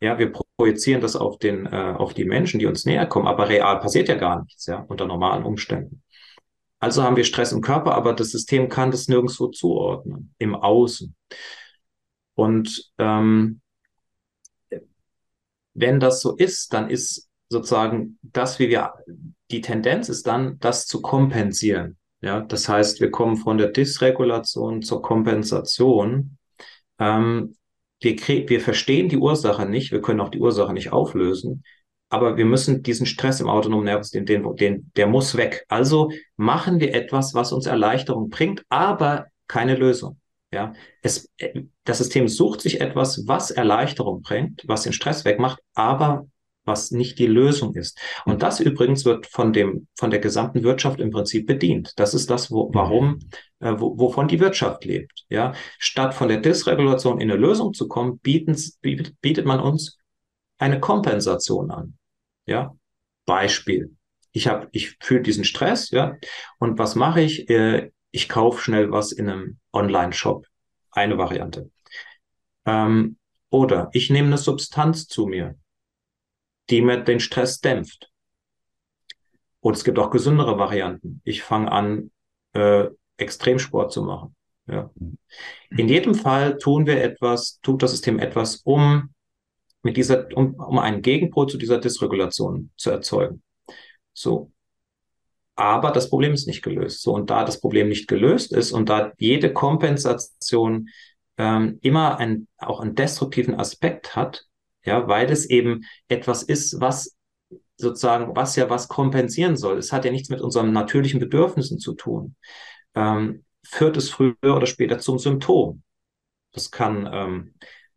Ja, 0.00 0.18
wir 0.18 0.32
projizieren 0.56 1.02
das 1.02 1.14
auf 1.14 1.38
den, 1.38 1.66
äh, 1.66 1.94
auf 1.96 2.14
die 2.14 2.24
Menschen, 2.24 2.58
die 2.58 2.66
uns 2.66 2.84
näher 2.86 3.06
kommen, 3.06 3.26
aber 3.26 3.48
real 3.48 3.80
passiert 3.80 4.08
ja 4.08 4.14
gar 4.14 4.42
nichts, 4.42 4.66
ja, 4.66 4.84
unter 4.88 5.06
normalen 5.06 5.44
Umständen. 5.44 6.02
Also 6.78 7.02
haben 7.02 7.16
wir 7.16 7.24
Stress 7.24 7.52
im 7.52 7.62
Körper, 7.62 7.94
aber 7.94 8.12
das 8.12 8.30
System 8.30 8.68
kann 8.68 8.90
das 8.90 9.08
nirgendwo 9.08 9.48
zuordnen, 9.48 10.34
im 10.38 10.54
Außen. 10.54 11.14
Und 12.34 12.92
ähm, 12.98 13.60
wenn 15.76 16.00
das 16.00 16.20
so 16.20 16.34
ist, 16.34 16.72
dann 16.72 16.90
ist 16.90 17.28
sozusagen 17.48 18.18
das, 18.22 18.58
wie 18.58 18.68
wir, 18.68 18.94
die 19.50 19.60
Tendenz 19.60 20.08
ist 20.08 20.26
dann, 20.26 20.58
das 20.58 20.86
zu 20.86 21.00
kompensieren. 21.02 21.96
Ja, 22.22 22.40
das 22.40 22.68
heißt, 22.68 23.00
wir 23.00 23.10
kommen 23.10 23.36
von 23.36 23.58
der 23.58 23.68
Dysregulation 23.68 24.82
zur 24.82 25.02
Kompensation. 25.02 26.38
Ähm, 26.98 27.54
wir, 28.00 28.16
wir 28.16 28.60
verstehen 28.60 29.08
die 29.08 29.18
Ursache 29.18 29.66
nicht, 29.66 29.92
wir 29.92 30.00
können 30.00 30.20
auch 30.20 30.30
die 30.30 30.40
Ursache 30.40 30.72
nicht 30.72 30.92
auflösen, 30.92 31.62
aber 32.08 32.36
wir 32.36 32.44
müssen 32.44 32.82
diesen 32.82 33.06
Stress 33.06 33.40
im 33.40 33.48
autonomen 33.48 33.84
Nervensystem, 33.84 34.26
den, 34.26 34.56
den, 34.56 34.90
der 34.96 35.06
muss 35.06 35.36
weg. 35.36 35.64
Also 35.68 36.10
machen 36.36 36.80
wir 36.80 36.94
etwas, 36.94 37.34
was 37.34 37.52
uns 37.52 37.66
Erleichterung 37.66 38.30
bringt, 38.30 38.62
aber 38.68 39.26
keine 39.46 39.76
Lösung. 39.76 40.18
Ja, 40.52 40.74
es, 41.02 41.28
das 41.84 41.98
System 41.98 42.28
sucht 42.28 42.60
sich 42.60 42.80
etwas, 42.80 43.26
was 43.26 43.50
Erleichterung 43.50 44.22
bringt, 44.22 44.62
was 44.66 44.82
den 44.82 44.92
Stress 44.92 45.24
wegmacht, 45.24 45.60
aber 45.74 46.26
was 46.66 46.90
nicht 46.90 47.18
die 47.18 47.26
Lösung 47.26 47.74
ist. 47.74 47.98
Und 48.24 48.42
das 48.42 48.60
übrigens 48.60 49.04
wird 49.04 49.26
von 49.26 49.52
dem, 49.52 49.86
von 49.96 50.10
der 50.10 50.20
gesamten 50.20 50.62
Wirtschaft 50.62 51.00
im 51.00 51.10
Prinzip 51.10 51.46
bedient. 51.46 51.92
Das 51.96 52.12
ist 52.12 52.28
das, 52.28 52.50
wo, 52.50 52.70
warum, 52.74 53.20
äh, 53.60 53.74
wo, 53.76 53.98
wovon 53.98 54.28
die 54.28 54.40
Wirtschaft 54.40 54.84
lebt. 54.84 55.24
Ja, 55.28 55.52
statt 55.78 56.12
von 56.14 56.28
der 56.28 56.40
Dysregulation 56.40 57.20
in 57.20 57.30
eine 57.30 57.40
Lösung 57.40 57.72
zu 57.72 57.88
kommen, 57.88 58.18
bieten, 58.18 58.56
bietet, 58.80 59.20
bietet 59.20 59.46
man 59.46 59.60
uns 59.60 59.98
eine 60.58 60.80
Kompensation 60.80 61.70
an. 61.70 61.96
Ja, 62.46 62.74
Beispiel. 63.26 63.96
Ich 64.32 64.48
habe, 64.48 64.68
ich 64.72 64.96
fühle 65.00 65.22
diesen 65.22 65.44
Stress, 65.44 65.90
ja, 65.90 66.16
und 66.58 66.78
was 66.78 66.94
mache 66.94 67.22
ich? 67.22 67.48
Äh, 67.48 67.90
ich 68.16 68.28
kaufe 68.28 68.60
schnell 68.60 68.90
was 68.90 69.12
in 69.12 69.28
einem 69.28 69.58
Online-Shop. 69.72 70.46
Eine 70.90 71.18
Variante. 71.18 71.70
Ähm, 72.64 73.18
oder 73.50 73.90
ich 73.92 74.10
nehme 74.10 74.28
eine 74.28 74.38
Substanz 74.38 75.06
zu 75.06 75.26
mir 75.26 75.56
die 76.70 76.82
mir 76.82 76.98
den 77.02 77.20
Stress 77.20 77.60
dämpft. 77.60 78.10
Und 79.60 79.76
es 79.76 79.84
gibt 79.84 79.98
auch 79.98 80.10
gesündere 80.10 80.58
Varianten. 80.58 81.20
Ich 81.24 81.42
fange 81.42 81.70
an, 81.72 82.10
äh, 82.52 82.88
Extremsport 83.16 83.92
zu 83.92 84.02
machen. 84.02 84.36
Ja. 84.66 84.90
In 85.70 85.88
jedem 85.88 86.14
Fall 86.14 86.58
tun 86.58 86.86
wir 86.86 87.02
etwas, 87.02 87.60
tut 87.62 87.82
das 87.82 87.92
System 87.92 88.18
etwas, 88.18 88.56
um 88.56 89.10
mit 89.82 89.96
dieser, 89.96 90.26
um, 90.36 90.54
um 90.54 90.78
einen 90.78 91.02
Gegenpol 91.02 91.48
zu 91.48 91.56
dieser 91.56 91.78
Dysregulation 91.78 92.70
zu 92.76 92.90
erzeugen. 92.90 93.42
So. 94.12 94.50
Aber 95.56 95.90
das 95.90 96.10
Problem 96.10 96.32
ist 96.32 96.46
nicht 96.46 96.62
gelöst. 96.62 97.02
So, 97.02 97.14
und 97.14 97.30
da 97.30 97.44
das 97.44 97.60
Problem 97.60 97.88
nicht 97.88 98.08
gelöst 98.08 98.52
ist 98.52 98.72
und 98.72 98.88
da 98.88 99.12
jede 99.18 99.52
Kompensation 99.52 100.88
ähm, 101.38 101.78
immer 101.82 102.18
ein, 102.18 102.46
auch 102.58 102.80
einen 102.80 102.94
destruktiven 102.94 103.54
Aspekt 103.58 104.14
hat, 104.16 104.44
ja, 104.84 105.08
weil 105.08 105.30
es 105.30 105.46
eben 105.46 105.84
etwas 106.08 106.42
ist, 106.42 106.80
was 106.80 107.16
sozusagen, 107.76 108.36
was 108.36 108.56
ja 108.56 108.70
was 108.70 108.88
kompensieren 108.88 109.56
soll. 109.56 109.78
Es 109.78 109.92
hat 109.92 110.04
ja 110.04 110.10
nichts 110.10 110.28
mit 110.28 110.40
unseren 110.40 110.72
natürlichen 110.72 111.20
Bedürfnissen 111.20 111.78
zu 111.78 111.94
tun. 111.94 112.36
Ähm, 112.94 113.44
führt 113.64 113.96
es 113.96 114.10
früher 114.10 114.36
oder 114.44 114.66
später 114.66 114.98
zum 114.98 115.18
Symptom. 115.18 115.82
Das 116.52 116.70
kann 116.70 117.08
ähm, 117.12 117.54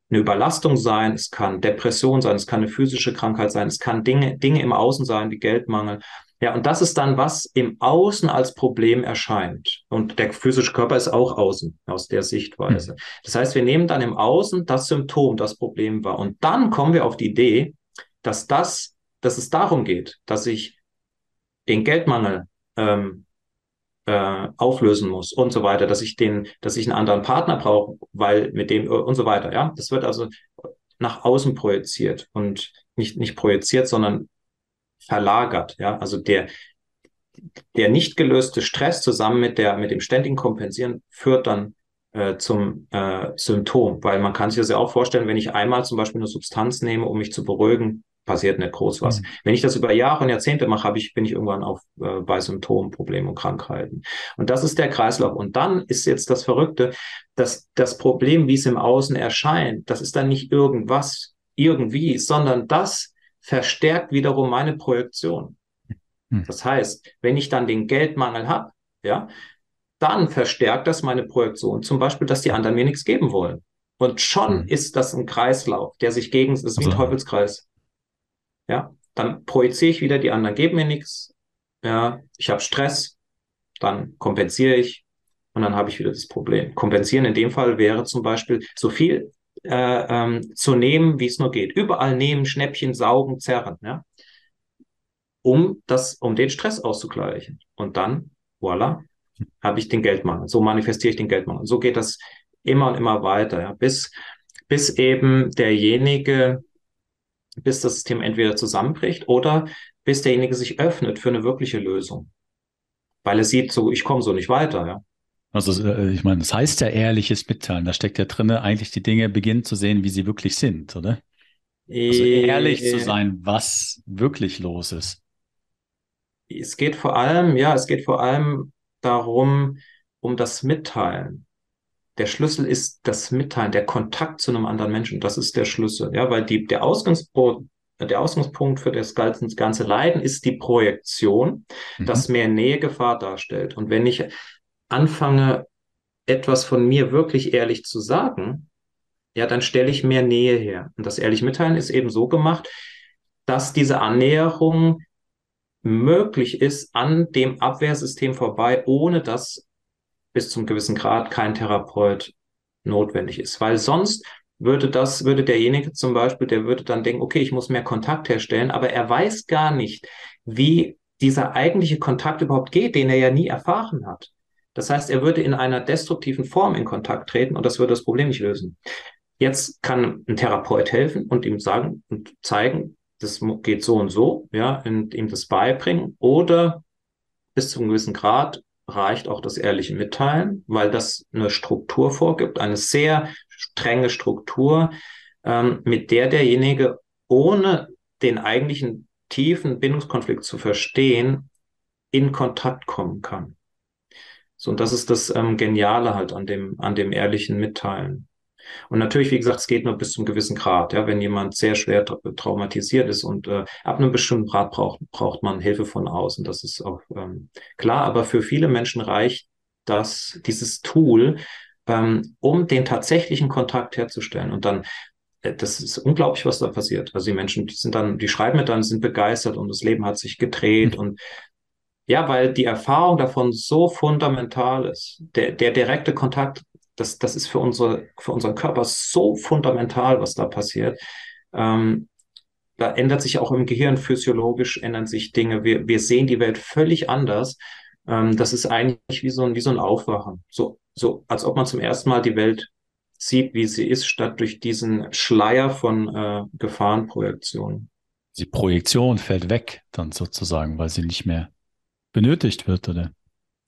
eine 0.10 0.20
Überlastung 0.20 0.76
sein, 0.76 1.14
es 1.14 1.30
kann 1.30 1.62
Depression 1.62 2.22
sein, 2.22 2.36
es 2.36 2.48
kann 2.48 2.62
eine 2.62 2.68
physische 2.68 3.14
Krankheit 3.14 3.52
sein, 3.52 3.68
es 3.68 3.80
kann 3.80 4.04
Dinge, 4.04 4.38
Dinge 4.38 4.62
im 4.62 4.74
Außen 4.74 5.06
sein, 5.06 5.32
wie 5.32 5.38
Geldmangel. 5.38 6.00
Ja, 6.42 6.54
und 6.54 6.66
das 6.66 6.82
ist 6.82 6.98
dann, 6.98 7.18
was 7.18 7.46
im 7.54 7.76
Außen 7.80 8.30
als 8.30 8.54
Problem 8.54 9.04
erscheint. 9.04 9.84
Und 9.90 10.20
der 10.20 10.32
physische 10.32 10.72
Körper 10.72 10.96
ist 10.96 11.10
auch 11.10 11.38
außen 11.38 11.78
aus 11.86 12.08
der 12.08 12.24
Sichtweise. 12.24 12.94
Mhm. 12.94 12.98
Das 13.24 13.36
heißt, 13.36 13.56
wir 13.56 13.64
nehmen 13.64 13.88
dann 13.88 14.02
im 14.02 14.16
Außen 14.16 14.66
das 14.66 14.88
Symptom, 14.88 15.36
das 15.36 15.58
Problem 15.58 16.04
war. 16.06 16.18
Und 16.18 16.42
dann 16.42 16.70
kommen 16.70 16.94
wir 16.94 17.06
auf 17.06 17.18
die 17.18 17.30
Idee, 17.30 17.76
dass 18.22 18.48
das, 18.48 18.96
dass 19.20 19.38
es 19.38 19.50
darum 19.50 19.84
geht, 19.84 20.18
dass 20.26 20.48
ich 20.48 20.78
den 21.68 21.84
Geldmangel 21.84 22.46
ähm, 22.78 23.26
äh, 24.06 24.48
auflösen 24.58 25.10
muss 25.10 25.34
und 25.34 25.52
so 25.52 25.62
weiter, 25.62 25.88
dass 25.88 26.02
ich 26.02 26.16
den, 26.16 26.48
dass 26.62 26.78
ich 26.78 26.88
einen 26.88 26.98
anderen 26.98 27.22
Partner 27.22 27.58
brauche, 27.58 28.00
weil 28.14 28.52
mit 28.54 28.70
dem 28.70 28.90
und 28.90 29.16
so 29.16 29.26
weiter. 29.26 29.52
Ja, 29.54 29.74
das 29.76 29.92
wird 29.92 30.06
also 30.06 30.30
nach 31.00 31.24
außen 31.24 31.54
projiziert 31.54 32.28
und 32.32 32.72
nicht 32.96 33.18
nicht 33.18 33.36
projiziert, 33.36 33.88
sondern 33.88 34.30
verlagert. 35.00 35.76
Ja, 35.80 35.98
also 35.98 36.18
der, 36.18 36.48
der 37.76 37.90
nicht 37.90 38.18
gelöste 38.18 38.62
Stress 38.62 39.02
zusammen 39.02 39.40
mit 39.40 39.58
der, 39.58 39.78
mit 39.78 39.92
dem 39.92 40.02
ständigen 40.02 40.36
Kompensieren 40.36 41.04
führt 41.10 41.48
dann 41.48 41.76
äh, 42.12 42.38
zum 42.38 42.88
äh, 42.92 43.30
Symptom, 43.36 44.04
weil 44.04 44.20
man 44.20 44.34
kann 44.34 44.50
sich 44.50 44.60
das 44.60 44.70
ja 44.70 44.78
auch 44.78 44.92
vorstellen, 44.92 45.28
wenn 45.28 45.38
ich 45.38 45.54
einmal 45.54 45.86
zum 45.86 45.98
Beispiel 45.98 46.22
eine 46.22 46.28
Substanz 46.28 46.82
nehme, 46.82 47.06
um 47.06 47.18
mich 47.18 47.32
zu 47.32 47.44
beruhigen, 47.44 48.04
passiert 48.26 48.60
nicht 48.60 48.74
groß 48.74 49.02
was. 49.02 49.22
Mhm. 49.22 49.26
Wenn 49.44 49.54
ich 49.56 49.62
das 49.62 49.76
über 49.76 49.92
Jahre 49.92 50.24
und 50.24 50.30
Jahrzehnte 50.30 50.68
mache, 50.68 50.84
habe 50.84 51.00
ich, 51.00 51.16
bin 51.16 51.26
ich 51.26 51.32
irgendwann 51.32 51.64
auf, 51.64 51.82
äh, 52.00 52.20
bei 52.22 52.40
Symptomen, 52.40 52.92
Problemen 52.92 53.28
und 53.28 53.36
Krankheiten. 53.36 54.04
Und 54.38 54.52
das 54.52 54.64
ist 54.64 54.78
der 54.78 54.90
Kreislauf. 54.90 55.36
Und 55.36 55.56
dann 55.56 55.84
ist 55.88 56.06
jetzt 56.06 56.30
das 56.30 56.44
Verrückte, 56.44 56.92
dass 57.36 57.68
das 57.74 57.98
Problem, 57.98 58.48
wie 58.48 58.54
es 58.54 58.68
im 58.68 58.78
Außen 58.78 59.16
erscheint, 59.16 59.90
das 59.90 60.02
ist 60.02 60.16
dann 60.16 60.30
nicht 60.30 60.52
irgendwas, 60.52 61.34
irgendwie, 61.56 62.20
sondern 62.20 62.68
das 62.68 63.09
verstärkt 63.42 64.12
wiederum 64.12 64.50
meine 64.50 64.78
Projektion. 64.78 65.58
Hm. 66.32 66.44
Das 66.46 66.66
heißt, 66.66 67.16
wenn 67.22 67.38
ich 67.38 67.50
dann 67.50 67.68
den 67.68 67.88
Geldmangel 67.88 68.48
habe, 68.48 68.72
ja, 69.04 69.28
dann 70.00 70.30
verstärkt 70.30 70.88
das 70.88 71.04
meine 71.04 71.24
Projektion, 71.24 71.84
zum 71.84 72.00
Beispiel, 72.00 72.28
dass 72.28 72.42
die 72.42 72.52
anderen 72.52 72.76
mir 72.76 72.86
nichts 72.86 73.04
geben 73.04 73.32
wollen. 73.32 73.64
Und 73.98 74.22
schon 74.22 74.62
hm. 74.62 74.68
ist 74.68 74.96
das 74.96 75.14
ein 75.14 75.26
Kreislauf, 75.26 75.98
der 75.98 76.12
sich 76.12 76.32
gegen, 76.32 76.54
ist 76.54 76.64
wie 76.64 76.86
ein 76.86 76.92
also 76.92 76.98
Teufelskreis. 76.98 77.68
Ja, 78.68 78.94
dann 79.16 79.46
projiziere 79.46 79.92
ich 79.92 80.02
wieder, 80.02 80.20
die 80.20 80.32
anderen 80.32 80.56
geben 80.56 80.76
mir 80.76 80.86
nichts. 80.86 81.34
Ja, 81.84 82.20
ich 82.38 82.50
habe 82.50 82.62
Stress, 82.62 83.18
dann 83.80 84.18
kompensiere 84.18 84.76
ich 84.76 85.04
und 85.54 85.64
dann 85.64 85.76
habe 85.76 85.90
ich 85.90 86.00
wieder 86.00 86.12
das 86.12 86.28
Problem. 86.28 86.76
Kompensieren 86.76 87.26
in 87.26 87.34
dem 87.34 87.52
Fall 87.52 87.78
wäre 87.78 88.04
zum 88.04 88.22
Beispiel 88.22 88.66
so 88.76 88.90
viel 88.90 89.32
äh, 89.64 90.06
ähm, 90.10 90.56
zu 90.56 90.76
nehmen, 90.76 91.20
wie 91.20 91.28
es 91.28 91.40
nur 91.40 91.52
geht. 91.52 91.74
Überall 91.74 92.16
nehmen, 92.16 92.46
Schnäppchen, 92.46 92.94
saugen, 92.94 93.40
zerren, 93.40 93.78
ja. 93.82 94.04
Um 95.42 95.82
das, 95.86 96.16
um 96.16 96.36
den 96.36 96.50
Stress 96.50 96.80
auszugleichen. 96.82 97.60
Und 97.76 97.98
dann, 97.98 98.32
voilà, 98.62 99.04
habe 99.62 99.80
ich 99.80 99.88
den 99.88 100.02
Geldmangel. 100.02 100.48
So 100.50 100.62
manifestiere 100.62 101.12
ich 101.12 101.18
den 101.18 101.30
Geldmangel. 101.30 101.66
So 101.66 101.80
geht 101.80 101.98
das 101.98 102.18
immer 102.64 102.88
und 102.88 102.96
immer 102.96 103.24
weiter, 103.24 103.62
ja, 103.62 103.74
bis, 103.74 104.12
bis 104.68 104.90
eben 104.98 105.52
derjenige, 105.52 106.64
bis 107.56 107.82
das 107.82 107.96
System 107.96 108.22
entweder 108.22 108.56
zusammenbricht 108.56 109.28
oder 109.28 109.68
bis 110.04 110.22
derjenige 110.22 110.56
sich 110.56 110.80
öffnet 110.80 111.20
für 111.20 111.30
eine 111.30 111.44
wirkliche 111.44 111.80
Lösung. 111.80 112.30
Weil 113.24 113.40
er 113.40 113.44
sieht, 113.46 113.72
so, 113.72 113.92
ich 113.92 114.04
komme 114.04 114.22
so 114.22 114.34
nicht 114.34 114.50
weiter, 114.50 114.86
ja. 114.86 115.04
Also 115.52 115.84
äh, 115.88 116.12
ich 116.12 116.24
meine, 116.24 116.40
das 116.40 116.54
heißt 116.54 116.82
ja 116.82 116.88
ehrliches 116.88 117.48
Mitteilen. 117.48 117.86
Da 117.86 117.94
steckt 117.94 118.18
ja 118.18 118.26
drin, 118.26 118.52
eigentlich 118.52 118.92
die 118.92 119.04
Dinge 119.04 119.30
beginnen 119.30 119.64
zu 119.64 119.76
sehen, 119.76 120.04
wie 120.04 120.10
sie 120.10 120.26
wirklich 120.26 120.56
sind, 120.56 120.96
oder? 120.96 121.20
Also 122.08 122.26
ehrlich 122.26 122.86
zu 122.86 123.00
Äh, 123.00 123.00
sein, 123.00 123.40
was 123.46 124.04
wirklich 124.08 124.60
los 124.60 124.92
ist. 124.94 125.24
Es 126.50 126.78
geht 126.78 126.96
vor 126.96 127.16
allem, 127.16 127.58
ja, 127.58 127.74
es 127.76 127.86
geht 127.88 128.06
vor 128.06 128.22
allem 128.22 128.72
darum, 129.02 129.78
um 130.20 130.36
das 130.38 130.64
Mitteilen. 130.64 131.46
Der 132.18 132.28
Schlüssel 132.28 132.66
ist 132.66 133.02
das 133.04 133.32
Mitteilen, 133.32 133.72
der 133.72 133.86
Kontakt 133.86 134.42
zu 134.42 134.52
einem 134.52 134.66
anderen 134.66 134.92
Menschen. 134.92 135.20
Das 135.22 135.38
ist 135.38 135.56
der 135.58 135.66
Schlüssel, 135.66 136.12
ja, 136.14 136.30
weil 136.30 136.46
die, 136.46 136.66
der 136.66 136.84
Ausgangspunkt, 136.84 137.70
der 138.02 138.22
Ausgangspunkt 138.22 138.80
für 138.82 138.92
das 138.92 139.16
ganze, 139.16 139.84
Leiden 139.86 140.22
ist 140.22 140.46
die 140.46 140.54
Projektion, 140.58 141.66
Mhm. 142.00 142.06
das 142.06 142.30
mehr 142.30 142.48
Nähe 142.50 142.80
Gefahr 142.80 143.20
darstellt. 143.20 143.78
Und 143.78 143.90
wenn 143.90 144.06
ich 144.06 144.24
anfange, 144.90 145.68
etwas 146.26 146.64
von 146.66 146.88
mir 146.88 147.12
wirklich 147.12 147.54
ehrlich 147.54 147.84
zu 147.84 148.00
sagen, 148.00 148.70
ja, 149.36 149.48
dann 149.48 149.62
stelle 149.62 149.90
ich 149.90 150.04
mehr 150.04 150.22
Nähe 150.22 150.58
her. 150.58 150.92
Und 150.98 151.06
das 151.06 151.20
ehrlich 151.20 151.42
Mitteilen 151.42 151.76
ist 151.76 151.90
eben 151.90 152.10
so 152.10 152.28
gemacht, 152.28 152.68
dass 153.46 153.74
diese 153.74 154.00
Annäherung 154.02 155.02
möglich 155.82 156.62
ist 156.62 156.94
an 156.94 157.32
dem 157.32 157.62
Abwehrsystem 157.62 158.34
vorbei, 158.34 158.84
ohne 158.86 159.22
dass 159.22 159.66
bis 160.34 160.50
zum 160.50 160.66
gewissen 160.66 160.96
Grad 160.96 161.32
kein 161.32 161.54
Therapeut 161.54 162.34
notwendig 162.84 163.40
ist. 163.40 163.60
Weil 163.62 163.78
sonst 163.78 164.26
würde 164.60 164.90
das, 164.90 165.26
würde 165.26 165.44
derjenige 165.44 165.94
zum 165.94 166.14
Beispiel, 166.14 166.48
der 166.48 166.66
würde 166.66 166.84
dann 166.84 167.04
denken, 167.04 167.22
okay, 167.22 167.40
ich 167.40 167.52
muss 167.52 167.70
mehr 167.70 167.84
Kontakt 167.84 168.30
herstellen, 168.30 168.72
aber 168.72 168.90
er 168.90 169.10
weiß 169.10 169.48
gar 169.48 169.72
nicht, 169.72 170.08
wie 170.46 170.98
dieser 171.22 171.54
eigentliche 171.54 171.98
Kontakt 171.98 172.42
überhaupt 172.42 172.72
geht, 172.72 172.96
den 172.96 173.10
er 173.10 173.18
ja 173.18 173.32
nie 173.32 173.48
erfahren 173.48 174.06
hat. 174.06 174.32
Das 174.80 174.90
heißt, 174.90 175.10
er 175.10 175.22
würde 175.22 175.42
in 175.42 175.54
einer 175.54 175.82
destruktiven 175.82 176.46
Form 176.46 176.74
in 176.74 176.86
Kontakt 176.86 177.30
treten 177.30 177.58
und 177.58 177.66
das 177.66 177.80
würde 177.80 177.92
das 177.92 178.06
Problem 178.06 178.30
nicht 178.30 178.40
lösen. 178.40 178.78
Jetzt 179.38 179.82
kann 179.82 180.24
ein 180.26 180.38
Therapeut 180.38 180.94
helfen 180.94 181.26
und 181.26 181.46
ihm 181.46 181.60
sagen 181.60 182.02
und 182.08 182.34
zeigen, 182.42 182.96
das 183.20 183.42
geht 183.62 183.84
so 183.84 183.98
und 183.98 184.08
so, 184.08 184.48
ja, 184.54 184.82
und 184.86 185.14
ihm 185.14 185.28
das 185.28 185.48
beibringen 185.48 186.16
oder 186.18 186.86
bis 187.56 187.72
zu 187.72 187.80
einem 187.80 187.90
gewissen 187.90 188.14
Grad 188.14 188.64
reicht 188.88 189.28
auch 189.28 189.42
das 189.42 189.58
ehrliche 189.58 189.96
Mitteilen, 189.96 190.64
weil 190.66 190.90
das 190.90 191.26
eine 191.34 191.50
Struktur 191.50 192.10
vorgibt, 192.10 192.58
eine 192.58 192.78
sehr 192.78 193.28
strenge 193.50 194.10
Struktur, 194.10 194.92
ähm, 195.44 195.82
mit 195.84 196.10
der 196.10 196.28
derjenige 196.28 197.02
ohne 197.28 197.90
den 198.22 198.38
eigentlichen 198.38 199.10
tiefen 199.28 199.82
Bindungskonflikt 199.82 200.46
zu 200.46 200.58
verstehen, 200.58 201.50
in 202.12 202.32
Kontakt 202.32 202.86
kommen 202.86 203.22
kann. 203.22 203.58
So, 204.60 204.72
und 204.72 204.82
das 204.82 204.92
ist 204.92 205.10
das 205.10 205.34
ähm, 205.34 205.56
Geniale 205.56 206.16
halt 206.16 206.34
an 206.34 206.46
dem, 206.46 206.76
an 206.80 206.94
dem 206.94 207.14
ehrlichen 207.14 207.58
Mitteilen. 207.58 208.28
Und 208.90 209.00
natürlich, 209.00 209.32
wie 209.32 209.38
gesagt, 209.38 209.62
es 209.62 209.68
geht 209.68 209.86
nur 209.86 209.98
bis 209.98 210.12
zum 210.12 210.26
gewissen 210.26 210.56
Grad. 210.56 210.92
Ja, 210.92 211.08
wenn 211.08 211.22
jemand 211.22 211.56
sehr 211.56 211.76
schwer 211.76 212.04
tra 212.04 212.18
traumatisiert 212.36 213.08
ist 213.08 213.24
und 213.24 213.48
äh, 213.48 213.64
ab 213.86 214.00
einem 214.00 214.12
bestimmten 214.12 214.48
Grad 214.48 214.72
braucht, 214.72 215.00
braucht 215.12 215.44
man 215.44 215.62
Hilfe 215.62 215.86
von 215.86 216.10
außen. 216.10 216.44
Das 216.44 216.66
ist 216.66 216.82
auch 216.82 217.02
ähm, 217.16 217.50
klar. 217.78 218.04
Aber 218.04 218.26
für 218.26 218.42
viele 218.42 218.68
Menschen 218.68 219.02
reicht 219.02 219.48
das, 219.86 220.42
dieses 220.46 220.82
Tool, 220.82 221.38
ähm, 221.88 222.36
um 222.42 222.68
den 222.68 222.84
tatsächlichen 222.84 223.48
Kontakt 223.48 223.96
herzustellen. 223.96 224.52
Und 224.52 224.66
dann, 224.66 224.84
äh, 225.42 225.56
das 225.56 225.80
ist 225.80 225.98
unglaublich, 226.00 226.46
was 226.46 226.60
da 226.60 226.68
passiert. 226.68 227.16
Also 227.16 227.28
die 227.28 227.36
Menschen, 227.36 227.66
die 227.66 227.76
sind 227.76 227.96
dann, 227.96 228.18
die 228.18 228.28
schreiben 228.28 228.58
mir 228.58 228.66
dann, 228.66 228.84
sind 228.84 229.00
begeistert 229.00 229.56
und 229.56 229.70
das 229.70 229.84
Leben 229.84 230.06
hat 230.06 230.20
sich 230.20 230.38
gedreht 230.38 230.98
und 230.98 231.22
ja, 232.10 232.28
weil 232.28 232.52
die 232.52 232.66
Erfahrung 232.66 233.18
davon 233.18 233.52
so 233.52 233.88
fundamental 233.88 234.88
ist. 234.88 235.22
Der, 235.36 235.52
der 235.52 235.70
direkte 235.70 236.12
Kontakt, 236.16 236.64
das, 236.96 237.20
das 237.20 237.36
ist 237.36 237.46
für 237.46 237.60
unsere, 237.60 238.10
für 238.20 238.32
unseren 238.32 238.56
Körper 238.56 238.84
so 238.84 239.36
fundamental, 239.36 240.20
was 240.20 240.34
da 240.34 240.46
passiert. 240.46 241.00
Ähm, 241.54 242.10
da 242.78 242.92
ändert 242.92 243.22
sich 243.22 243.38
auch 243.38 243.52
im 243.52 243.68
Gehirn 243.68 243.96
physiologisch, 243.96 244.82
ändern 244.82 245.06
sich 245.06 245.34
Dinge. 245.34 245.64
Wir, 245.64 245.88
wir 245.88 246.00
sehen 246.00 246.26
die 246.26 246.40
Welt 246.40 246.58
völlig 246.58 247.12
anders. 247.12 247.58
Ähm, 248.08 248.36
das 248.36 248.54
ist 248.54 248.66
eigentlich 248.66 249.22
wie 249.22 249.30
so 249.30 249.44
ein, 249.44 249.54
wie 249.54 249.62
so 249.62 249.70
ein 249.70 249.78
Aufwachen. 249.78 250.44
So, 250.50 250.80
so, 250.96 251.26
als 251.28 251.46
ob 251.46 251.58
man 251.58 251.68
zum 251.68 251.80
ersten 251.80 252.10
Mal 252.10 252.24
die 252.24 252.36
Welt 252.36 252.70
sieht, 253.20 253.54
wie 253.54 253.68
sie 253.68 253.88
ist, 253.88 254.08
statt 254.08 254.40
durch 254.40 254.60
diesen 254.60 255.14
Schleier 255.14 255.70
von 255.70 256.16
äh, 256.16 256.42
Gefahrenprojektionen. 256.54 257.92
Die 258.40 258.46
Projektion 258.46 259.20
fällt 259.20 259.52
weg, 259.52 259.84
dann 259.92 260.12
sozusagen, 260.12 260.80
weil 260.80 260.90
sie 260.90 261.04
nicht 261.04 261.28
mehr 261.28 261.52
benötigt 262.12 262.68
wird, 262.68 262.90
oder? 262.90 263.12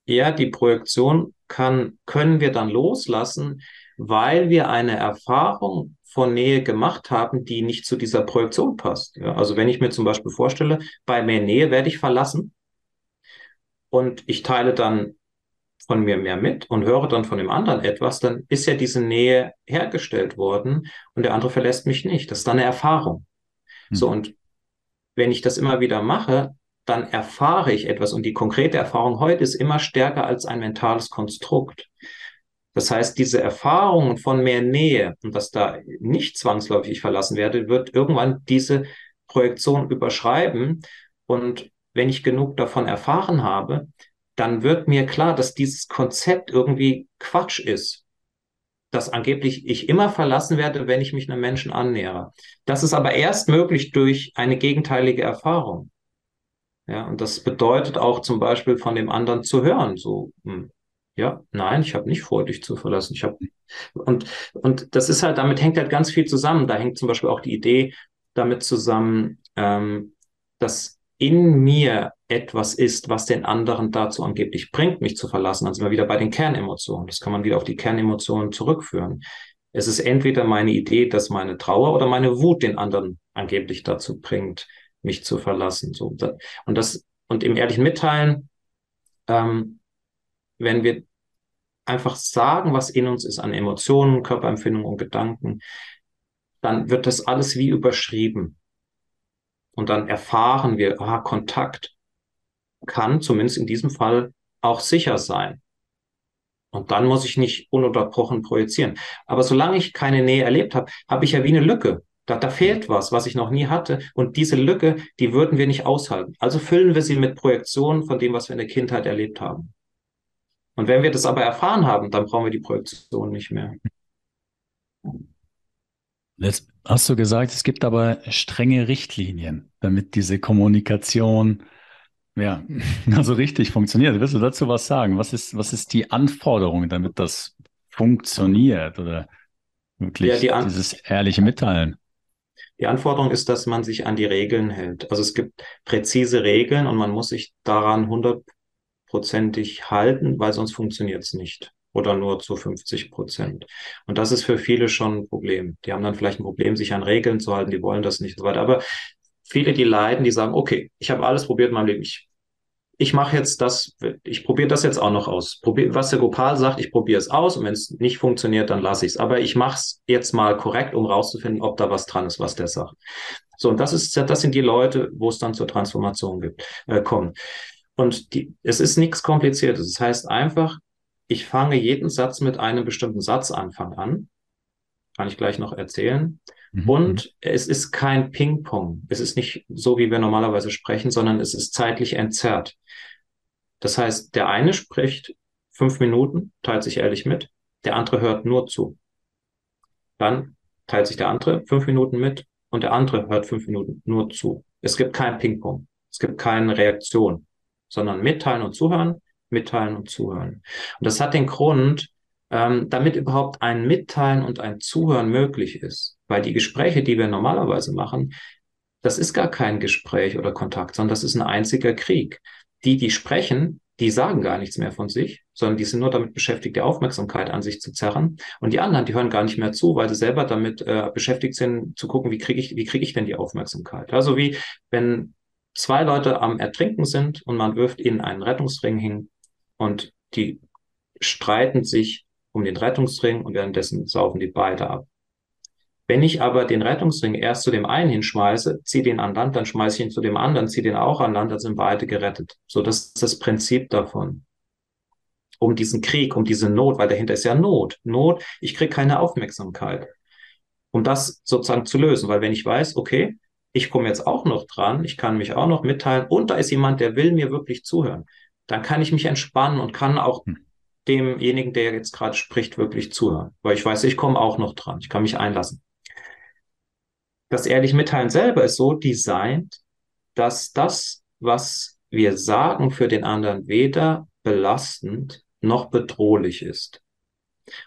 Ja, 0.06 0.32
die 0.32 0.48
Projektion 0.48 1.34
kann, 1.48 2.00
können 2.06 2.40
wir 2.40 2.52
dann 2.52 2.70
loslassen, 2.70 3.62
weil 3.98 4.50
wir 4.50 4.70
eine 4.70 4.98
Erfahrung 4.98 5.96
von 6.04 6.34
Nähe 6.34 6.64
gemacht 6.64 7.12
haben, 7.12 7.46
die 7.46 7.62
nicht 7.62 7.86
zu 7.86 7.96
dieser 7.96 8.24
Projektion 8.24 8.76
passt. 8.76 9.16
Ja, 9.16 9.36
also 9.36 9.56
wenn 9.56 9.70
ich 9.70 9.80
mir 9.80 9.90
zum 9.90 10.06
Beispiel 10.06 10.32
vorstelle, 10.32 10.80
bei 11.06 11.22
mehr 11.22 11.42
Nähe 11.42 11.72
werde 11.72 11.88
ich 11.88 12.00
verlassen 12.00 12.54
und 13.90 14.24
ich 14.28 14.44
teile 14.44 14.74
dann 14.74 15.16
von 15.88 16.02
mir 16.04 16.18
mehr 16.18 16.38
mit 16.38 16.70
und 16.70 16.84
höre 16.86 17.08
dann 17.08 17.26
von 17.26 17.38
dem 17.38 17.50
anderen 17.50 17.82
etwas, 17.84 18.20
dann 18.20 18.46
ist 18.50 18.66
ja 18.66 18.76
diese 18.76 19.02
Nähe 19.02 19.54
hergestellt 19.66 20.38
worden 20.38 20.88
und 21.16 21.24
der 21.24 21.34
andere 21.34 21.50
verlässt 21.52 21.86
mich 21.88 22.06
nicht. 22.06 22.30
Das 22.32 22.40
ist 22.40 22.48
dann 22.48 22.58
eine 22.58 22.66
Erfahrung. 22.66 23.26
So, 23.92 24.08
Mhm. 24.08 24.12
und 24.14 24.36
wenn 25.16 25.32
ich 25.32 25.42
das 25.42 25.58
immer 25.58 25.80
wieder 25.80 26.02
mache, 26.02 26.56
dann 26.86 27.08
erfahre 27.08 27.72
ich 27.72 27.88
etwas 27.88 28.14
und 28.14 28.24
die 28.24 28.34
konkrete 28.34 28.78
Erfahrung 28.78 29.20
heute 29.20 29.44
ist 29.44 29.56
immer 29.56 29.80
stärker 29.80 30.26
als 30.26 30.46
ein 30.46 30.60
mentales 30.60 31.10
Konstrukt. 31.10 31.90
Das 32.74 32.90
heißt, 32.90 33.18
diese 33.18 33.42
Erfahrung 33.42 34.18
von 34.18 34.44
mehr 34.44 34.62
Nähe 34.62 35.16
und 35.24 35.36
dass 35.36 35.52
da 35.52 35.78
nicht 36.00 36.38
zwangsläufig 36.38 37.02
verlassen 37.02 37.36
werde, 37.36 37.68
wird 37.68 37.94
irgendwann 37.94 38.44
diese 38.48 38.84
Projektion 39.28 39.90
überschreiben. 39.90 40.82
Und 41.26 41.70
wenn 41.94 42.10
ich 42.10 42.24
genug 42.24 42.58
davon 42.58 42.88
erfahren 42.88 43.44
habe, 43.44 43.88
dann 44.36 44.64
wird 44.64 44.88
mir 44.88 45.06
klar, 45.06 45.36
dass 45.36 45.54
dieses 45.54 45.88
Konzept 45.88 46.50
irgendwie 46.50 47.08
Quatsch 47.20 47.60
ist. 47.60 48.06
Dass 48.92 49.10
angeblich 49.10 49.68
ich 49.68 49.90
immer 49.90 50.10
verlassen 50.10 50.58
werde, 50.58 50.88
wenn 50.88 51.02
ich 51.02 51.14
mich 51.14 51.30
einem 51.30 51.42
Menschen 51.42 51.72
annähere. 51.72 52.32
Das 52.66 52.84
ist 52.84 52.94
aber 52.94 53.14
erst 53.14 53.50
möglich 53.50 53.92
durch 53.92 54.32
eine 54.36 54.58
gegenteilige 54.58 55.22
Erfahrung. 55.22 55.92
Ja, 56.92 57.08
und 57.08 57.22
das 57.22 57.40
bedeutet 57.40 57.98
auch 57.98 58.20
zum 58.20 58.40
Beispiel 58.42 58.78
von 58.78 58.96
dem 58.96 59.10
anderen 59.10 59.44
zu 59.44 59.64
hören, 59.64 59.96
so, 59.96 60.34
hm, 60.44 60.72
ja, 61.16 61.42
nein, 61.54 61.84
ich 61.84 61.96
habe 61.96 62.10
nicht 62.10 62.22
vor, 62.22 62.44
dich 62.44 62.62
zu 62.64 62.76
verlassen. 62.76 63.14
Ich 63.14 63.24
habe 63.24 63.38
und 63.94 64.26
und 64.54 64.94
das 64.94 65.08
ist 65.08 65.24
halt, 65.24 65.38
damit 65.38 65.62
hängt 65.62 65.78
halt 65.78 65.90
ganz 65.90 66.12
viel 66.12 66.26
zusammen. 66.26 66.68
Da 66.68 66.76
hängt 66.76 66.98
zum 66.98 67.08
Beispiel 67.08 67.30
auch 67.30 67.40
die 67.40 67.54
Idee 67.54 67.94
damit 68.34 68.64
zusammen, 68.64 69.40
ähm, 69.56 70.16
dass 70.60 71.00
in 71.18 71.64
mir 71.64 72.12
etwas 72.28 72.74
ist, 72.74 73.08
was 73.08 73.26
den 73.26 73.46
anderen 73.46 73.92
dazu 73.92 74.24
angeblich 74.24 74.72
bringt, 74.72 75.00
mich 75.00 75.16
zu 75.16 75.30
verlassen. 75.30 75.66
Dann 75.66 75.74
sind 75.74 75.86
wir 75.86 75.92
wieder 75.92 76.06
bei 76.06 76.18
den 76.18 76.30
Kernemotionen. 76.30 77.08
Das 77.08 77.22
kann 77.22 77.32
man 77.32 77.46
wieder 77.46 77.56
auf 77.56 77.64
die 77.64 77.78
Kernemotionen 77.78 78.52
zurückführen. 78.52 79.22
Es 79.72 79.88
ist 79.88 80.00
entweder 80.00 80.44
meine 80.44 80.72
Idee, 80.72 81.08
dass 81.08 81.30
meine 81.30 81.58
Trauer 81.58 81.94
oder 81.94 82.08
meine 82.08 82.38
Wut 82.42 82.64
den 82.64 82.78
anderen 82.78 83.18
angeblich 83.34 83.84
dazu 83.84 84.20
bringt, 84.20 84.68
mich 85.02 85.24
zu 85.24 85.38
verlassen. 85.38 85.94
So, 85.94 86.16
und 86.66 86.78
das, 86.78 87.06
und 87.28 87.44
im 87.44 87.58
ehrlichen 87.58 87.84
Mitteilen, 87.84 88.50
ähm, 89.28 89.80
wenn 90.58 90.84
wir 90.84 91.04
einfach 91.86 92.16
sagen, 92.16 92.74
was 92.74 92.90
in 92.90 93.08
uns 93.08 93.26
ist 93.26 93.40
an 93.40 93.54
Emotionen, 93.54 94.24
Körperempfindungen 94.24 94.88
und 94.88 94.98
Gedanken, 94.98 95.60
dann 96.62 96.90
wird 96.90 97.08
das 97.08 97.28
alles 97.28 97.56
wie 97.56 97.70
überschrieben. 97.70 98.58
Und 99.72 99.90
dann 99.90 100.08
erfahren 100.08 100.78
wir, 100.78 101.02
ah, 101.02 101.20
Kontakt 101.20 101.96
kann 102.86 103.22
zumindest 103.22 103.58
in 103.58 103.66
diesem 103.66 103.90
Fall 103.90 104.34
auch 104.62 104.80
sicher 104.80 105.18
sein. 105.18 105.62
Und 106.70 106.92
dann 106.92 107.06
muss 107.06 107.26
ich 107.26 107.38
nicht 107.38 107.68
ununterbrochen 107.72 108.44
projizieren. 108.44 108.98
Aber 109.26 109.44
solange 109.44 109.78
ich 109.78 109.94
keine 109.94 110.24
Nähe 110.24 110.44
erlebt 110.44 110.74
habe, 110.74 110.92
habe 111.10 111.26
ich 111.26 111.34
ja 111.34 111.44
wie 111.44 111.50
eine 111.50 111.60
Lücke. 111.60 112.04
Da, 112.32 112.38
da 112.38 112.50
fehlt 112.50 112.88
was, 112.88 113.12
was 113.12 113.26
ich 113.26 113.36
noch 113.36 113.50
nie 113.50 113.68
hatte. 113.68 114.00
Und 114.14 114.38
diese 114.38 114.56
Lücke, 114.56 114.96
die 115.20 115.34
würden 115.34 115.58
wir 115.58 115.68
nicht 115.68 115.86
aushalten. 115.86 116.34
Also 116.40 116.60
füllen 116.60 116.96
wir 116.96 117.02
sie 117.02 117.18
mit 117.18 117.36
Projektionen 117.36 118.06
von 118.06 118.20
dem, 118.20 118.32
was 118.32 118.48
wir 118.48 118.54
in 118.54 118.60
der 118.60 118.68
Kindheit 118.68 119.06
erlebt 119.06 119.42
haben. 119.42 119.74
Und 120.76 120.88
wenn 120.88 121.04
wir 121.04 121.12
das 121.12 121.26
aber 121.26 121.42
erfahren 121.42 121.86
haben, 121.86 122.10
dann 122.10 122.26
brauchen 122.26 122.46
wir 122.46 122.52
die 122.52 122.62
Projektion 122.62 123.32
nicht 123.32 123.52
mehr. 123.52 123.74
Jetzt 126.38 126.70
hast 126.86 127.10
du 127.10 127.18
gesagt, 127.18 127.52
es 127.52 127.64
gibt 127.64 127.84
aber 127.84 128.20
strenge 128.30 128.88
Richtlinien, 128.88 129.70
damit 129.82 130.16
diese 130.16 130.40
Kommunikation 130.40 131.64
ja, 132.38 132.64
also 133.14 133.34
richtig 133.34 133.72
funktioniert. 133.72 134.18
Willst 134.22 134.34
du 134.34 134.40
dazu 134.40 134.70
was 134.70 134.88
sagen? 134.88 135.18
Was 135.18 135.34
ist, 135.34 135.58
was 135.58 135.74
ist 135.74 135.92
die 135.92 136.12
Anforderung, 136.12 136.88
damit 136.88 137.20
das 137.20 137.58
funktioniert 137.90 139.00
oder 139.00 139.28
Ja, 140.00 140.08
wirklich 140.08 140.54
An 140.54 140.64
dieses 140.64 140.94
ehrliche 140.94 141.42
Mitteilen? 141.42 141.98
Die 142.82 142.88
Anforderung 142.88 143.32
ist, 143.32 143.48
dass 143.48 143.68
man 143.68 143.84
sich 143.84 144.06
an 144.08 144.16
die 144.16 144.26
Regeln 144.26 144.70
hält. 144.72 145.10
Also 145.12 145.22
es 145.22 145.34
gibt 145.34 145.64
präzise 145.86 146.44
Regeln 146.44 146.88
und 146.88 146.98
man 146.98 147.12
muss 147.12 147.30
sich 147.30 147.54
daran 147.64 148.10
hundertprozentig 148.10 149.90
halten, 149.92 150.40
weil 150.40 150.54
sonst 150.54 150.74
funktioniert 150.74 151.24
es 151.24 151.34
nicht. 151.34 151.72
oder 151.94 152.16
nur 152.16 152.40
zu 152.40 152.56
50 152.56 153.12
Prozent. 153.12 153.66
Und 154.08 154.18
das 154.18 154.32
ist 154.32 154.46
für 154.46 154.58
viele 154.58 154.88
schon 154.88 155.20
ein 155.20 155.28
Problem. 155.28 155.78
Die 155.86 155.92
haben 155.92 156.04
dann 156.04 156.16
vielleicht 156.16 156.40
ein 156.40 156.44
Problem, 156.44 156.78
sich 156.78 156.94
an 156.94 157.04
Regeln 157.04 157.42
zu 157.42 157.54
halten, 157.54 157.72
die 157.72 157.82
wollen 157.82 158.02
das 158.02 158.22
nicht 158.22 158.38
so 158.40 158.46
weiter. 158.46 158.62
Aber 158.62 158.82
viele, 159.44 159.74
die 159.74 159.84
leiden, 159.84 160.24
die 160.24 160.32
sagen, 160.32 160.54
okay, 160.54 160.90
ich 161.00 161.12
habe 161.12 161.26
alles 161.26 161.48
probiert 161.48 161.70
in 161.70 161.76
meinem 161.76 161.88
Leben, 161.88 162.02
ich 162.02 162.30
ich 163.02 163.14
mache 163.14 163.36
jetzt 163.36 163.62
das, 163.62 163.98
ich 164.24 164.44
probiere 164.44 164.68
das 164.68 164.84
jetzt 164.84 165.00
auch 165.00 165.10
noch 165.10 165.28
aus. 165.28 165.60
Probier, 165.60 165.96
was 165.96 166.12
der 166.12 166.20
Gopal 166.20 166.56
sagt, 166.56 166.80
ich 166.80 166.92
probiere 166.92 167.18
es 167.18 167.32
aus 167.32 167.58
und 167.58 167.66
wenn 167.66 167.74
es 167.74 167.90
nicht 167.90 168.20
funktioniert, 168.20 168.70
dann 168.70 168.80
lasse 168.80 169.08
ich 169.08 169.14
es. 169.14 169.18
Aber 169.18 169.40
ich 169.40 169.56
mache 169.56 169.74
es 169.74 170.04
jetzt 170.06 170.34
mal 170.34 170.56
korrekt, 170.56 170.94
um 170.94 171.08
rauszufinden, 171.08 171.64
ob 171.64 171.78
da 171.78 171.90
was 171.90 172.06
dran 172.06 172.28
ist, 172.28 172.40
was 172.40 172.54
der 172.54 172.68
sagt. 172.68 172.94
So, 173.58 173.70
und 173.70 173.80
das 173.80 173.92
ist, 173.92 174.16
das 174.16 174.42
sind 174.42 174.54
die 174.54 174.62
Leute, 174.62 175.10
wo 175.16 175.30
es 175.30 175.40
dann 175.40 175.56
zur 175.56 175.68
Transformation 175.68 176.42
gibt, 176.42 176.64
äh, 176.86 177.02
kommt. 177.02 177.40
Und 177.96 178.36
die, 178.36 178.54
es 178.62 178.80
ist 178.80 178.98
nichts 178.98 179.24
Kompliziertes. 179.24 179.94
Das 179.94 180.00
heißt 180.00 180.30
einfach, 180.30 180.78
ich 181.28 181.48
fange 181.48 181.78
jeden 181.78 182.10
Satz 182.10 182.40
mit 182.40 182.60
einem 182.60 182.86
bestimmten 182.86 183.22
Satzanfang 183.22 183.94
an. 183.94 184.30
Kann 185.18 185.28
ich 185.28 185.38
gleich 185.38 185.58
noch 185.58 185.74
erzählen. 185.74 186.40
Mhm. 186.72 186.90
Und 186.90 187.36
es 187.42 187.68
ist 187.68 187.92
kein 187.92 188.32
Ping-Pong. 188.32 189.04
Es 189.10 189.20
ist 189.20 189.36
nicht 189.36 189.66
so, 189.70 189.98
wie 189.98 190.10
wir 190.10 190.20
normalerweise 190.20 190.72
sprechen, 190.72 191.12
sondern 191.12 191.40
es 191.40 191.54
ist 191.54 191.74
zeitlich 191.74 192.14
entzerrt. 192.14 192.76
Das 193.80 193.98
heißt, 193.98 194.36
der 194.36 194.48
eine 194.48 194.74
spricht 194.74 195.36
fünf 195.72 196.00
Minuten, 196.00 196.54
teilt 196.62 196.84
sich 196.84 196.98
ehrlich 196.98 197.26
mit, 197.26 197.50
der 197.84 197.96
andere 197.96 198.22
hört 198.22 198.46
nur 198.46 198.68
zu. 198.68 198.98
Dann 200.18 200.56
teilt 200.88 201.08
sich 201.08 201.18
der 201.18 201.30
andere 201.30 201.66
fünf 201.66 201.88
Minuten 201.88 202.20
mit 202.20 202.46
und 202.70 202.84
der 202.84 202.94
andere 202.94 203.28
hört 203.28 203.46
fünf 203.46 203.68
Minuten 203.68 204.02
nur 204.06 204.30
zu. 204.30 204.64
Es 204.82 204.98
gibt 204.98 205.14
kein 205.14 205.38
Ping-Pong. 205.38 205.88
Es 206.12 206.20
gibt 206.20 206.38
keine 206.38 206.78
Reaktion, 206.78 207.48
sondern 207.88 208.22
mitteilen 208.22 208.62
und 208.62 208.74
zuhören, 208.74 209.22
mitteilen 209.50 209.96
und 209.96 210.10
zuhören. 210.10 210.62
Und 211.00 211.06
das 211.06 211.20
hat 211.20 211.34
den 211.34 211.48
Grund, 211.48 212.10
ähm, 212.52 212.90
damit 212.90 213.16
überhaupt 213.16 213.62
ein 213.62 213.88
Mitteilen 213.88 214.44
und 214.44 214.60
ein 214.60 214.80
Zuhören 214.80 215.30
möglich 215.30 215.82
ist. 215.82 216.18
Weil 216.28 216.42
die 216.42 216.54
Gespräche, 216.54 217.04
die 217.04 217.18
wir 217.18 217.28
normalerweise 217.28 217.94
machen, 217.94 218.34
das 219.02 219.18
ist 219.18 219.34
gar 219.34 219.50
kein 219.50 219.80
Gespräch 219.80 220.38
oder 220.38 220.52
Kontakt, 220.52 220.96
sondern 220.96 221.10
das 221.10 221.24
ist 221.24 221.36
ein 221.36 221.42
einziger 221.42 221.94
Krieg. 221.94 222.40
Die, 222.84 222.98
die 222.98 223.10
sprechen, 223.10 223.80
die 224.00 224.12
sagen 224.12 224.42
gar 224.42 224.58
nichts 224.58 224.78
mehr 224.78 224.92
von 224.92 225.10
sich, 225.10 225.44
sondern 225.54 225.78
die 225.78 225.86
sind 225.86 226.00
nur 226.00 226.10
damit 226.10 226.34
beschäftigt, 226.34 226.76
die 226.76 226.82
Aufmerksamkeit 226.82 227.50
an 227.50 227.62
sich 227.62 227.82
zu 227.82 227.92
zerren. 227.94 228.38
Und 228.60 228.74
die 228.74 228.80
anderen, 228.80 229.06
die 229.06 229.14
hören 229.14 229.30
gar 229.30 229.44
nicht 229.44 229.58
mehr 229.58 229.72
zu, 229.72 229.96
weil 229.96 230.10
sie 230.10 230.16
selber 230.16 230.44
damit 230.44 230.82
äh, 230.82 231.10
beschäftigt 231.14 231.56
sind, 231.56 231.98
zu 231.98 232.08
gucken, 232.08 232.32
wie 232.32 232.38
kriege 232.38 232.60
ich, 232.60 232.76
wie 232.76 232.86
kriege 232.86 233.04
ich 233.04 233.14
denn 233.14 233.26
die 233.26 233.36
Aufmerksamkeit? 233.36 234.12
Also 234.12 234.38
wie 234.38 234.58
wenn 234.90 235.36
zwei 235.76 236.04
Leute 236.04 236.42
am 236.42 236.60
Ertrinken 236.60 237.06
sind 237.06 237.42
und 237.46 237.58
man 237.58 237.76
wirft 237.76 238.02
ihnen 238.02 238.22
einen 238.22 238.44
Rettungsring 238.44 238.98
hin 238.98 239.30
und 239.78 240.14
die 240.34 240.60
streiten 241.20 241.84
sich 241.84 242.26
um 242.52 242.64
den 242.64 242.78
Rettungsring 242.78 243.44
und 243.44 243.54
währenddessen 243.54 244.08
saufen 244.08 244.40
die 244.40 244.48
beide 244.48 244.90
ab. 244.90 245.08
Wenn 246.08 246.24
ich 246.24 246.42
aber 246.42 246.66
den 246.66 246.82
Rettungsring 246.82 247.36
erst 247.36 247.64
zu 247.64 247.72
dem 247.72 247.86
einen 247.86 248.10
hinschmeiße, 248.10 248.84
ziehe 248.84 249.04
den 249.04 249.20
an 249.20 249.34
Land, 249.34 249.56
dann 249.56 249.66
schmeiße 249.66 249.98
ich 249.98 250.06
ihn 250.08 250.12
zu 250.12 250.20
dem 250.20 250.36
anderen, 250.36 250.68
ziehe 250.68 250.84
den 250.84 250.96
auch 250.96 251.22
an 251.22 251.34
Land, 251.34 251.52
dann 251.52 251.60
sind 251.60 251.76
beide 251.76 252.06
gerettet. 252.06 252.58
So, 252.68 252.82
das 252.82 253.06
ist 253.06 253.24
das 253.24 253.40
Prinzip 253.40 253.90
davon. 253.90 254.46
Um 255.60 255.76
diesen 255.76 256.02
Krieg, 256.02 256.36
um 256.36 256.44
diese 256.44 256.70
Not, 256.70 256.98
weil 256.98 257.08
dahinter 257.08 257.36
ist 257.36 257.46
ja 257.46 257.56
Not. 257.56 257.98
Not, 258.04 258.44
ich 258.60 258.76
kriege 258.76 258.94
keine 258.94 259.22
Aufmerksamkeit. 259.22 260.08
Um 260.92 261.06
das 261.06 261.42
sozusagen 261.46 261.86
zu 261.86 261.98
lösen, 261.98 262.28
weil 262.28 262.42
wenn 262.42 262.52
ich 262.52 262.66
weiß, 262.66 262.98
okay, 262.98 263.38
ich 263.72 263.90
komme 263.90 264.10
jetzt 264.10 264.28
auch 264.28 264.44
noch 264.44 264.68
dran, 264.68 265.06
ich 265.06 265.16
kann 265.16 265.38
mich 265.38 265.54
auch 265.54 265.68
noch 265.68 265.84
mitteilen 265.84 266.26
und 266.28 266.50
da 266.50 266.56
ist 266.56 266.72
jemand, 266.72 267.00
der 267.00 267.16
will 267.16 267.32
mir 267.32 267.52
wirklich 267.52 267.86
zuhören, 267.86 268.26
dann 268.68 268.82
kann 268.82 269.02
ich 269.02 269.14
mich 269.14 269.26
entspannen 269.26 269.80
und 269.80 269.94
kann 269.94 270.18
auch 270.18 270.46
hm 270.46 270.66
demjenigen, 271.08 271.74
der 271.74 271.94
jetzt 271.94 272.12
gerade 272.12 272.36
spricht, 272.36 272.78
wirklich 272.78 273.12
zuhören. 273.12 273.56
Weil 273.62 273.76
ich 273.76 273.86
weiß, 273.86 274.04
ich 274.04 274.18
komme 274.18 274.40
auch 274.40 274.58
noch 274.58 274.74
dran. 274.74 275.00
Ich 275.02 275.10
kann 275.10 275.24
mich 275.24 275.38
einlassen. 275.38 275.82
Das 277.50 277.66
ehrlich 277.66 277.94
Mitteilen 277.94 278.30
selber 278.30 278.64
ist 278.64 278.78
so 278.78 278.94
designt, 278.94 279.82
dass 280.36 280.72
das, 280.72 281.24
was 281.40 281.98
wir 282.10 282.38
sagen, 282.38 282.92
für 282.92 283.08
den 283.08 283.24
anderen 283.24 283.68
weder 283.68 284.28
belastend 284.44 285.44
noch 285.60 285.90
bedrohlich 285.90 286.62
ist. 286.62 287.02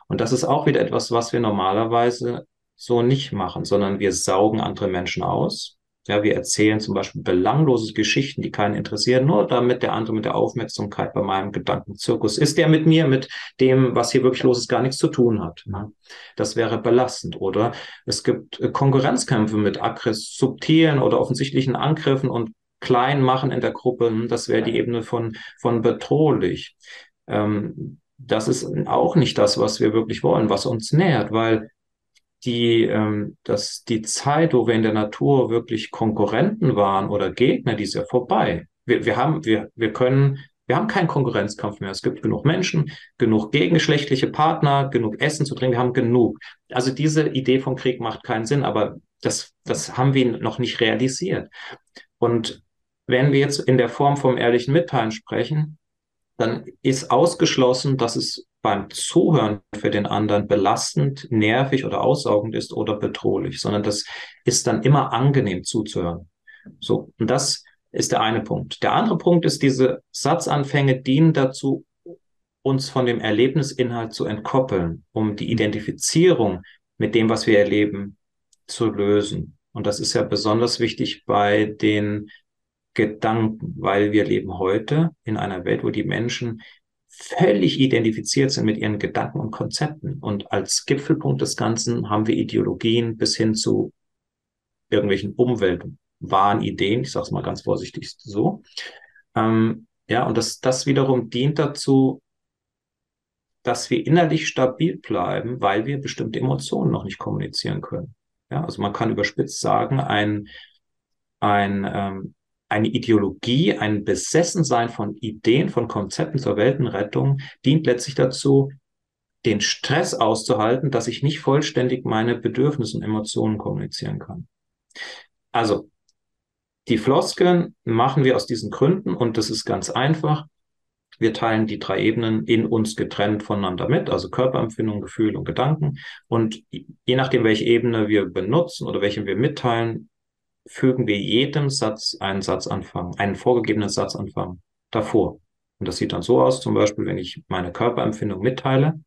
Und 0.07 0.21
das 0.21 0.33
ist 0.33 0.45
auch 0.45 0.67
wieder 0.67 0.81
etwas, 0.81 1.11
was 1.11 1.33
wir 1.33 1.41
normalerweise 1.41 2.47
so 2.77 3.03
nicht 3.03 3.33
machen, 3.33 3.65
sondern 3.65 3.99
wir 3.99 4.13
saugen 4.13 4.61
andere 4.61 4.89
Menschen 4.89 5.23
aus 5.23 5.79
ja, 6.07 6.23
wir 6.23 6.35
erzählen 6.35 6.81
zum 6.81 6.95
Beispiel 6.95 7.23
belanglose 7.23 7.93
Geschichten, 7.95 8.43
die 8.43 8.51
keinen 8.51 8.75
interessieren, 8.75 9.27
nur 9.27 9.47
damit 9.47 9.83
der 9.83 9.93
andere 9.93 10.15
mit 10.15 10.25
der 10.25 10.35
Aufmerksamkeit 10.35 11.15
bei 11.15 11.23
meinem 11.23 11.51
Gedankenzirkus 11.51 12.37
ist, 12.37 12.59
der 12.59 12.69
mit 12.69 12.87
mir, 12.87 13.07
mit 13.07 13.29
dem, 13.61 13.95
was 13.95 14.13
hier 14.13 14.23
wirklich 14.23 14.43
los 14.43 14.59
ist, 14.59 14.69
gar 14.69 14.83
nichts 14.83 14.99
zu 14.99 15.09
tun 15.09 15.43
hat. 15.43 15.63
Ne? 15.67 15.93
Das 16.37 16.57
wäre 16.57 16.79
belastend. 16.79 17.41
Oder 17.41 17.73
es 18.05 18.23
gibt 18.23 18.61
äh, 18.61 18.71
Konkurrenzkämpfe 18.71 19.57
mit 19.57 19.83
aggress 19.83 20.35
subtilen 20.37 20.99
oder 20.99 21.21
offensichtlichen 21.21 21.75
Angriffen 21.75 22.29
und 22.29 22.51
Kleinmachen 22.81 23.51
in 23.51 23.63
der 23.63 23.73
Gruppe. 23.73 24.09
Hm, 24.09 24.29
das 24.29 24.49
wäre 24.49 24.63
die 24.63 24.77
Ebene 24.77 25.03
von, 25.03 25.37
von 25.61 25.81
bedrohlich. 25.81 26.77
Ähm, 27.27 28.01
das 28.19 28.49
ist 28.49 28.67
auch 28.87 29.17
nicht 29.17 29.39
das, 29.39 29.59
was 29.59 29.81
wir 29.81 29.93
wirklich 29.93 30.23
wollen, 30.23 30.51
was 30.51 30.67
uns 30.67 30.93
nähert, 30.93 31.33
weil 31.33 31.71
die, 32.45 32.85
ähm, 32.85 33.37
dass 33.45 33.85
die 33.85 34.03
Zeit, 34.03 34.55
wo 34.55 34.67
wir 34.67 34.75
in 34.75 34.83
der 34.83 34.93
Natur 34.93 35.51
wirklich 35.51 35.91
Konkurrenten 35.91 36.77
waren 36.77 37.09
oder 37.09 37.33
Gegner, 37.33 37.75
die 37.75 37.85
ist 37.85 37.95
ja 37.95 38.05
vorbei. 38.05 38.67
Wir, 38.85 39.05
wir 39.05 39.17
haben, 39.17 39.45
wir, 39.45 39.71
wir 39.75 39.93
können, 39.93 40.39
wir 40.67 40.77
haben 40.77 40.87
keinen 40.87 41.09
Konkurrenzkampf 41.09 41.81
mehr. 41.81 41.91
Es 41.91 42.03
gibt 42.03 42.23
genug 42.23 42.45
Menschen, 42.45 42.93
genug 43.19 43.53
gegengeschlechtliche 43.53 44.29
Partner, 44.29 44.89
genug 44.89 45.21
Essen 45.21 45.47
zu 45.47 45.55
trinken, 45.55 45.75
wir 45.75 45.81
haben 45.81 45.93
genug. 45.93 46.39
Also 46.71 46.93
diese 46.93 47.29
Idee 47.29 47.61
vom 47.61 47.77
Krieg 47.77 48.01
macht 48.01 48.23
keinen 48.23 48.47
Sinn, 48.47 48.65
aber 48.65 48.97
das, 49.23 49.53
das 49.65 49.97
haben 49.97 50.15
wir 50.15 50.39
noch 50.39 50.59
nicht 50.59 50.81
realisiert. 50.81 51.49
Und 52.19 52.63
wenn 53.07 53.33
wir 53.33 53.41
jetzt 53.41 53.61
in 53.61 53.79
der 53.79 53.89
Form 53.89 54.17
vom 54.17 54.37
ehrlichen 54.37 54.73
Mitteilen 54.73 55.13
sprechen, 55.13 55.79
dann 56.37 56.65
ist 56.83 57.11
ausgeschlossen, 57.11 57.97
dass 57.97 58.17
es 58.17 58.47
beim 58.65 58.89
Zuhören 58.89 59.61
für 59.77 59.91
den 59.91 60.07
anderen 60.07 60.49
belastend, 60.49 61.29
nervig 61.31 61.85
oder 61.85 62.01
aussaugend 62.01 62.55
ist 62.55 62.73
oder 62.73 62.97
bedrohlich, 62.97 63.61
sondern 63.61 63.83
das 63.83 64.07
ist 64.47 64.67
dann 64.67 64.83
immer 64.83 65.13
angenehm 65.13 65.65
zuzuhören. 65.65 66.31
So, 66.81 67.13
und 67.19 67.29
das 67.29 67.63
ist 67.93 68.13
der 68.13 68.23
eine 68.23 68.41
Punkt. 68.41 68.83
Der 68.83 68.95
andere 68.95 69.19
Punkt 69.19 69.45
ist, 69.45 69.63
diese 69.63 70.03
Satzanfänge 70.13 71.03
dienen 71.03 71.35
dazu, 71.35 71.85
uns 72.63 72.89
von 72.89 73.05
dem 73.05 73.21
Erlebnisinhalt 73.21 74.15
zu 74.15 74.25
entkoppeln, 74.25 75.05
um 75.13 75.37
die 75.37 75.53
Identifizierung 75.53 76.63
mit 76.97 77.15
dem, 77.15 77.29
was 77.29 77.47
wir 77.47 77.59
erleben, 77.59 78.17
zu 78.67 78.87
lösen. 78.87 79.59
Und 79.73 79.87
das 79.87 80.01
ist 80.01 80.15
ja 80.15 80.23
besonders 80.23 80.81
wichtig 80.81 81.25
bei 81.27 81.67
den 81.67 82.31
Gedanken, 82.95 83.75
weil 83.77 84.13
wir 84.13 84.25
leben 84.25 84.59
heute 84.59 85.11
in 85.23 85.37
einer 85.37 85.67
Welt, 85.67 85.85
wo 85.85 85.91
die 85.91 86.05
Menschen 86.05 86.63
völlig 87.17 87.81
identifiziert 87.81 88.51
sind 88.51 88.65
mit 88.65 88.79
ihren 88.79 88.99
Gedanken 88.99 89.41
und 89.41 89.51
Konzepten. 89.51 90.19
Und 90.21 90.51
als 90.53 90.85
Gipfelpunkt 90.85 91.41
des 91.41 91.57
Ganzen 91.57 92.11
haben 92.11 92.27
wir 92.27 92.37
Ideologien 92.37 93.17
bis 93.17 93.37
hin 93.37 93.55
zu 93.55 93.93
irgendwelchen 94.91 95.35
umweltwahren 95.35 96.63
Ideen. 96.63 97.03
Ich 97.03 97.13
sage 97.13 97.25
es 97.25 97.31
mal 97.31 97.43
ganz 97.43 97.63
vorsichtig 97.63 98.15
so. 98.19 98.63
Ähm, 99.35 99.87
ja, 100.09 100.27
und 100.27 100.37
das, 100.37 100.61
das 100.61 100.87
wiederum 100.87 101.31
dient 101.31 101.59
dazu, 101.59 102.21
dass 103.63 103.89
wir 103.89 104.07
innerlich 104.07 104.47
stabil 104.47 104.99
bleiben, 104.99 105.61
weil 105.61 105.87
wir 105.87 105.99
bestimmte 105.99 106.39
Emotionen 106.39 106.91
noch 106.91 107.05
nicht 107.05 107.19
kommunizieren 107.19 107.81
können. 107.81 108.15
Ja, 108.51 108.63
also 108.65 108.83
man 108.83 108.93
kann 108.93 109.11
überspitzt 109.11 109.61
sagen, 109.61 110.01
ein, 110.01 110.49
ein 111.41 111.91
ähm, 111.91 112.35
eine 112.69 112.89
Ideologie, 112.89 113.75
ein 113.75 114.05
Besessensein 114.05 114.89
von 114.89 115.17
Ideen, 115.17 115.69
von 115.69 115.89
Konzepten 115.89 116.39
zur 116.39 116.57
Weltenrettung 116.57 117.41
dient 117.65 117.87
letztlich 117.87 118.15
dazu, 118.15 118.71
den 119.45 119.61
Stress 119.61 120.15
auszuhalten, 120.15 120.91
dass 120.91 121.07
ich 121.07 121.23
nicht 121.23 121.41
vollständig 121.41 122.05
meine 122.05 122.37
Bedürfnisse 122.37 122.97
und 122.97 123.03
Emotionen 123.03 123.59
kommunizieren 123.59 124.19
kann. 124.19 124.49
Also, 125.53 125.91
die 126.89 126.99
Floskeln 126.99 127.75
machen 127.85 128.25
wir 128.25 128.37
aus 128.37 128.47
diesen 128.47 128.71
Gründen 128.71 129.15
und 129.15 129.37
das 129.37 129.51
ist 129.51 129.65
ganz 129.65 129.91
einfach. 129.91 130.47
Wir 131.19 131.33
teilen 131.33 131.67
die 131.67 131.79
drei 131.79 132.03
Ebenen 132.03 132.45
in 132.45 132.67
uns 132.67 132.97
getrennt 132.97 133.43
voneinander 133.43 133.89
mit, 133.89 134.11
also 134.11 134.31
Körperempfindung, 134.31 135.01
Gefühl 135.01 135.37
und 135.37 135.45
Gedanken. 135.45 135.99
Und 136.27 136.63
je 136.71 137.17
nachdem, 137.17 137.45
welche 137.45 137.65
Ebene 137.65 138.09
wir 138.09 138.27
benutzen 138.27 138.87
oder 138.87 139.01
welche 139.01 139.25
wir 139.25 139.37
mitteilen, 139.37 140.11
fügen 140.67 141.07
wir 141.07 141.19
jedem 141.19 141.71
Satz 141.71 142.17
einen 142.21 142.43
Satzanfang, 142.43 143.15
einen 143.17 143.37
vorgegebenen 143.37 143.89
Satzanfang 143.89 144.61
davor. 144.91 145.41
Und 145.79 145.89
das 145.89 145.97
sieht 145.97 146.13
dann 146.13 146.23
so 146.23 146.41
aus, 146.41 146.61
zum 146.61 146.75
Beispiel, 146.75 147.07
wenn 147.07 147.19
ich 147.19 147.43
meine 147.49 147.73
Körperempfindung 147.73 148.41
mitteile, 148.41 149.01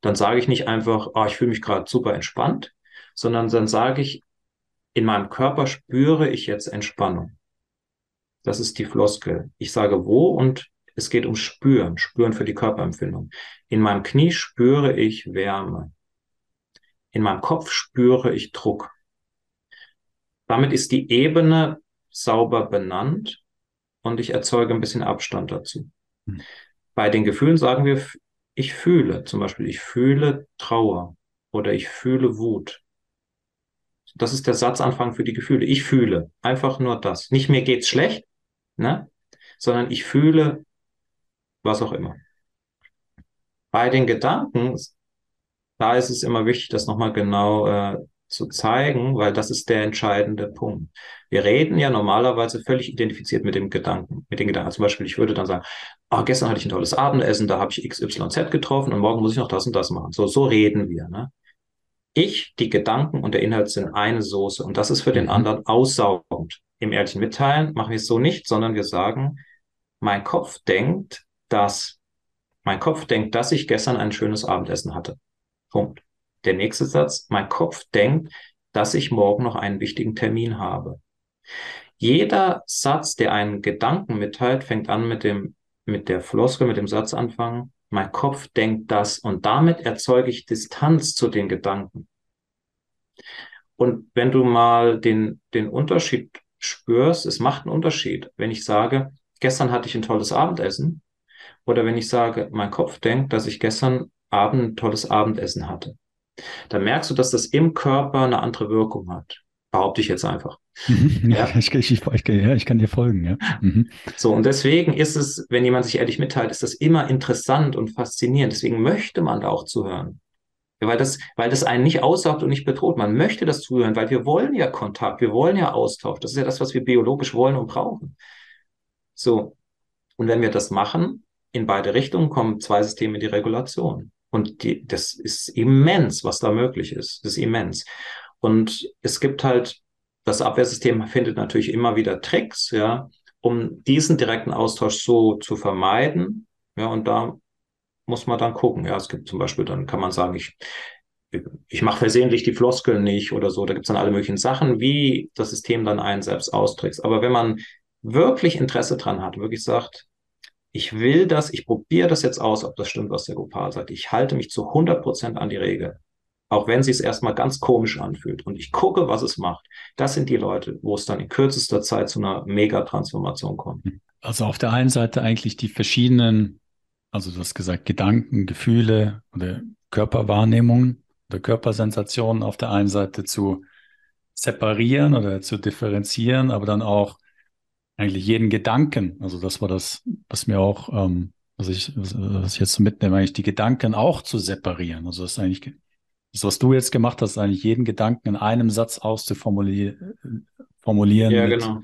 dann 0.00 0.14
sage 0.14 0.38
ich 0.38 0.48
nicht 0.48 0.68
einfach, 0.68 1.08
oh, 1.14 1.24
ich 1.26 1.36
fühle 1.36 1.50
mich 1.50 1.62
gerade 1.62 1.88
super 1.88 2.14
entspannt, 2.14 2.72
sondern 3.14 3.48
dann 3.48 3.68
sage 3.68 4.02
ich, 4.02 4.22
in 4.94 5.04
meinem 5.04 5.28
Körper 5.28 5.66
spüre 5.66 6.28
ich 6.30 6.46
jetzt 6.46 6.68
Entspannung. 6.68 7.36
Das 8.42 8.60
ist 8.60 8.78
die 8.78 8.84
Floskel. 8.84 9.50
Ich 9.58 9.72
sage 9.72 10.04
wo 10.06 10.28
und 10.28 10.70
Es 10.98 11.10
geht 11.10 11.26
um 11.26 11.36
Spüren, 11.36 11.98
Spüren 11.98 12.32
für 12.32 12.46
die 12.46 12.54
Körperempfindung. 12.54 13.28
In 13.68 13.80
meinem 13.80 14.02
Knie 14.02 14.32
spüre 14.32 14.98
ich 14.98 15.26
Wärme. 15.26 15.92
In 17.10 17.22
meinem 17.22 17.42
Kopf 17.42 17.70
spüre 17.70 18.34
ich 18.34 18.52
Druck. 18.52 18.90
Damit 20.46 20.72
ist 20.72 20.92
die 20.92 21.10
Ebene 21.10 21.78
sauber 22.10 22.66
benannt 22.66 23.42
und 24.02 24.20
ich 24.20 24.30
erzeuge 24.30 24.74
ein 24.74 24.80
bisschen 24.80 25.02
Abstand 25.02 25.50
dazu. 25.50 25.90
Hm. 26.26 26.40
Bei 26.94 27.10
den 27.10 27.24
Gefühlen 27.24 27.56
sagen 27.56 27.84
wir, 27.84 28.04
ich 28.54 28.72
fühle, 28.72 29.24
zum 29.24 29.40
Beispiel, 29.40 29.68
ich 29.68 29.80
fühle 29.80 30.46
Trauer 30.56 31.16
oder 31.50 31.74
ich 31.74 31.88
fühle 31.88 32.38
Wut. 32.38 32.80
Das 34.14 34.32
ist 34.32 34.46
der 34.46 34.54
Satzanfang 34.54 35.12
für 35.12 35.24
die 35.24 35.34
Gefühle. 35.34 35.66
Ich 35.66 35.82
fühle 35.82 36.30
einfach 36.40 36.78
nur 36.78 36.98
das. 36.98 37.30
Nicht 37.30 37.50
mir 37.50 37.62
geht's 37.62 37.88
schlecht, 37.88 38.24
ne? 38.76 39.10
sondern 39.58 39.90
ich 39.90 40.04
fühle 40.04 40.64
was 41.62 41.82
auch 41.82 41.92
immer. 41.92 42.16
Bei 43.70 43.90
den 43.90 44.06
Gedanken, 44.06 44.76
da 45.78 45.96
ist 45.96 46.08
es 46.08 46.22
immer 46.22 46.46
wichtig, 46.46 46.68
das 46.68 46.86
nochmal 46.86 47.12
genau 47.12 47.66
äh, 47.66 47.98
zu 48.28 48.46
zeigen, 48.46 49.16
weil 49.16 49.32
das 49.32 49.50
ist 49.50 49.68
der 49.68 49.82
entscheidende 49.82 50.48
Punkt. 50.48 50.90
Wir 51.30 51.44
reden 51.44 51.78
ja 51.78 51.90
normalerweise 51.90 52.62
völlig 52.62 52.92
identifiziert 52.92 53.44
mit 53.44 53.54
dem 53.54 53.70
Gedanken, 53.70 54.26
mit 54.28 54.38
den 54.38 54.46
Gedanken. 54.46 54.70
Zum 54.70 54.82
Beispiel, 54.82 55.06
ich 55.06 55.18
würde 55.18 55.34
dann 55.34 55.46
sagen, 55.46 55.64
ah, 56.10 56.22
gestern 56.22 56.48
hatte 56.48 56.60
ich 56.60 56.66
ein 56.66 56.70
tolles 56.70 56.94
Abendessen, 56.94 57.48
da 57.48 57.58
habe 57.58 57.72
ich 57.72 57.88
XYZ 57.88 58.50
getroffen 58.50 58.92
und 58.92 59.00
morgen 59.00 59.22
muss 59.22 59.32
ich 59.32 59.38
noch 59.38 59.48
das 59.48 59.66
und 59.66 59.74
das 59.74 59.90
machen. 59.90 60.12
So, 60.12 60.26
so 60.26 60.44
reden 60.44 60.88
wir. 60.88 61.08
Ne? 61.08 61.30
Ich, 62.14 62.54
die 62.58 62.70
Gedanken 62.70 63.22
und 63.22 63.34
der 63.34 63.42
Inhalt 63.42 63.70
sind 63.70 63.92
eine 63.92 64.22
Soße 64.22 64.64
und 64.64 64.76
das 64.76 64.90
ist 64.90 65.02
für 65.02 65.12
den 65.12 65.24
mhm. 65.24 65.30
anderen 65.30 65.66
aussaugend. 65.66 66.60
Im 66.78 66.92
ehrlichen 66.92 67.20
Mitteilen 67.20 67.72
machen 67.74 67.90
wir 67.90 67.96
es 67.96 68.06
so 68.06 68.18
nicht, 68.18 68.46
sondern 68.46 68.74
wir 68.74 68.84
sagen, 68.84 69.38
mein 70.00 70.24
Kopf 70.24 70.58
denkt, 70.66 71.24
dass, 71.48 71.98
mein 72.64 72.80
Kopf 72.80 73.06
denkt, 73.06 73.34
dass 73.34 73.52
ich 73.52 73.66
gestern 73.66 73.96
ein 73.96 74.12
schönes 74.12 74.44
Abendessen 74.44 74.94
hatte. 74.94 75.18
Punkt. 75.70 76.05
Der 76.44 76.54
nächste 76.54 76.84
Satz, 76.84 77.26
mein 77.28 77.48
Kopf 77.48 77.84
denkt, 77.94 78.32
dass 78.72 78.94
ich 78.94 79.10
morgen 79.10 79.44
noch 79.44 79.56
einen 79.56 79.80
wichtigen 79.80 80.14
Termin 80.14 80.58
habe. 80.58 81.00
Jeder 81.96 82.62
Satz, 82.66 83.16
der 83.16 83.32
einen 83.32 83.62
Gedanken 83.62 84.18
mitteilt, 84.18 84.64
fängt 84.64 84.88
an 84.88 85.08
mit 85.08 85.24
dem, 85.24 85.54
mit 85.86 86.08
der 86.08 86.20
Floskel, 86.20 86.66
mit 86.66 86.76
dem 86.76 86.88
Satzanfang, 86.88 87.72
mein 87.88 88.12
Kopf 88.12 88.48
denkt 88.48 88.90
das 88.90 89.18
und 89.18 89.46
damit 89.46 89.80
erzeuge 89.80 90.30
ich 90.30 90.44
Distanz 90.44 91.14
zu 91.14 91.28
den 91.28 91.48
Gedanken. 91.48 92.08
Und 93.76 94.10
wenn 94.14 94.32
du 94.32 94.44
mal 94.44 95.00
den, 95.00 95.40
den 95.54 95.68
Unterschied 95.68 96.30
spürst, 96.58 97.26
es 97.26 97.38
macht 97.38 97.62
einen 97.62 97.74
Unterschied, 97.74 98.30
wenn 98.36 98.50
ich 98.50 98.64
sage, 98.64 99.12
gestern 99.40 99.70
hatte 99.70 99.88
ich 99.88 99.94
ein 99.94 100.02
tolles 100.02 100.32
Abendessen 100.32 101.02
oder 101.64 101.84
wenn 101.84 101.96
ich 101.96 102.08
sage, 102.08 102.48
mein 102.52 102.70
Kopf 102.70 102.98
denkt, 102.98 103.32
dass 103.32 103.46
ich 103.46 103.60
gestern 103.60 104.10
Abend 104.30 104.62
ein 104.62 104.76
tolles 104.76 105.10
Abendessen 105.10 105.68
hatte. 105.68 105.96
Dann 106.68 106.84
merkst 106.84 107.10
du, 107.10 107.14
dass 107.14 107.30
das 107.30 107.46
im 107.46 107.74
Körper 107.74 108.20
eine 108.20 108.40
andere 108.40 108.68
Wirkung 108.68 109.10
hat. 109.10 109.42
Behaupte 109.70 110.00
ich 110.00 110.08
jetzt 110.08 110.24
einfach. 110.24 110.58
Mhm. 110.88 111.30
ja, 111.30 111.48
ich, 111.56 111.72
ich, 111.74 111.90
ich, 111.90 112.28
ja, 112.28 112.54
ich 112.54 112.66
kann 112.66 112.78
dir 112.78 112.88
folgen, 112.88 113.24
ja. 113.24 113.36
Mhm. 113.60 113.90
So, 114.16 114.32
und 114.32 114.46
deswegen 114.46 114.92
ist 114.94 115.16
es, 115.16 115.46
wenn 115.48 115.64
jemand 115.64 115.84
sich 115.84 115.98
ehrlich 115.98 116.18
mitteilt, 116.18 116.50
ist 116.50 116.62
das 116.62 116.74
immer 116.74 117.08
interessant 117.08 117.76
und 117.76 117.88
faszinierend. 117.88 118.52
Deswegen 118.52 118.82
möchte 118.82 119.22
man 119.22 119.40
da 119.40 119.48
auch 119.48 119.64
zuhören. 119.64 120.20
Ja, 120.80 120.88
weil 120.88 120.98
das, 120.98 121.18
weil 121.36 121.48
das 121.48 121.64
einen 121.64 121.84
nicht 121.84 122.02
aussaugt 122.02 122.42
und 122.42 122.50
nicht 122.50 122.66
bedroht. 122.66 122.98
Man 122.98 123.14
möchte 123.16 123.46
das 123.46 123.62
zuhören, 123.62 123.96
weil 123.96 124.10
wir 124.10 124.26
wollen 124.26 124.54
ja 124.54 124.66
Kontakt, 124.66 125.22
wir 125.22 125.32
wollen 125.32 125.56
ja 125.56 125.72
Austausch. 125.72 126.20
Das 126.20 126.32
ist 126.32 126.36
ja 126.36 126.44
das, 126.44 126.60
was 126.60 126.74
wir 126.74 126.84
biologisch 126.84 127.32
wollen 127.34 127.56
und 127.56 127.68
brauchen. 127.68 128.16
So. 129.14 129.56
Und 130.16 130.28
wenn 130.28 130.42
wir 130.42 130.50
das 130.50 130.70
machen, 130.70 131.24
in 131.52 131.66
beide 131.66 131.94
Richtungen 131.94 132.28
kommen 132.28 132.60
zwei 132.60 132.82
Systeme 132.82 133.14
in 133.14 133.20
die 133.20 133.26
Regulation. 133.26 134.12
Und 134.30 134.62
die, 134.62 134.86
das 134.86 135.14
ist 135.14 135.48
immens, 135.48 136.24
was 136.24 136.38
da 136.38 136.50
möglich 136.52 136.92
ist. 136.92 137.24
Das 137.24 137.32
ist 137.32 137.38
immens. 137.38 137.84
Und 138.40 138.88
es 139.02 139.20
gibt 139.20 139.44
halt, 139.44 139.80
das 140.24 140.42
Abwehrsystem 140.42 141.06
findet 141.06 141.36
natürlich 141.36 141.72
immer 141.72 141.96
wieder 141.96 142.20
Tricks, 142.20 142.70
ja, 142.70 143.08
um 143.40 143.82
diesen 143.84 144.18
direkten 144.18 144.52
Austausch 144.52 145.02
so 145.02 145.36
zu 145.36 145.56
vermeiden. 145.56 146.46
Ja, 146.76 146.86
und 146.86 147.06
da 147.06 147.36
muss 148.06 148.26
man 148.26 148.38
dann 148.38 148.54
gucken. 148.54 148.84
Ja, 148.84 148.96
es 148.96 149.08
gibt 149.08 149.28
zum 149.28 149.38
Beispiel, 149.38 149.64
dann 149.64 149.86
kann 149.86 150.00
man 150.00 150.12
sagen, 150.12 150.34
ich, 150.34 150.56
ich 151.68 151.82
mache 151.82 151.98
versehentlich 151.98 152.42
die 152.42 152.54
Floskeln 152.54 153.04
nicht 153.04 153.32
oder 153.32 153.50
so. 153.50 153.64
Da 153.66 153.74
gibt 153.74 153.86
es 153.86 153.88
dann 153.88 153.96
alle 153.96 154.10
möglichen 154.10 154.36
Sachen, 154.36 154.80
wie 154.80 155.30
das 155.34 155.50
System 155.50 155.84
dann 155.84 156.00
einen 156.00 156.22
selbst 156.22 156.52
austrickst. 156.52 157.04
Aber 157.04 157.22
wenn 157.22 157.32
man 157.32 157.60
wirklich 158.02 158.56
Interesse 158.56 158.96
dran 158.96 159.22
hat, 159.22 159.38
wirklich 159.38 159.62
sagt, 159.62 160.06
ich 160.76 160.92
will 160.92 161.26
das, 161.26 161.52
ich 161.52 161.64
probiere 161.66 162.06
das 162.06 162.20
jetzt 162.20 162.38
aus, 162.38 162.62
ob 162.62 162.76
das 162.76 162.88
stimmt, 162.88 163.10
was 163.10 163.24
der 163.24 163.34
Gopal 163.34 163.72
sagt. 163.72 163.90
Ich 163.90 164.12
halte 164.12 164.36
mich 164.36 164.50
zu 164.50 164.68
100 164.68 165.02
Prozent 165.02 165.38
an 165.38 165.48
die 165.48 165.56
Regel. 165.56 165.98
Auch 166.50 166.68
wenn 166.68 166.82
sie 166.82 166.90
es 166.90 167.00
erstmal 167.00 167.34
ganz 167.34 167.58
komisch 167.60 167.98
anfühlt. 167.98 168.46
Und 168.46 168.56
ich 168.56 168.72
gucke, 168.72 169.08
was 169.08 169.22
es 169.22 169.38
macht. 169.38 169.66
Das 169.96 170.12
sind 170.12 170.28
die 170.28 170.36
Leute, 170.36 170.78
wo 170.82 170.94
es 170.94 171.06
dann 171.06 171.18
in 171.18 171.30
kürzester 171.30 171.80
Zeit 171.80 172.10
zu 172.10 172.20
einer 172.20 172.44
Megatransformation 172.44 173.56
kommt. 173.56 173.86
Also 174.20 174.44
auf 174.44 174.58
der 174.58 174.72
einen 174.72 174.90
Seite 174.90 175.22
eigentlich 175.22 175.56
die 175.56 175.68
verschiedenen, 175.68 176.60
also 177.10 177.30
du 177.30 177.40
hast 177.40 177.54
gesagt, 177.54 177.86
Gedanken, 177.86 178.44
Gefühle 178.44 179.22
oder 179.34 179.62
Körperwahrnehmungen 179.90 181.02
oder 181.30 181.40
Körpersensationen 181.40 182.42
auf 182.42 182.58
der 182.58 182.70
einen 182.70 182.88
Seite 182.88 183.24
zu 183.24 183.64
separieren 184.34 185.14
oder 185.14 185.40
zu 185.40 185.56
differenzieren, 185.56 186.50
aber 186.50 186.66
dann 186.66 186.82
auch 186.82 187.18
eigentlich 187.96 188.26
jeden 188.26 188.50
Gedanken, 188.50 189.16
also 189.20 189.40
das 189.40 189.60
war 189.60 189.68
das, 189.68 190.02
was 190.28 190.46
mir 190.46 190.60
auch, 190.60 190.88
ähm, 190.92 191.32
was 191.56 191.68
ich, 191.68 191.92
was 191.96 192.54
ich 192.54 192.60
jetzt 192.60 192.78
mitnehme, 192.78 193.16
eigentlich 193.16 193.32
die 193.32 193.42
Gedanken 193.42 193.94
auch 193.94 194.22
zu 194.22 194.38
separieren. 194.38 195.06
Also 195.06 195.22
das 195.22 195.32
ist 195.32 195.38
eigentlich, 195.38 195.72
das, 196.32 196.44
was 196.44 196.58
du 196.58 196.74
jetzt 196.74 196.92
gemacht 196.92 197.22
hast, 197.22 197.38
eigentlich 197.38 197.62
jeden 197.62 197.84
Gedanken 197.84 198.28
in 198.28 198.36
einem 198.36 198.68
Satz 198.68 198.98
auszuformulieren. 198.98 200.46
Formulieren 200.80 201.32
ja, 201.32 201.46
mit, 201.46 201.60
genau. 201.60 201.82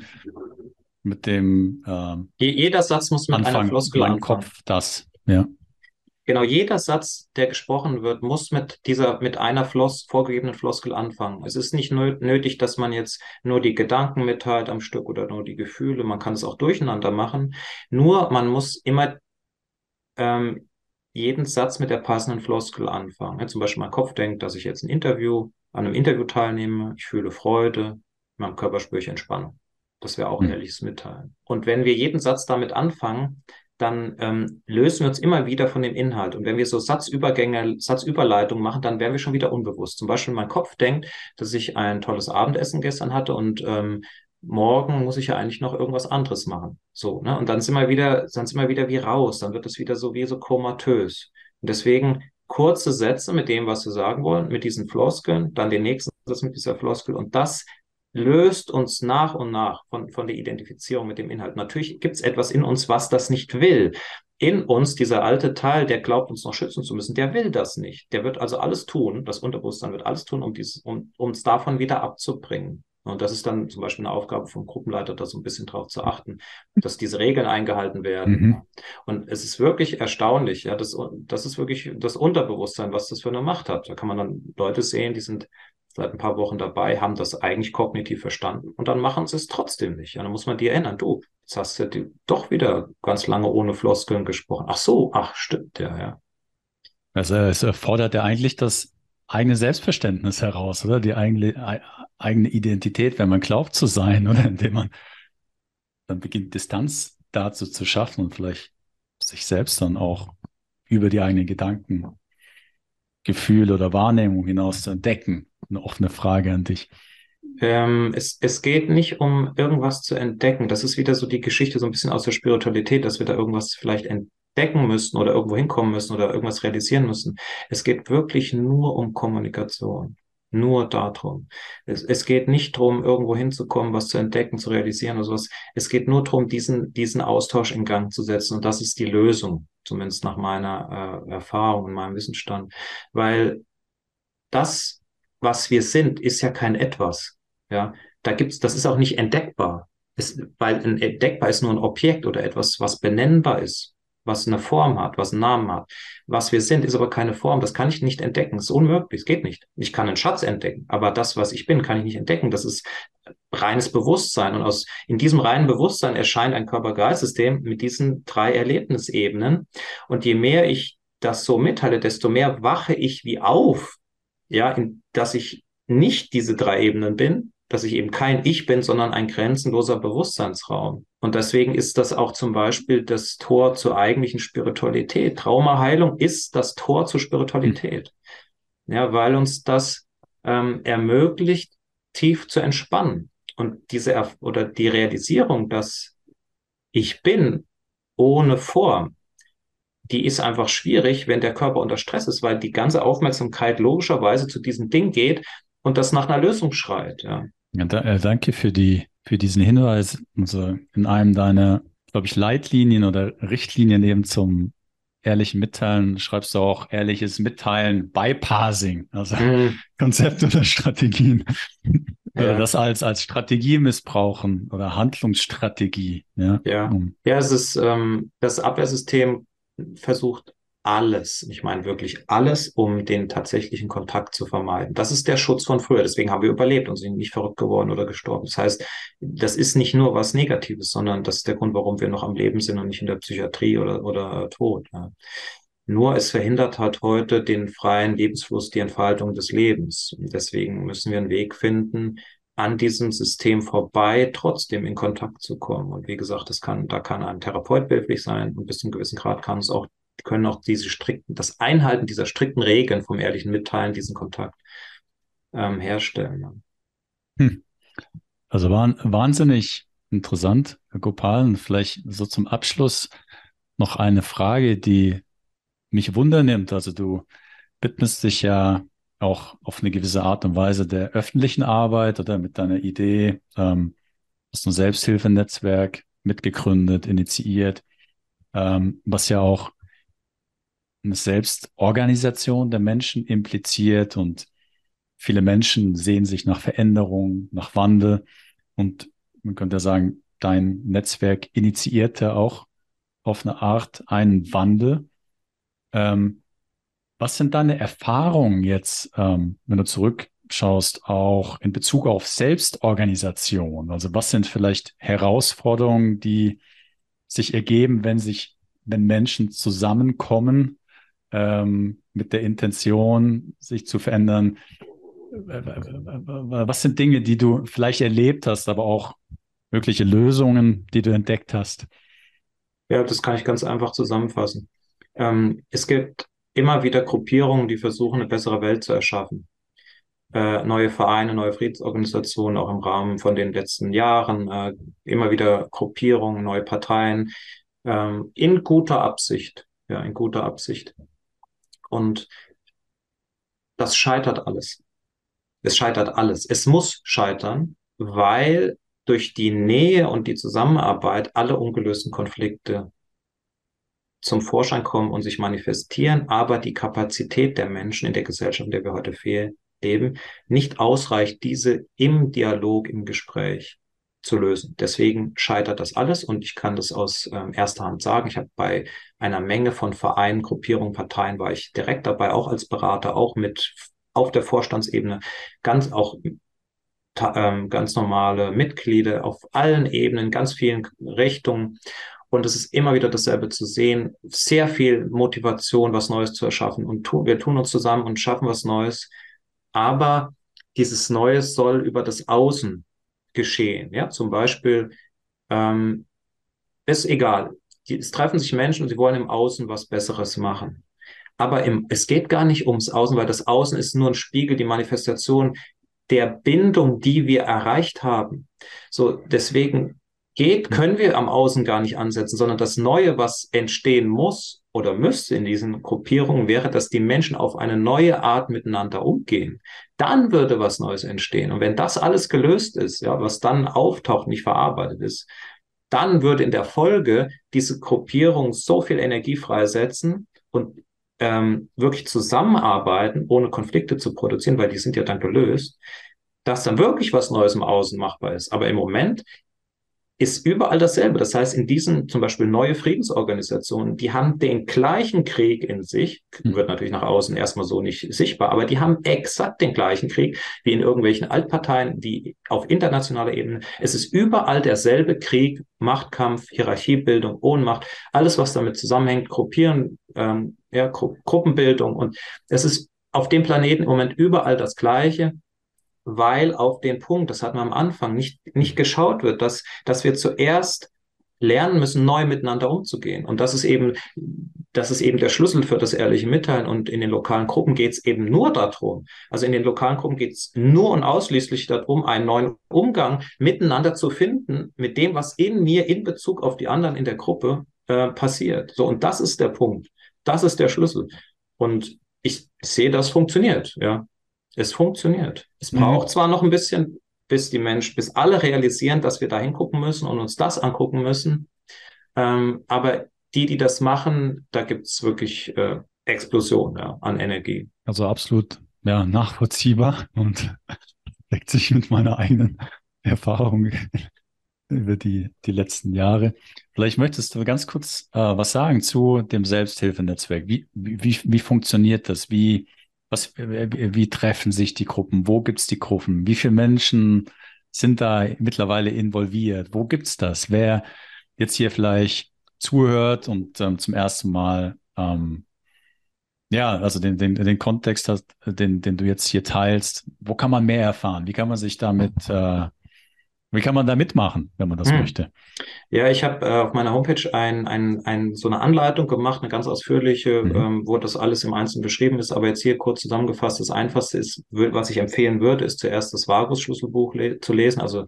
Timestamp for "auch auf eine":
279.18-279.90, 302.34-303.60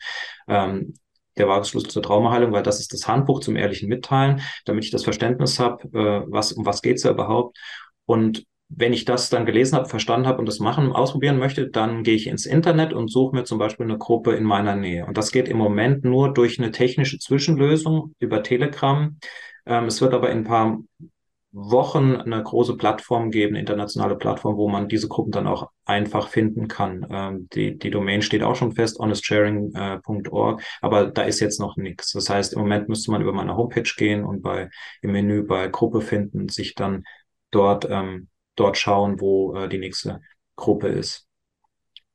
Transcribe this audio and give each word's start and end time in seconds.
ähm, 0.49 0.95
der 1.37 1.47
Vagus-Schlüssel 1.47 1.91
zur 1.91 2.03
Traumaheilung, 2.03 2.53
weil 2.53 2.63
das 2.63 2.81
ist 2.81 2.95
das 2.95 3.07
Handbuch 3.07 3.41
zum 3.41 3.57
ehrlichen 3.57 3.89
Mitteilen, 3.89 4.41
damit 4.65 4.85
ich 4.85 4.91
das 4.91 5.05
Verständnis 5.05 5.61
habe, 5.61 5.85
äh, 5.93 6.25
was, 6.27 6.53
um 6.53 6.65
was 6.65 6.81
geht's 6.81 7.03
da 7.03 7.11
überhaupt. 7.11 7.59
Und 8.07 8.45
wenn 8.77 8.93
ich 8.93 9.05
das 9.05 9.31
dann 9.31 9.47
gelesen 9.47 9.77
habe, 9.77 9.89
verstanden 9.89 10.27
habe 10.27 10.39
und 10.39 10.47
das 10.47 10.59
machen, 10.59 10.93
ausprobieren 10.93 11.39
möchte, 11.39 11.69
dann 11.69 12.03
gehe 12.03 12.15
ich 12.15 12.27
ins 12.27 12.47
Internet 12.47 12.93
und 12.93 13.11
suche 13.11 13.37
mir 13.37 13.45
zum 13.45 13.59
Beispiel 13.59 13.85
eine 13.85 13.99
Gruppe 13.99 14.33
in 14.33 14.45
meiner 14.45 14.75
Nähe. 14.75 15.07
Und 15.07 15.17
das 15.17 15.33
geht 15.33 15.49
im 15.49 15.59
Moment 15.59 16.05
nur 16.05 16.33
durch 16.33 16.59
eine 16.59 16.71
technische 16.71 17.19
Zwischenlösung 17.19 18.15
über 18.19 18.43
Telegram. 18.43 19.17
Ähm, 19.67 19.85
es 19.87 20.01
wird 20.01 20.15
aber 20.15 20.31
in 20.31 20.39
ein 20.39 20.45
paar 20.45 20.79
Wochen 21.57 22.17
eine 22.17 22.43
große 22.43 22.77
Plattform 22.77 23.31
geben, 23.31 23.55
internationale 23.55 24.17
Plattform, 24.17 24.57
wo 24.57 24.69
man 24.69 24.89
diese 24.89 25.07
Gruppen 25.07 25.31
dann 25.31 25.47
auch 25.47 25.71
einfach 25.85 26.29
finden 26.29 26.67
kann. 26.67 27.07
Ähm, 27.09 27.49
die, 27.55 27.79
die 27.79 27.91
Domain 27.91 28.23
steht 28.23 28.43
auch 28.43 28.57
schon 28.57 28.73
fest, 28.73 28.99
honestsharing.org, 28.99 30.61
äh, 30.61 30.65
aber 30.81 31.07
da 31.07 31.23
ist 31.23 31.39
jetzt 31.39 31.61
noch 31.61 31.77
nichts. 31.77 32.11
Das 32.11 32.29
heißt, 32.29 32.55
im 32.55 32.59
Moment 32.59 32.89
müsste 32.89 33.13
man 33.13 33.23
über 33.23 33.33
meine 33.33 33.57
Homepage 33.57 33.89
gehen 33.97 34.25
und 34.25 34.43
bei 34.43 34.69
im 35.01 35.13
Menü 35.13 35.45
bei 35.45 35.69
Gruppe 35.69 36.01
finden, 36.01 36.49
sich 36.49 36.75
dann 36.75 37.05
dort 37.53 37.87
ähm, 37.89 38.29
dort 38.57 38.77
schauen, 38.77 39.21
wo 39.21 39.55
äh, 39.55 39.69
die 39.69 39.79
nächste 39.79 40.21
Gruppe 40.57 40.89
ist. 40.89 41.27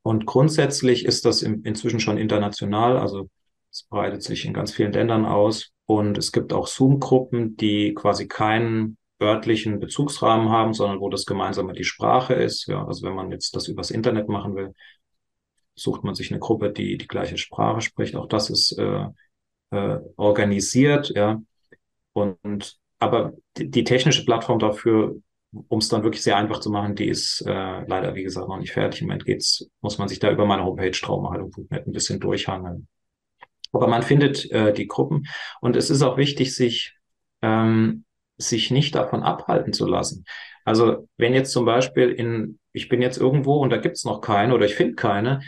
Und 0.01 0.25
grundsätzlich 0.25 1.05
ist 1.05 1.25
das 1.25 1.41
im, 1.41 1.63
inzwischen 1.63 1.99
schon 1.99 2.17
international, 2.17 2.97
also 2.97 3.29
es 3.71 3.83
breitet 3.83 4.23
sich 4.23 4.45
in 4.45 4.53
ganz 4.53 4.73
vielen 4.73 4.93
Ländern 4.93 5.25
aus. 5.25 5.71
Und 5.85 6.17
es 6.17 6.31
gibt 6.31 6.53
auch 6.53 6.67
Zoom-Gruppen, 6.67 7.57
die 7.57 7.93
quasi 7.93 8.27
keinen 8.27 8.97
örtlichen 9.21 9.79
Bezugsrahmen 9.79 10.49
haben, 10.49 10.73
sondern 10.73 10.99
wo 10.99 11.09
das 11.09 11.25
gemeinsame 11.25 11.73
die 11.73 11.83
Sprache 11.83 12.33
ist. 12.33 12.67
Ja, 12.67 12.85
also 12.85 13.05
wenn 13.05 13.15
man 13.15 13.31
jetzt 13.31 13.55
das 13.55 13.67
übers 13.67 13.91
Internet 13.91 14.29
machen 14.29 14.55
will, 14.55 14.73
sucht 15.75 16.03
man 16.03 16.15
sich 16.15 16.31
eine 16.31 16.39
Gruppe, 16.39 16.71
die 16.71 16.97
die 16.97 17.07
gleiche 17.07 17.37
Sprache 17.37 17.81
spricht. 17.81 18.15
Auch 18.15 18.27
das 18.27 18.49
ist 18.49 18.77
äh, 18.77 19.07
äh, 19.71 19.99
organisiert, 20.15 21.11
ja. 21.15 21.41
Und 22.13 22.77
aber 22.99 23.33
die, 23.57 23.69
die 23.69 23.83
technische 23.83 24.25
Plattform 24.25 24.59
dafür 24.59 25.21
um 25.51 25.79
es 25.79 25.89
dann 25.89 26.03
wirklich 26.03 26.23
sehr 26.23 26.37
einfach 26.37 26.59
zu 26.59 26.69
machen, 26.69 26.95
die 26.95 27.07
ist 27.07 27.41
äh, 27.47 27.83
leider, 27.85 28.15
wie 28.15 28.23
gesagt, 28.23 28.47
noch 28.47 28.59
nicht 28.59 28.71
fertig. 28.71 29.01
Im 29.01 29.07
Moment 29.07 29.25
geht's, 29.25 29.67
muss 29.81 29.97
man 29.97 30.07
sich 30.07 30.19
da 30.19 30.31
über 30.31 30.45
meine 30.45 30.63
Homepage 30.63 30.91
traumaheilung.net 30.91 31.87
ein 31.87 31.91
bisschen 31.91 32.19
durchhangeln. 32.19 32.87
Aber 33.71 33.87
man 33.87 34.03
findet 34.03 34.49
äh, 34.51 34.73
die 34.73 34.87
Gruppen 34.87 35.27
und 35.61 35.75
es 35.75 35.89
ist 35.89 36.01
auch 36.01 36.17
wichtig, 36.17 36.55
sich, 36.55 36.95
ähm, 37.41 38.05
sich 38.37 38.71
nicht 38.71 38.95
davon 38.95 39.23
abhalten 39.23 39.73
zu 39.73 39.85
lassen. 39.85 40.25
Also 40.65 41.07
wenn 41.17 41.33
jetzt 41.33 41.51
zum 41.51 41.65
Beispiel 41.65 42.09
in, 42.09 42.59
ich 42.73 42.89
bin 42.89 43.01
jetzt 43.01 43.17
irgendwo 43.17 43.55
und 43.55 43.71
da 43.71 43.77
gibt's 43.77 44.05
noch 44.05 44.21
keine 44.21 44.53
oder 44.53 44.65
ich 44.65 44.75
finde 44.75 44.95
keine, 44.95 45.41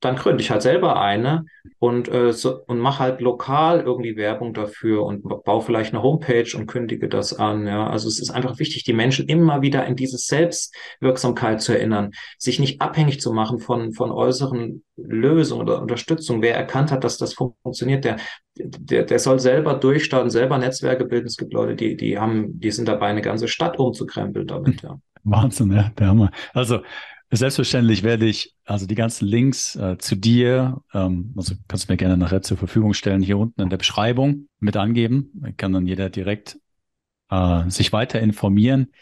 dann 0.00 0.16
gründe 0.16 0.42
ich 0.42 0.50
halt 0.50 0.62
selber 0.62 1.00
eine 1.00 1.46
und, 1.78 2.08
äh, 2.08 2.32
so, 2.32 2.60
und 2.66 2.78
mache 2.78 2.98
halt 2.98 3.20
lokal 3.20 3.80
irgendwie 3.80 4.16
Werbung 4.16 4.52
dafür 4.52 5.04
und 5.04 5.22
baue 5.22 5.62
vielleicht 5.62 5.94
eine 5.94 6.02
Homepage 6.02 6.48
und 6.54 6.66
kündige 6.66 7.08
das 7.08 7.32
an. 7.32 7.66
Ja, 7.66 7.88
also 7.88 8.08
es 8.08 8.20
ist 8.20 8.30
einfach 8.30 8.58
wichtig, 8.58 8.84
die 8.84 8.92
Menschen 8.92 9.26
immer 9.26 9.62
wieder 9.62 9.86
in 9.86 9.96
diese 9.96 10.18
Selbstwirksamkeit 10.18 11.62
zu 11.62 11.72
erinnern, 11.72 12.12
sich 12.38 12.58
nicht 12.58 12.80
abhängig 12.82 13.20
zu 13.20 13.32
machen 13.32 13.58
von, 13.58 13.92
von 13.92 14.10
äußeren 14.10 14.84
Lösungen 14.96 15.62
oder 15.62 15.80
Unterstützung. 15.80 16.42
Wer 16.42 16.56
erkannt 16.56 16.92
hat, 16.92 17.02
dass 17.02 17.16
das 17.16 17.32
funktioniert, 17.32 18.04
der, 18.04 18.16
der, 18.56 19.04
der 19.04 19.18
soll 19.18 19.38
selber 19.38 19.74
durchstarten, 19.74 20.30
selber 20.30 20.58
Netzwerke 20.58 21.06
bilden. 21.06 21.26
Es 21.26 21.36
gibt 21.38 21.54
Leute, 21.54 21.74
die, 21.74 21.96
die 21.96 22.18
haben, 22.18 22.60
die 22.60 22.70
sind 22.70 22.86
dabei, 22.86 23.06
eine 23.06 23.22
ganze 23.22 23.48
Stadt 23.48 23.78
umzukrempeln 23.78 24.46
damit, 24.46 24.82
ja. 24.82 24.98
Wahnsinn, 25.24 25.72
ja, 25.72 25.90
der 25.98 26.06
Hammer. 26.06 26.30
Also 26.52 26.80
Selbstverständlich 27.30 28.04
werde 28.04 28.26
ich 28.26 28.54
also 28.64 28.86
die 28.86 28.94
ganzen 28.94 29.26
Links 29.26 29.74
äh, 29.74 29.98
zu 29.98 30.14
dir, 30.14 30.82
ähm, 30.94 31.34
also 31.36 31.54
kannst 31.66 31.88
du 31.88 31.92
mir 31.92 31.96
gerne 31.96 32.16
nachher 32.16 32.42
zur 32.42 32.56
Verfügung 32.56 32.94
stellen, 32.94 33.22
hier 33.22 33.38
unten 33.38 33.62
in 33.62 33.70
der 33.70 33.78
Beschreibung 33.78 34.48
mit 34.60 34.76
angeben. 34.76 35.32
Kann 35.56 35.72
dann 35.72 35.86
jeder 35.86 36.08
direkt 36.08 36.58
äh, 37.30 37.68
sich 37.68 37.92
weiter 37.92 38.20
informieren. 38.20 38.92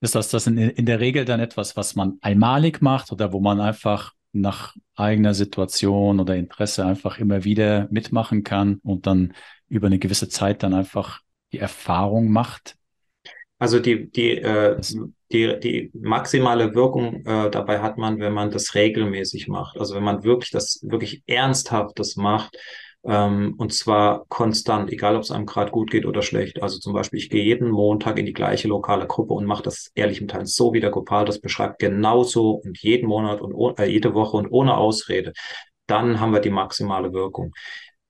Ist 0.00 0.14
das 0.14 0.28
das 0.28 0.46
in, 0.46 0.58
in 0.58 0.86
der 0.86 1.00
Regel 1.00 1.24
dann 1.24 1.40
etwas, 1.40 1.76
was 1.76 1.96
man 1.96 2.18
einmalig 2.20 2.82
macht 2.82 3.10
oder 3.10 3.32
wo 3.32 3.40
man 3.40 3.60
einfach 3.60 4.12
nach 4.32 4.76
eigener 4.94 5.34
Situation 5.34 6.20
oder 6.20 6.36
Interesse 6.36 6.84
einfach 6.84 7.18
immer 7.18 7.42
wieder 7.44 7.88
mitmachen 7.90 8.44
kann 8.44 8.76
und 8.82 9.06
dann 9.06 9.32
über 9.68 9.88
eine 9.88 9.98
gewisse 9.98 10.28
Zeit 10.28 10.62
dann 10.62 10.74
einfach 10.74 11.20
die 11.52 11.58
Erfahrung 11.58 12.30
macht? 12.30 12.76
Also 13.58 13.80
die, 13.80 14.10
die, 14.10 14.38
äh, 14.38 14.78
die, 15.32 15.58
die 15.60 15.90
maximale 15.94 16.74
Wirkung 16.74 17.24
äh, 17.24 17.50
dabei 17.50 17.80
hat 17.80 17.96
man, 17.96 18.20
wenn 18.20 18.32
man 18.32 18.50
das 18.50 18.74
regelmäßig 18.74 19.48
macht. 19.48 19.78
Also 19.78 19.94
wenn 19.94 20.04
man 20.04 20.24
wirklich 20.24 20.50
das 20.50 20.80
wirklich 20.82 21.22
ernsthaftes 21.26 22.16
macht, 22.16 22.56
ähm, 23.06 23.54
und 23.56 23.72
zwar 23.72 24.26
konstant, 24.28 24.90
egal 24.90 25.16
ob 25.16 25.22
es 25.22 25.30
einem 25.30 25.46
gerade 25.46 25.70
gut 25.70 25.90
geht 25.90 26.06
oder 26.06 26.22
schlecht. 26.22 26.62
Also 26.62 26.78
zum 26.78 26.92
Beispiel, 26.92 27.18
ich 27.18 27.30
gehe 27.30 27.44
jeden 27.44 27.70
Montag 27.70 28.18
in 28.18 28.26
die 28.26 28.32
gleiche 28.32 28.68
lokale 28.68 29.06
Gruppe 29.06 29.34
und 29.34 29.46
mache 29.46 29.62
das 29.62 29.90
ehrlich 29.94 30.20
im 30.20 30.28
Teil 30.28 30.46
so, 30.46 30.72
wie 30.72 30.80
der 30.80 30.90
Gopal 30.90 31.24
das 31.24 31.40
beschreibt, 31.40 31.78
genauso 31.78 32.50
und 32.50 32.78
jeden 32.82 33.08
Monat 33.08 33.40
und 33.40 33.78
äh, 33.78 33.86
jede 33.86 34.14
Woche 34.14 34.36
und 34.36 34.48
ohne 34.50 34.76
Ausrede. 34.76 35.32
Dann 35.86 36.18
haben 36.20 36.32
wir 36.32 36.40
die 36.40 36.50
maximale 36.50 37.12
Wirkung. 37.12 37.52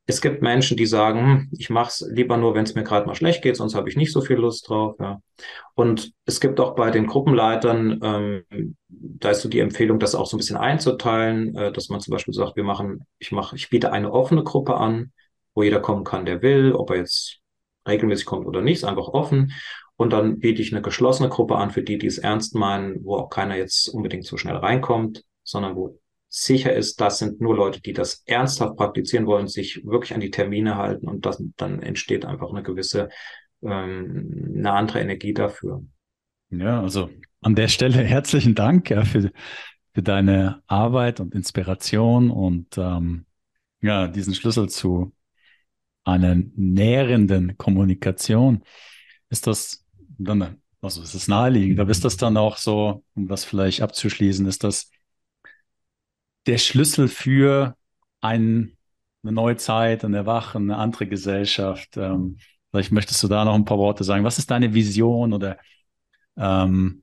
Es 0.08 0.20
gibt 0.20 0.40
Menschen, 0.40 0.76
die 0.76 0.86
sagen, 0.86 1.50
ich 1.58 1.68
mache 1.68 1.88
es 1.88 2.08
lieber 2.12 2.36
nur, 2.36 2.54
wenn 2.54 2.62
es 2.62 2.76
mir 2.76 2.84
gerade 2.84 3.06
mal 3.06 3.16
schlecht 3.16 3.42
geht, 3.42 3.56
sonst 3.56 3.74
habe 3.74 3.88
ich 3.88 3.96
nicht 3.96 4.12
so 4.12 4.20
viel 4.20 4.36
Lust 4.36 4.68
drauf. 4.68 4.94
Ja. 5.00 5.20
Und 5.74 6.12
es 6.24 6.40
gibt 6.40 6.60
auch 6.60 6.76
bei 6.76 6.90
den 6.90 7.06
Gruppenleitern, 7.08 8.00
ähm, 8.02 8.76
da 8.88 9.30
ist 9.30 9.42
so 9.42 9.48
die 9.48 9.58
Empfehlung, 9.58 9.98
das 9.98 10.14
auch 10.14 10.26
so 10.26 10.36
ein 10.36 10.38
bisschen 10.38 10.56
einzuteilen, 10.56 11.56
äh, 11.56 11.72
dass 11.72 11.88
man 11.88 12.00
zum 12.00 12.12
Beispiel 12.12 12.34
sagt, 12.34 12.54
wir 12.56 12.62
machen, 12.62 13.04
ich 13.18 13.32
mache, 13.32 13.56
ich 13.56 13.68
biete 13.68 13.90
eine 13.92 14.12
offene 14.12 14.44
Gruppe 14.44 14.76
an, 14.76 15.12
wo 15.54 15.64
jeder 15.64 15.80
kommen 15.80 16.04
kann, 16.04 16.24
der 16.24 16.40
will, 16.40 16.72
ob 16.72 16.90
er 16.90 16.98
jetzt 16.98 17.40
regelmäßig 17.88 18.26
kommt 18.26 18.46
oder 18.46 18.62
nicht, 18.62 18.78
ist 18.78 18.84
einfach 18.84 19.08
offen. 19.08 19.52
Und 19.96 20.12
dann 20.12 20.38
biete 20.38 20.62
ich 20.62 20.72
eine 20.72 20.82
geschlossene 20.82 21.30
Gruppe 21.30 21.56
an 21.56 21.70
für 21.70 21.82
die, 21.82 21.98
die 21.98 22.06
es 22.06 22.18
ernst 22.18 22.54
meinen, 22.54 23.04
wo 23.04 23.16
auch 23.16 23.30
keiner 23.30 23.56
jetzt 23.56 23.88
unbedingt 23.88 24.26
so 24.26 24.36
schnell 24.36 24.56
reinkommt, 24.56 25.24
sondern 25.42 25.74
wo 25.74 25.98
sicher 26.28 26.72
ist, 26.72 27.00
das 27.00 27.18
sind 27.18 27.40
nur 27.40 27.56
Leute, 27.56 27.80
die 27.80 27.92
das 27.92 28.22
ernsthaft 28.26 28.76
praktizieren 28.76 29.26
wollen, 29.26 29.48
sich 29.48 29.84
wirklich 29.84 30.14
an 30.14 30.20
die 30.20 30.30
Termine 30.30 30.76
halten 30.76 31.08
und 31.08 31.24
das, 31.24 31.42
dann 31.56 31.82
entsteht 31.82 32.24
einfach 32.24 32.50
eine 32.50 32.62
gewisse, 32.62 33.08
ähm, 33.62 34.54
eine 34.56 34.72
andere 34.72 35.00
Energie 35.00 35.32
dafür. 35.32 35.82
Ja, 36.50 36.82
also 36.82 37.10
an 37.40 37.54
der 37.54 37.68
Stelle 37.68 38.02
herzlichen 38.04 38.54
Dank 38.54 38.90
ja, 38.90 39.04
für, 39.04 39.30
für 39.94 40.02
deine 40.02 40.62
Arbeit 40.66 41.20
und 41.20 41.34
Inspiration 41.34 42.30
und 42.30 42.76
ähm, 42.76 43.26
ja, 43.80 44.08
diesen 44.08 44.34
Schlüssel 44.34 44.68
zu 44.68 45.12
einer 46.04 46.36
nährenden 46.54 47.56
Kommunikation. 47.56 48.62
Ist 49.28 49.46
das 49.46 49.84
dann, 50.18 50.60
also 50.80 51.02
es 51.02 51.14
ist 51.14 51.28
naheliegend, 51.28 51.80
aber 51.80 51.90
ist 51.90 52.04
das 52.04 52.16
dann 52.16 52.36
auch 52.36 52.56
so, 52.56 53.04
um 53.14 53.26
das 53.26 53.44
vielleicht 53.44 53.82
abzuschließen, 53.82 54.46
ist 54.46 54.64
das 54.64 54.90
der 56.46 56.58
Schlüssel 56.58 57.08
für 57.08 57.76
ein, 58.20 58.76
eine 59.22 59.32
neue 59.32 59.56
Zeit, 59.56 60.04
ein 60.04 60.14
Erwachen, 60.14 60.70
eine 60.70 60.78
andere 60.78 61.06
Gesellschaft. 61.06 61.96
Ähm, 61.96 62.38
vielleicht 62.70 62.92
möchtest 62.92 63.22
du 63.22 63.28
da 63.28 63.44
noch 63.44 63.54
ein 63.54 63.64
paar 63.64 63.78
Worte 63.78 64.04
sagen. 64.04 64.24
Was 64.24 64.38
ist 64.38 64.50
deine 64.50 64.74
Vision 64.74 65.32
oder 65.32 65.58
ähm, 66.36 67.02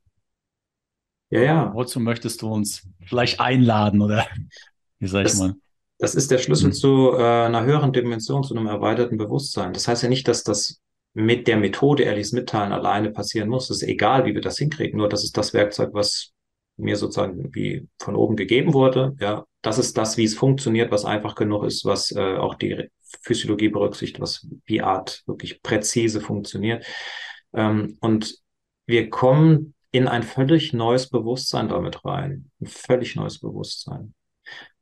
ja, 1.30 1.42
ja. 1.42 1.74
wozu 1.74 2.00
möchtest 2.00 2.42
du 2.42 2.54
uns 2.54 2.88
vielleicht 3.06 3.40
einladen 3.40 4.02
oder 4.02 4.28
wie 5.00 5.08
sag 5.08 5.24
das, 5.24 5.34
ich 5.34 5.40
mal? 5.40 5.56
Das 5.98 6.16
ist 6.16 6.32
der 6.32 6.38
Schlüssel 6.38 6.68
mhm. 6.68 6.74
zu 6.74 7.12
äh, 7.14 7.46
einer 7.46 7.64
höheren 7.64 7.92
Dimension, 7.94 8.44
zu 8.44 8.56
einem 8.56 8.68
erweiterten 8.68 9.18
Bewusstsein. 9.18 9.74
Das 9.74 9.88
heißt 9.88 10.04
ja 10.04 10.10
nicht, 10.10 10.28
dass 10.28 10.44
das 10.44 10.80
mit 11.14 11.48
der 11.48 11.58
Methode 11.58 12.04
ehrliches 12.04 12.34
Mitteilen 12.34 12.72
alleine 12.72 13.12
passieren 13.12 13.50
muss. 13.50 13.70
Es 13.70 13.82
ist 13.82 13.88
egal, 13.88 14.26
wie 14.26 14.34
wir 14.34 14.42
das 14.42 14.58
hinkriegen. 14.58 14.98
Nur 14.98 15.10
das 15.10 15.24
ist 15.24 15.38
das 15.38 15.54
Werkzeug, 15.54 15.90
was 15.94 16.33
mir 16.78 16.96
sozusagen 16.96 17.54
wie 17.54 17.88
von 18.00 18.16
oben 18.16 18.36
gegeben 18.36 18.74
wurde. 18.74 19.16
Ja, 19.20 19.46
das 19.62 19.78
ist 19.78 19.98
das, 19.98 20.18
wie 20.18 20.24
es 20.24 20.36
funktioniert, 20.36 20.92
was 20.92 21.06
einfach 21.06 21.36
genug 21.36 21.64
ist, 21.64 21.86
was 21.86 22.12
äh, 22.12 22.38
auch 22.38 22.56
die 22.56 22.90
Physiologie 23.22 23.70
berücksichtigt, 23.70 24.20
was 24.20 24.48
wie 24.66 24.82
Art 24.82 25.24
wirklich 25.26 25.62
präzise 25.62 26.20
funktioniert. 26.20 26.86
Ähm, 27.54 27.98
und 28.02 28.38
wir 28.86 29.10
kommen 29.10 29.76
in 29.92 30.08
ein 30.08 30.24
völlig 30.24 30.74
neues 30.74 31.10
Bewusstsein 31.10 31.70
damit 31.70 32.04
rein. 32.04 32.52
Ein 32.60 32.68
völlig 32.68 33.16
neues 33.16 33.40
Bewusstsein. 33.40 34.16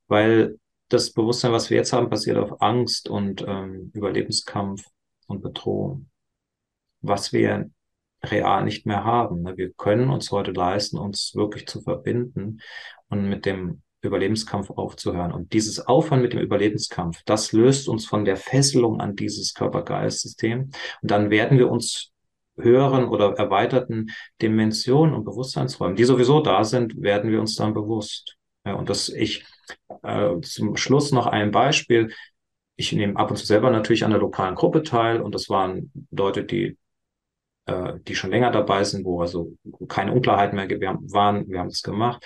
Weil 0.07 0.57
das 0.87 1.11
Bewusstsein, 1.11 1.51
was 1.51 1.69
wir 1.69 1.77
jetzt 1.77 1.93
haben, 1.93 2.09
basiert 2.09 2.37
auf 2.37 2.61
Angst 2.61 3.09
und 3.09 3.43
ähm, 3.47 3.91
Überlebenskampf 3.93 4.83
und 5.27 5.41
Bedrohung. 5.41 6.09
Was 7.01 7.33
wir 7.33 7.69
real 8.23 8.63
nicht 8.63 8.85
mehr 8.85 9.03
haben. 9.03 9.41
Ne? 9.43 9.57
Wir 9.57 9.71
können 9.73 10.09
uns 10.09 10.31
heute 10.31 10.51
leisten, 10.51 10.97
uns 10.97 11.33
wirklich 11.35 11.67
zu 11.67 11.81
verbinden 11.81 12.61
und 13.09 13.27
mit 13.27 13.45
dem 13.45 13.81
Überlebenskampf 14.01 14.69
aufzuhören. 14.71 15.31
Und 15.31 15.53
dieses 15.53 15.79
Aufhören 15.79 16.21
mit 16.21 16.33
dem 16.33 16.39
Überlebenskampf, 16.39 17.21
das 17.25 17.51
löst 17.51 17.87
uns 17.87 18.05
von 18.05 18.25
der 18.25 18.37
Fesselung 18.37 18.99
an 18.99 19.15
dieses 19.15 19.53
Körper-Geist-System. 19.53 20.71
Und 21.01 21.11
dann 21.11 21.29
werden 21.29 21.57
wir 21.57 21.69
uns 21.69 22.11
höheren 22.57 23.07
oder 23.07 23.33
erweiterten 23.37 24.11
Dimensionen 24.41 25.15
und 25.15 25.23
Bewusstseinsräumen, 25.23 25.95
die 25.95 26.03
sowieso 26.03 26.41
da 26.41 26.63
sind, 26.63 27.01
werden 27.01 27.31
wir 27.31 27.39
uns 27.39 27.55
dann 27.55 27.73
bewusst. 27.73 28.37
Ja, 28.65 28.73
und 28.73 28.89
das 28.89 29.09
ich 29.09 29.45
äh, 30.03 30.39
zum 30.41 30.75
Schluss 30.77 31.11
noch 31.11 31.27
ein 31.27 31.51
Beispiel. 31.51 32.13
Ich 32.75 32.91
nehme 32.91 33.15
ab 33.17 33.31
und 33.31 33.37
zu 33.37 33.45
selber 33.45 33.69
natürlich 33.69 34.03
an 34.03 34.11
der 34.11 34.19
lokalen 34.19 34.55
Gruppe 34.55 34.83
teil 34.83 35.21
und 35.21 35.33
das 35.33 35.49
waren 35.49 35.91
Leute, 36.11 36.43
die 36.43 36.77
äh, 37.65 37.93
die 38.07 38.15
schon 38.15 38.31
länger 38.31 38.51
dabei 38.51 38.83
sind, 38.83 39.05
wo 39.05 39.21
also 39.21 39.53
keine 39.87 40.13
Unklarheiten 40.13 40.55
mehr 40.55 40.67
waren. 40.69 41.47
Wir 41.47 41.59
haben 41.59 41.67
es 41.67 41.83
gemacht. 41.83 42.25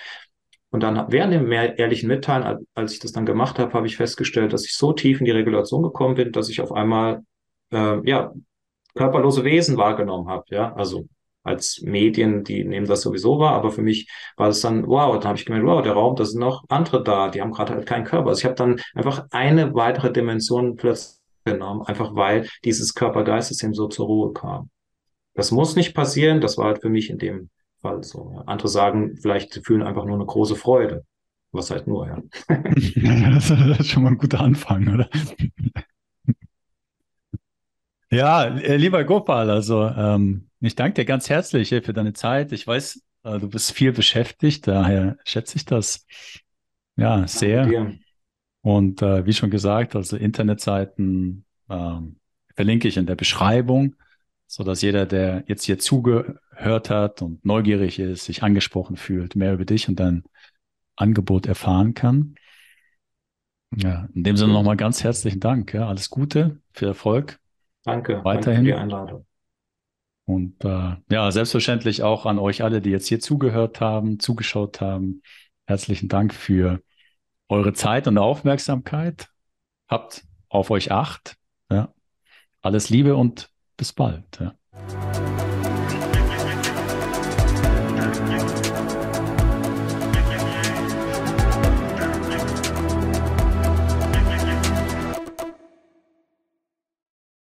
Und 0.69 0.81
dann 0.81 1.05
während 1.09 1.33
dem 1.33 1.51
ehrlichen 1.51 2.07
Mitteilen, 2.07 2.67
als 2.73 2.93
ich 2.93 2.99
das 2.99 3.13
dann 3.13 3.25
gemacht 3.25 3.59
habe, 3.59 3.73
habe 3.73 3.87
ich 3.87 3.97
festgestellt, 3.97 4.51
dass 4.51 4.65
ich 4.65 4.75
so 4.75 4.91
tief 4.93 5.19
in 5.19 5.25
die 5.25 5.31
Regulation 5.31 5.83
gekommen 5.83 6.15
bin, 6.15 6.31
dass 6.33 6.49
ich 6.49 6.59
auf 6.59 6.73
einmal 6.73 7.23
äh, 7.71 7.99
ja 8.07 8.33
körperlose 8.93 9.43
Wesen 9.43 9.77
wahrgenommen 9.77 10.27
habe. 10.29 10.43
Ja, 10.49 10.73
also 10.73 11.07
als 11.43 11.81
Medien, 11.81 12.43
die 12.43 12.63
nehmen 12.65 12.87
das 12.87 13.01
sowieso 13.01 13.39
wahr, 13.39 13.53
aber 13.53 13.71
für 13.71 13.83
mich 13.83 14.09
war 14.35 14.49
es 14.49 14.61
dann, 14.61 14.87
wow, 14.87 15.13
dann 15.19 15.29
habe 15.29 15.37
ich 15.37 15.45
gemerkt, 15.45 15.65
wow, 15.65 15.81
der 15.81 15.93
Raum, 15.93 16.15
da 16.15 16.25
sind 16.25 16.39
noch 16.39 16.63
andere 16.69 17.03
da, 17.03 17.29
die 17.29 17.41
haben 17.41 17.51
gerade 17.51 17.73
halt 17.73 17.85
keinen 17.85 18.03
Körper. 18.03 18.29
Also 18.29 18.39
ich 18.39 18.45
habe 18.45 18.55
dann 18.55 18.81
einfach 18.95 19.27
eine 19.31 19.73
weitere 19.75 20.11
Dimension 20.11 20.75
plötzlich 20.75 21.21
genommen, 21.45 21.83
einfach 21.83 22.15
weil 22.15 22.49
dieses 22.63 22.95
Körper-Geist-System 22.95 23.75
so 23.75 23.87
zur 23.87 24.07
Ruhe 24.07 24.33
kam. 24.33 24.69
Das 25.35 25.51
muss 25.51 25.75
nicht 25.75 25.93
passieren, 25.93 26.41
das 26.41 26.57
war 26.57 26.65
halt 26.65 26.81
für 26.81 26.89
mich 26.89 27.09
in 27.09 27.19
dem 27.19 27.49
Fall 27.81 28.03
so. 28.03 28.41
Andere 28.45 28.67
sagen, 28.67 29.17
vielleicht 29.17 29.53
sie 29.53 29.61
fühlen 29.61 29.83
einfach 29.83 30.05
nur 30.05 30.15
eine 30.15 30.25
große 30.25 30.55
Freude. 30.55 31.05
Was 31.51 31.69
halt 31.69 31.87
nur, 31.87 32.07
ja. 32.07 32.21
das 32.49 33.49
ist 33.79 33.87
schon 33.87 34.03
mal 34.03 34.09
ein 34.09 34.17
guter 34.17 34.41
Anfang, 34.41 34.93
oder? 34.93 35.09
Ja, 38.11 38.45
äh, 38.45 38.77
lieber 38.77 39.03
Gopal, 39.03 39.49
also 39.49 39.87
ähm, 39.89 40.47
ich 40.61 40.75
danke 40.75 40.93
dir 40.93 41.05
ganz 41.05 41.29
herzlich 41.29 41.69
für 41.69 41.91
deine 41.91 42.13
Zeit. 42.13 42.53
Ich 42.53 42.65
weiß, 42.65 43.01
äh, 43.23 43.39
du 43.39 43.49
bist 43.49 43.73
viel 43.73 43.91
beschäftigt, 43.91 44.67
daher 44.67 45.17
schätze 45.25 45.57
ich 45.57 45.65
das 45.65 46.05
ja 46.95 47.27
sehr. 47.27 47.93
Und 48.61 49.01
äh, 49.01 49.25
wie 49.25 49.33
schon 49.33 49.49
gesagt, 49.49 49.95
also 49.97 50.15
Internetseiten 50.15 51.43
ähm, 51.69 52.15
verlinke 52.55 52.87
ich 52.87 52.95
in 52.95 53.05
der 53.05 53.15
Beschreibung 53.15 53.95
so 54.55 54.63
dass 54.63 54.81
jeder, 54.81 55.05
der 55.05 55.43
jetzt 55.47 55.65
hier 55.65 55.79
zugehört 55.79 56.89
hat 56.89 57.21
und 57.21 57.43
neugierig 57.43 57.99
ist, 57.99 58.23
sich 58.23 58.41
angesprochen 58.41 58.95
fühlt, 58.95 59.35
mehr 59.35 59.53
über 59.53 59.65
dich 59.65 59.89
und 59.89 59.99
dein 59.99 60.23
Angebot 60.95 61.45
erfahren 61.45 61.93
kann. 61.93 62.35
Ja, 63.75 64.07
in 64.13 64.23
dem 64.23 64.37
Sinne 64.37 64.53
nochmal 64.53 64.77
ganz 64.77 65.03
herzlichen 65.03 65.41
Dank. 65.41 65.73
Ja, 65.73 65.89
alles 65.89 66.09
Gute, 66.09 66.61
viel 66.71 66.87
Erfolg. 66.87 67.37
Danke. 67.83 68.23
Weiterhin. 68.23 68.43
Danke 68.45 68.55
für 68.55 68.63
die 68.63 68.73
Einladung. 68.75 69.25
Und 70.23 70.63
äh, 70.63 70.95
ja, 71.11 71.31
selbstverständlich 71.31 72.03
auch 72.03 72.25
an 72.25 72.39
euch 72.39 72.63
alle, 72.63 72.79
die 72.79 72.91
jetzt 72.91 73.07
hier 73.07 73.19
zugehört 73.19 73.81
haben, 73.81 74.21
zugeschaut 74.21 74.79
haben. 74.79 75.21
Herzlichen 75.65 76.07
Dank 76.07 76.33
für 76.33 76.79
eure 77.49 77.73
Zeit 77.73 78.07
und 78.07 78.17
Aufmerksamkeit. 78.17 79.27
Habt 79.89 80.23
auf 80.47 80.71
euch 80.71 80.93
acht. 80.93 81.35
Ja. 81.69 81.93
Alles 82.61 82.89
Liebe 82.89 83.17
und 83.17 83.49
bis 83.77 83.93
bald. 83.93 84.23
Ja. 84.39 84.55